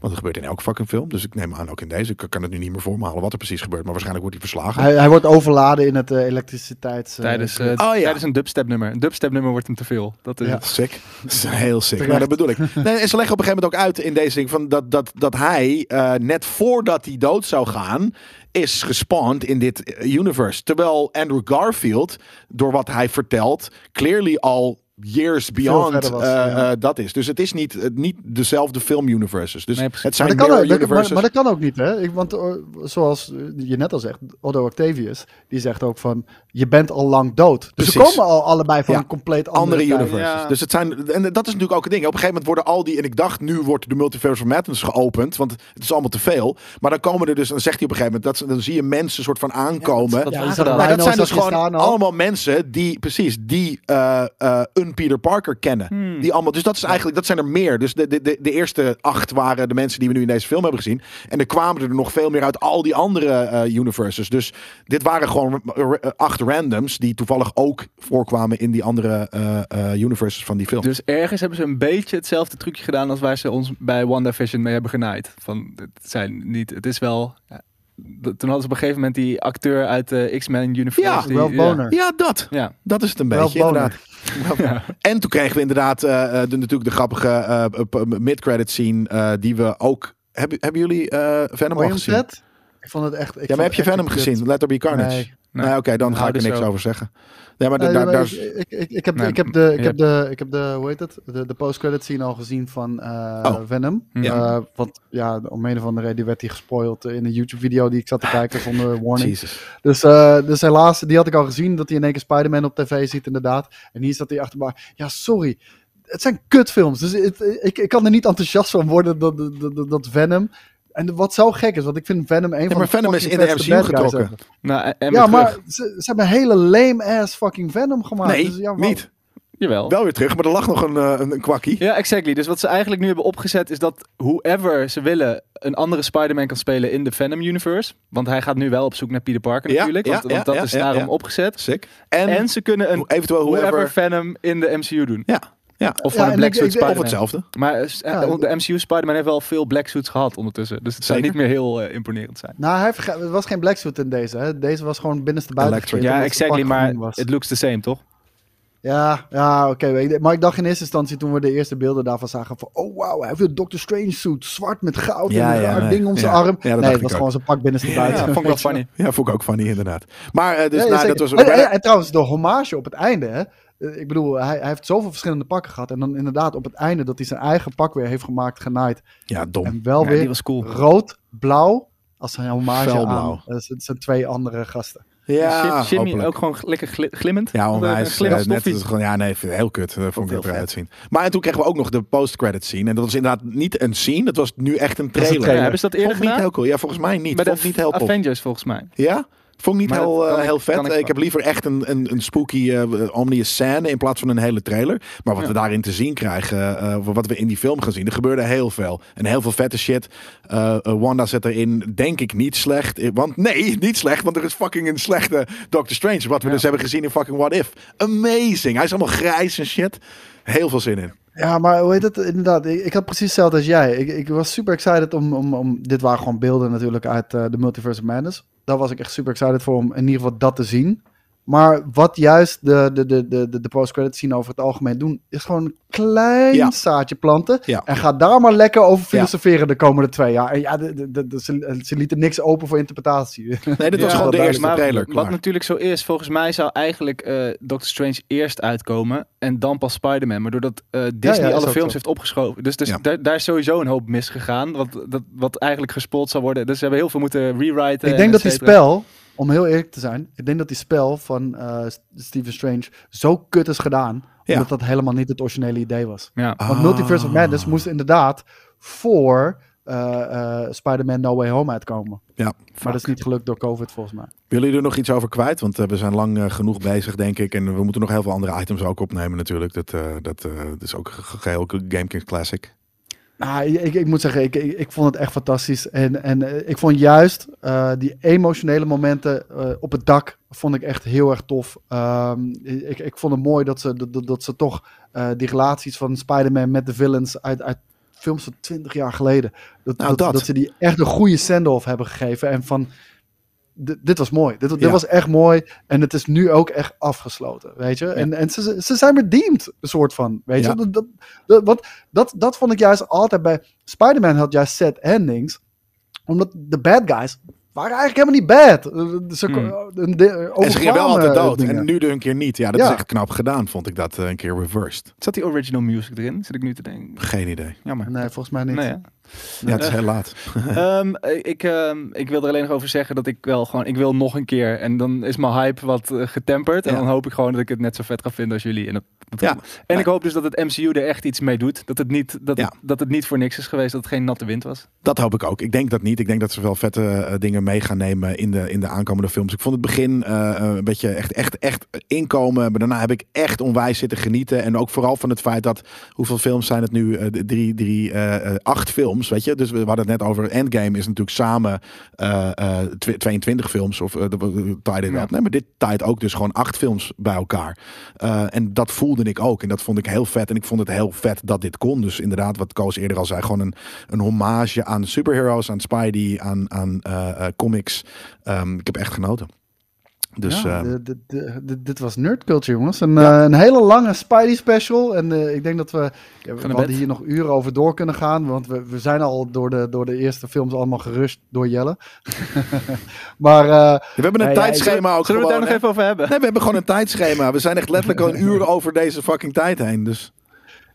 [0.00, 1.08] Want dat gebeurt in elke fucking film.
[1.08, 2.12] Dus ik neem aan ook in deze.
[2.12, 3.82] Ik kan het nu niet meer voor me halen wat er precies gebeurt.
[3.82, 4.82] Maar waarschijnlijk wordt hij verslagen.
[4.82, 7.14] Hij, hij wordt overladen in het elektriciteits...
[7.14, 7.92] Tijdens, Oh, ja.
[7.92, 8.90] tijdens een dubstep nummer.
[8.90, 10.14] Een dubstep nummer wordt hem te veel.
[10.22, 10.54] Dat is Ja.
[10.54, 10.64] het.
[10.64, 11.00] Sick.
[11.22, 12.06] Dat is heel sick.
[12.08, 12.58] Maar dat bedoel ik.
[12.58, 14.90] Nee, en ze leggen op een gegeven moment ook uit in deze ding van dat,
[14.90, 18.10] dat, dat hij eh, net voordat hij dood zou gaan,
[18.52, 20.62] is gespawned in dit eh, universe.
[20.62, 22.16] Terwijl Andrew Garfield,
[22.48, 26.70] door wat hij vertelt, clearly al years beyond was, eh, ja.
[26.70, 27.12] eh, dat is.
[27.12, 29.64] Dus het is niet, het, niet dezelfde film universes.
[29.64, 31.12] Dus Nee, het zijn Maar dat, kan, ook- dat- maar, universes.
[31.12, 32.00] maar dat kan ook niet, hè?
[32.00, 32.40] Ik, want eh,
[32.82, 37.34] zoals je net al zegt, Otto Octavius, die zegt ook van, je bent al lang
[37.34, 37.60] dood.
[37.60, 37.92] Dus Precies.
[37.92, 39.00] ze komen al allebei van Ja.
[39.00, 40.40] een compleet andere, andere universes.
[40.42, 40.46] Ja.
[40.48, 42.06] Dus het zijn, en dat is natuurlijk ook een ding.
[42.06, 44.48] Op een gegeven moment worden al die, en ik dacht nu wordt de Multiverse of
[44.48, 46.56] Madness geopend, want het is allemaal te veel.
[46.80, 48.62] Maar dan komen er dus, dan zegt hij op een gegeven moment, dat, ze- dan
[48.62, 50.24] zie je mensen soort van aankomen.
[50.24, 50.32] dat?
[50.32, 54.22] Dat Rhino zijn dus gewoon allemaal mensen die, precies, die eh,
[54.94, 55.86] Peter Parker kennen.
[55.86, 56.20] Hmm.
[56.20, 57.78] Die allemaal, dus dat is eigenlijk, dat zijn er meer.
[57.78, 60.46] Dus de, de, de, de eerste acht waren de mensen die we nu in deze
[60.46, 61.00] film hebben gezien.
[61.28, 64.28] En er kwamen er nog veel meer uit al die andere eh, universes.
[64.28, 64.52] Dus
[64.84, 69.28] dit waren gewoon eh, acht randoms die toevallig ook voorkwamen in die andere
[69.68, 70.82] eh, universes van die film.
[70.82, 74.62] Dus ergens hebben ze een beetje hetzelfde trucje gedaan als waar ze ons bij WandaVision
[74.62, 75.34] mee hebben genaaid.
[75.38, 77.34] Van, het zijn niet, het is wel...
[78.22, 81.10] toen hadden ze op een gegeven moment die acteur uit de X-Men universe.
[81.10, 81.54] Ja, die, Ralph.
[81.54, 81.94] Boner.
[81.94, 82.46] ja, dat.
[82.50, 82.72] Ja.
[82.82, 84.00] Dat is het een Ralph beetje, Boner.
[84.50, 84.82] inderdaad.
[85.00, 89.32] En toen kregen we inderdaad eh, eh, de, natuurlijk de grappige eh, mid-credit scene eh,
[89.40, 90.14] die we ook...
[90.32, 92.24] Hebben, hebben jullie eh Venom al gezien?
[92.80, 93.42] Ik vond het echt...
[93.42, 94.46] Ik Ja, maar heb je Venom gezien?
[94.46, 95.14] Let There Be Carnage.
[95.14, 95.34] Nee.
[95.52, 95.76] Nee, Nee.
[95.76, 96.68] oké, dan ga Nou, ik er dus niks zo.
[96.68, 97.10] over zeggen.
[97.58, 98.32] Nee, maar da- Nee, daar, maar daar
[98.68, 100.98] ik, ik, heb, Nee, ik heb de, ik heb de, ik heb de, hoe heet
[101.00, 101.18] het?
[101.26, 103.60] De, de post-credit scene al gezien van eh, Oh.
[103.66, 104.08] Venom.
[104.12, 104.34] Ja.
[104.56, 108.00] Eh, want ja, om een of andere reden werd die gespoild in een YouTube-video die
[108.00, 109.38] ik zat te kijken zonder warning.
[109.80, 112.64] Dus, eh, dus helaas, die had ik al gezien, dat hij in één keer Spider-Man
[112.64, 113.68] op tv ziet, inderdaad.
[113.92, 114.92] En hier zat hij achterbaar.
[114.94, 115.58] Ja, sorry.
[116.02, 116.98] Het zijn kutfilms.
[116.98, 120.50] Dus het- ik, ik kan er niet enthousiast van worden dat, dat, dat, dat Venom...
[120.92, 123.26] En wat zo gek is, want ik vind Venom een van maar de Venom is
[123.26, 124.30] in de MCU getrokken.
[124.60, 125.64] Nou, en- Ja, maar terug.
[125.66, 128.32] ze, ze hebben een hele lame-ass fucking Venom gemaakt.
[128.32, 129.10] Nee, Dus ja, niet.
[129.50, 129.88] Jawel.
[129.88, 131.76] Wel weer terug, maar er lag nog een, eh, een, een kwakkie.
[131.78, 132.34] Ja, exactly.
[132.34, 136.46] Dus wat ze eigenlijk nu hebben opgezet is dat whoever ze willen een andere Spider-Man
[136.46, 137.92] kan spelen in de Venom universe.
[138.08, 140.06] Want hij gaat nu wel op zoek naar Peter Parker Ja, natuurlijk.
[140.06, 141.08] ja, want, want ja, dat ja, is ja, daarom ja.
[141.08, 141.60] opgezet.
[141.60, 141.88] Sick.
[142.08, 143.90] En, En ze kunnen een eventueel whoever, whoever...
[143.90, 145.22] Venom in de MCU doen.
[145.26, 145.40] Ja,
[145.78, 145.94] ja.
[146.02, 147.02] Of Ja, van een en Black Suit ik- of Of Spider-Man.
[147.02, 147.42] hetzelfde.
[147.58, 147.74] Maar
[148.22, 148.40] eh, Oh.
[148.40, 150.78] de MCU Spider-Man heeft wel veel black suits gehad ondertussen.
[150.84, 152.54] Dus het zou niet meer heel eh, imponerend zijn.
[152.56, 154.38] Nou, hij heeft het was geen black suit in deze.
[154.38, 154.58] Hè.
[154.58, 156.02] Deze was gewoon binnenste buiten.
[156.02, 156.62] Ja, exactly.
[156.62, 157.98] Maar it looks the same, toch?
[158.80, 160.18] Ja, ja oké.
[160.20, 162.68] maar ik dacht in eerste instantie toen we de eerste beelden daarvan zagen van...
[162.72, 164.44] Oh, wauw, hij heeft een Doctor Strange suit.
[164.44, 165.90] Zwart met goud Ja, en een ja, raar nee.
[165.90, 166.38] ding om zijn Ja.
[166.38, 166.56] arm.
[166.60, 167.16] Ja, dat nee, het was ook.
[167.16, 168.18] gewoon zijn pak binnenste buiten.
[168.18, 168.86] Ja, vond ik wel funny.
[168.94, 170.04] Ja, vond ik ook funny inderdaad.
[170.32, 171.32] Maar eh, dus Ja, nou, dat was...
[171.32, 173.44] en, en- en trouwens, de hommage op het einde, hè, eh,
[173.78, 175.90] ik bedoel, hij, hij heeft zoveel verschillende pakken gehad.
[175.90, 179.02] En dan inderdaad op het einde dat hij zijn eigen pak weer heeft gemaakt, genaaid.
[179.24, 179.64] Ja, dom.
[179.66, 180.64] En wel Ja, weer die was cool.
[180.66, 181.88] rood, blauw,
[182.18, 183.30] als een hommage Felblauw.
[183.46, 185.06] aan uh, zijn twee andere gasten.
[185.24, 186.28] Ja, Jimmy hopelijk.
[186.28, 187.50] ook gewoon lekker gli- glimmend.
[187.52, 188.14] Ja, Een onwijs.
[188.16, 189.94] glimmend eh, net, is gewoon, ja, nee, heel kut.
[189.94, 190.88] Dat vond ik er eruit zien.
[191.10, 192.88] Maar en toen kregen we ook nog de post-credit scene.
[192.88, 194.24] En dat was inderdaad niet een scene.
[194.24, 195.60] Dat was nu echt een trailer.
[195.60, 196.66] hebben ze dat eerder Vond niet heel cool.
[196.66, 197.36] Ja, volgens mij niet.
[197.36, 198.02] Bij Vond de niet heel tof.
[198.02, 198.88] Avengers volgens mij.
[198.94, 199.26] Ja?
[199.60, 200.74] Vond ik niet Maar heel, eh, ik- heel vet.
[200.74, 202.82] kan ik heb liever echt een, een, een spooky eh
[203.12, 205.02] omnious scène in plaats van een hele trailer.
[205.24, 205.48] Maar wat Ja.
[205.48, 208.42] we daarin te zien krijgen, eh, wat we in die film gaan zien, er gebeurde
[208.42, 209.00] heel veel.
[209.14, 210.06] En heel veel vette shit.
[210.46, 212.98] Eh, eh, Wanda zit erin, denk ik, niet slecht.
[212.98, 216.28] Eh, Want nee, niet slecht, want er is fucking een slechte Doctor Strange.
[216.28, 216.54] Wat we Ja.
[216.54, 217.72] dus hebben gezien in fucking What If.
[217.96, 218.74] Amazing.
[218.76, 219.98] Hij is allemaal grijs en shit.
[220.42, 221.12] Heel veel zin in.
[221.38, 222.16] Ja, maar hoe heet het?
[222.16, 223.96] Inderdaad, ik, had precies hetzelfde als jij.
[223.96, 225.78] Ik, ik was super excited om, om, om...
[225.82, 228.48] Dit waren gewoon beelden natuurlijk uit eh, de Multiverse of Madness.
[228.64, 231.02] Daar was ik echt super excited voor om in ieder geval dat te zien.
[231.48, 235.20] Maar wat juist de, de, de, de, de, de post-credit scene over het algemeen doen...
[235.28, 236.70] is gewoon een klein Ja.
[236.70, 237.58] zaadje planten.
[237.64, 237.82] Ja.
[237.84, 240.50] En ga daar maar lekker over filosoferen de komende twee jaar.
[240.52, 243.58] En ja, de, de, de- de- ze, ze lieten niks open voor interpretatie.
[243.78, 245.06] Nee, dit was Ja, gewoon de eerste maar trailer.
[245.12, 249.78] Wat natuurlijk zo is, volgens mij zou eigenlijk eh Doctor Strange eerst uitkomen en dan
[249.78, 250.42] pas Spider-Man.
[250.42, 251.92] Maar doordat eh, Disney is alle films zo.
[251.92, 252.62] heeft opgeschoven.
[252.62, 252.98] Dus, dus Ja.
[253.02, 254.72] daar, daar is sowieso een hoop misgegaan.
[254.72, 256.66] Wat, dat, wat eigenlijk gespoeld zou worden.
[256.66, 258.08] Dus ze hebben heel veel moeten rewriten.
[258.08, 259.04] Ik en denk dat die spel,
[259.38, 263.36] om heel eerlijk te zijn, ik denk dat die spel van eh, Stephen Strange zo
[263.48, 264.54] kut is gedaan, Ja.
[264.54, 266.30] omdat dat helemaal niet het originele idee was.
[266.34, 266.54] Ja.
[266.56, 266.82] Want.
[266.82, 268.44] Multiverse of Madness moest inderdaad
[268.78, 272.20] voor eh, eh, Spider-Man No Way Home uitkomen.
[272.34, 272.52] Ja.
[272.82, 274.24] Maar dat is niet gelukt door COVID volgens mij.
[274.48, 275.60] Willen jullie er nog iets over kwijt?
[275.60, 277.54] Want we zijn lang genoeg bezig, denk ik.
[277.54, 279.72] En we moeten nog heel veel andere items ook opnemen natuurlijk.
[279.72, 279.90] Dat,
[280.22, 282.74] dat, dat is ook ge- geheel GameKings Classic.
[283.38, 285.90] Nou, ik, ik moet zeggen, ik, ik, ik vond het echt fantastisch.
[285.90, 290.74] En, en eh, ik vond juist eh, die emotionele momenten eh, op het dak vond
[290.74, 291.76] ik echt heel erg tof.
[291.88, 294.82] Ehm, ik, ik vond het mooi dat ze, dat, dat- ze toch
[295.36, 297.76] die relaties van Spider-Man met de villains uit, uit
[298.10, 299.52] films van 20 jaar geleden.
[299.84, 300.32] Dat, Nou, dat, dat.
[300.32, 302.50] dat ze die echt een goede send-off hebben gegeven.
[302.50, 302.88] En van,
[303.78, 304.56] dit, dit was mooi.
[304.58, 304.90] Dit, dit Ja.
[304.90, 305.62] was echt mooi.
[305.86, 308.06] En het is nu ook echt afgesloten, weet je.
[308.12, 310.70] En, en ze, ze zijn redeemed, een soort van, weet Ja.
[310.70, 310.76] je.
[310.76, 311.04] Dat, dat,
[311.46, 313.62] dat, wat, dat, dat vond ik juist altijd bij...
[313.84, 315.60] Spider-Man had juist set endings.
[316.24, 317.38] Omdat de bad guys
[317.72, 318.92] waren eigenlijk helemaal niet bad.
[318.92, 319.90] Eh, Ze, Hmm.
[320.04, 321.58] een de- En ze gingen wel altijd dood.
[321.58, 321.76] dingen.
[321.76, 322.56] En nu er een keer niet.
[322.56, 322.86] Ja, dat Ja.
[322.86, 325.14] is echt knap gedaan, vond ik dat eh, een keer reversed.
[325.18, 326.44] Zat die original music erin?
[326.44, 327.20] Zit ik nu te denken.
[327.20, 327.76] Geen idee.
[327.84, 328.10] Jammer.
[328.10, 328.74] Nee, volgens mij niet.
[328.74, 328.94] Nee,
[329.66, 329.72] ja.
[329.72, 330.34] Het is heel laat.
[330.68, 333.96] Ehm, ik, ehm, ik wil er alleen nog over zeggen dat ik wel gewoon, ik
[333.96, 334.78] wil nog een keer.
[334.78, 336.86] En dan is mijn hype wat eh, getemperd.
[336.86, 336.98] En Ja.
[336.98, 338.86] dan hoop ik gewoon dat ik het net zo vet ga vinden als jullie.
[338.86, 339.56] En, dat, dat- Ja.
[339.86, 341.82] en ik hoop dus dat het MCU er echt iets mee doet.
[341.86, 343.92] Dat het niet, dat, het, dat het niet voor niks is geweest.
[343.92, 344.88] Dat het geen natte wind was.
[345.02, 345.60] Dat hoop ik ook.
[345.62, 346.20] Ik denk dat niet.
[346.20, 348.88] Ik denk dat ze wel vette eh, dingen mee gaan nemen in de, in de
[348.88, 349.52] aankomende films.
[349.52, 352.70] Ik vond het begin eh, een beetje echt, echt, echt inkomen.
[352.70, 354.62] Maar daarna heb ik echt onwijs zitten genieten.
[354.62, 355.80] En ook vooral van het feit dat,
[356.10, 357.30] hoeveel films zijn het nu?
[357.30, 358.16] Drie, drie,
[358.62, 359.54] acht films, weet je.
[359.54, 361.80] Dus we hadden het net over Endgame is natuurlijk samen
[362.14, 364.00] eh, eh, tw- 22 films.
[364.00, 364.24] Of uh,
[364.82, 365.22] tied it Ja.
[365.22, 365.30] up.
[365.30, 367.78] Nee, maar dit tied ook dus gewoon acht films bij elkaar.
[368.16, 369.62] Eh, en dat voelde ik ook.
[369.62, 370.50] En dat vond ik heel vet.
[370.50, 372.00] En ik vond het heel vet dat dit kon.
[372.00, 373.74] Dus inderdaad, wat Koos eerder al zei, gewoon een,
[374.06, 378.04] een hommage aan superheroes, aan Spidey, aan, aan eh, eh, comics.
[378.42, 379.57] Ehm, ik heb echt genoten.
[380.40, 383.00] Dus Ja, eh, de- de- de- de- dit was Nerd Culture, jongens.
[383.00, 385.16] Een, eh, een hele lange Spidey special.
[385.16, 386.10] En eh, ik denk dat we,
[386.42, 388.46] ja, we hadden hier nog uren over door kunnen gaan.
[388.46, 391.96] Want we, we zijn al door de, door de eerste films allemaal gerust door Jelle.
[393.38, 395.88] maar eh, we hebben een ja, ja, tijdschema ook Zullen we het daar nog even
[395.88, 396.28] over hebben?
[396.28, 397.52] Nee, we hebben gewoon een tijdschema.
[397.52, 400.04] We zijn echt letterlijk al een uur over deze fucking tijd heen.
[400.04, 400.32] Dus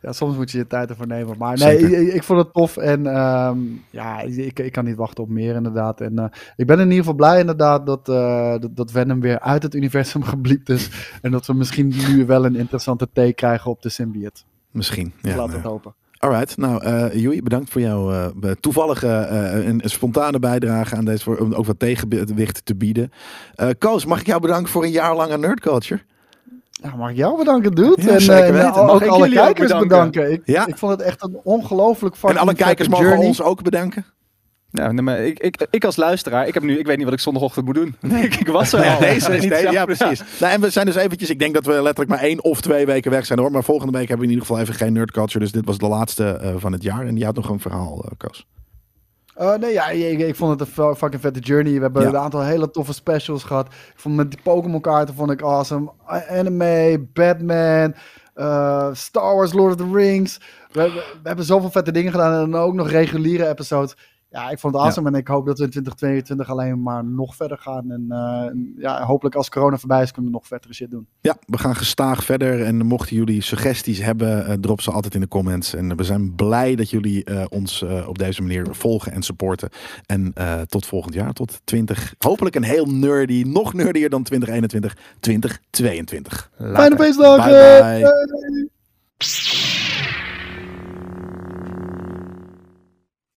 [0.03, 1.38] ja, soms moet je je tijd ervoor nemen.
[1.38, 2.77] Maar nee, ik, ik vond het tof.
[2.77, 3.57] En ehm,
[3.89, 6.01] ja, ik, ik kan niet wachten op meer inderdaad.
[6.01, 6.25] En eh,
[6.55, 9.75] ik ben in ieder geval blij inderdaad dat, eh, dat, dat Venom weer uit het
[9.75, 10.89] universum gebliept is.
[11.21, 14.41] en dat we misschien nu wel een interessante take krijgen op de symbiote.
[14.71, 15.13] misschien.
[15.21, 15.53] Ja, Laten we nou.
[15.53, 15.93] het hopen.
[16.17, 21.23] Alright, nou uh, Joey, bedankt voor jouw uh, toevallige uh, en spontane bijdrage aan deze,
[21.23, 23.11] voor, om ook wat tegenwicht te bieden.
[23.77, 26.01] Koos, mag ik jou bedanken voor een jaar lange nerdculture?
[26.84, 28.01] Ja, mag ik jou bedanken, dude?
[28.01, 28.76] Ja, en zeker en weten.
[28.76, 29.88] ook Mag alle ook kijkers bedanken?
[29.88, 30.31] bedanken.
[30.31, 30.68] Ik, Ja.
[30.68, 33.26] ik vond het echt een ongelooflijk En fucking alle vette kijkers mogen journey.
[33.27, 34.05] ons ook bedanken.
[34.72, 37.14] Ja, nee, maar ik, ik, ik als luisteraar, ik, heb nu, ik weet niet wat
[37.14, 37.95] ik zondagochtend moet doen.
[38.23, 38.99] ik, ik was er Ja, al.
[38.99, 40.23] deze is Niet ja, precies.
[40.39, 42.85] Nou, en we zijn dus eventjes, ik denk dat we letterlijk maar één of twee
[42.85, 43.51] weken weg zijn hoor.
[43.51, 45.39] Maar volgende week hebben we in ieder geval even geen nerdculture.
[45.39, 47.05] Dus dit was de laatste uh, van het jaar.
[47.05, 48.45] En je had nog een verhaal, uh, Koos.
[49.39, 51.73] Uh, nee, ja, ik, ik vond het een fucking vette journey.
[51.73, 52.07] We hebben Ja.
[52.07, 53.65] een aantal hele toffe specials gehad.
[53.68, 55.91] Ik vond met die Pokémon kaarten vond ik awesome.
[56.30, 57.95] Anime, Batman,
[58.35, 60.39] uh, Star Wars, Lord of the Rings.
[60.72, 60.89] We, we,
[61.22, 63.95] we hebben zoveel vette dingen gedaan en dan ook nog reguliere episodes.
[64.34, 67.35] Ja, ik vond het awesome en ik hoop dat we in 2022 alleen maar nog
[67.35, 67.91] verder gaan.
[67.91, 71.07] En uh, ja, hopelijk als corona voorbij is, kunnen we nog vettere shit doen.
[71.22, 72.64] Ja, we gaan gestaag verder.
[72.64, 75.73] En mochten jullie suggesties hebben, uh, drop ze altijd in de comments.
[75.73, 79.69] En we zijn blij dat jullie uh, ons op deze manier volgen en supporten.
[80.05, 80.34] En
[80.68, 82.14] tot volgend jaar, tot 20.
[82.19, 86.51] Hopelijk een heel nerdy, nog nerdier dan 2021, 2022.
[86.57, 87.51] Fijne feestdagen!
[87.51, 88.69] Bye bye.
[89.18, 90.23] bye.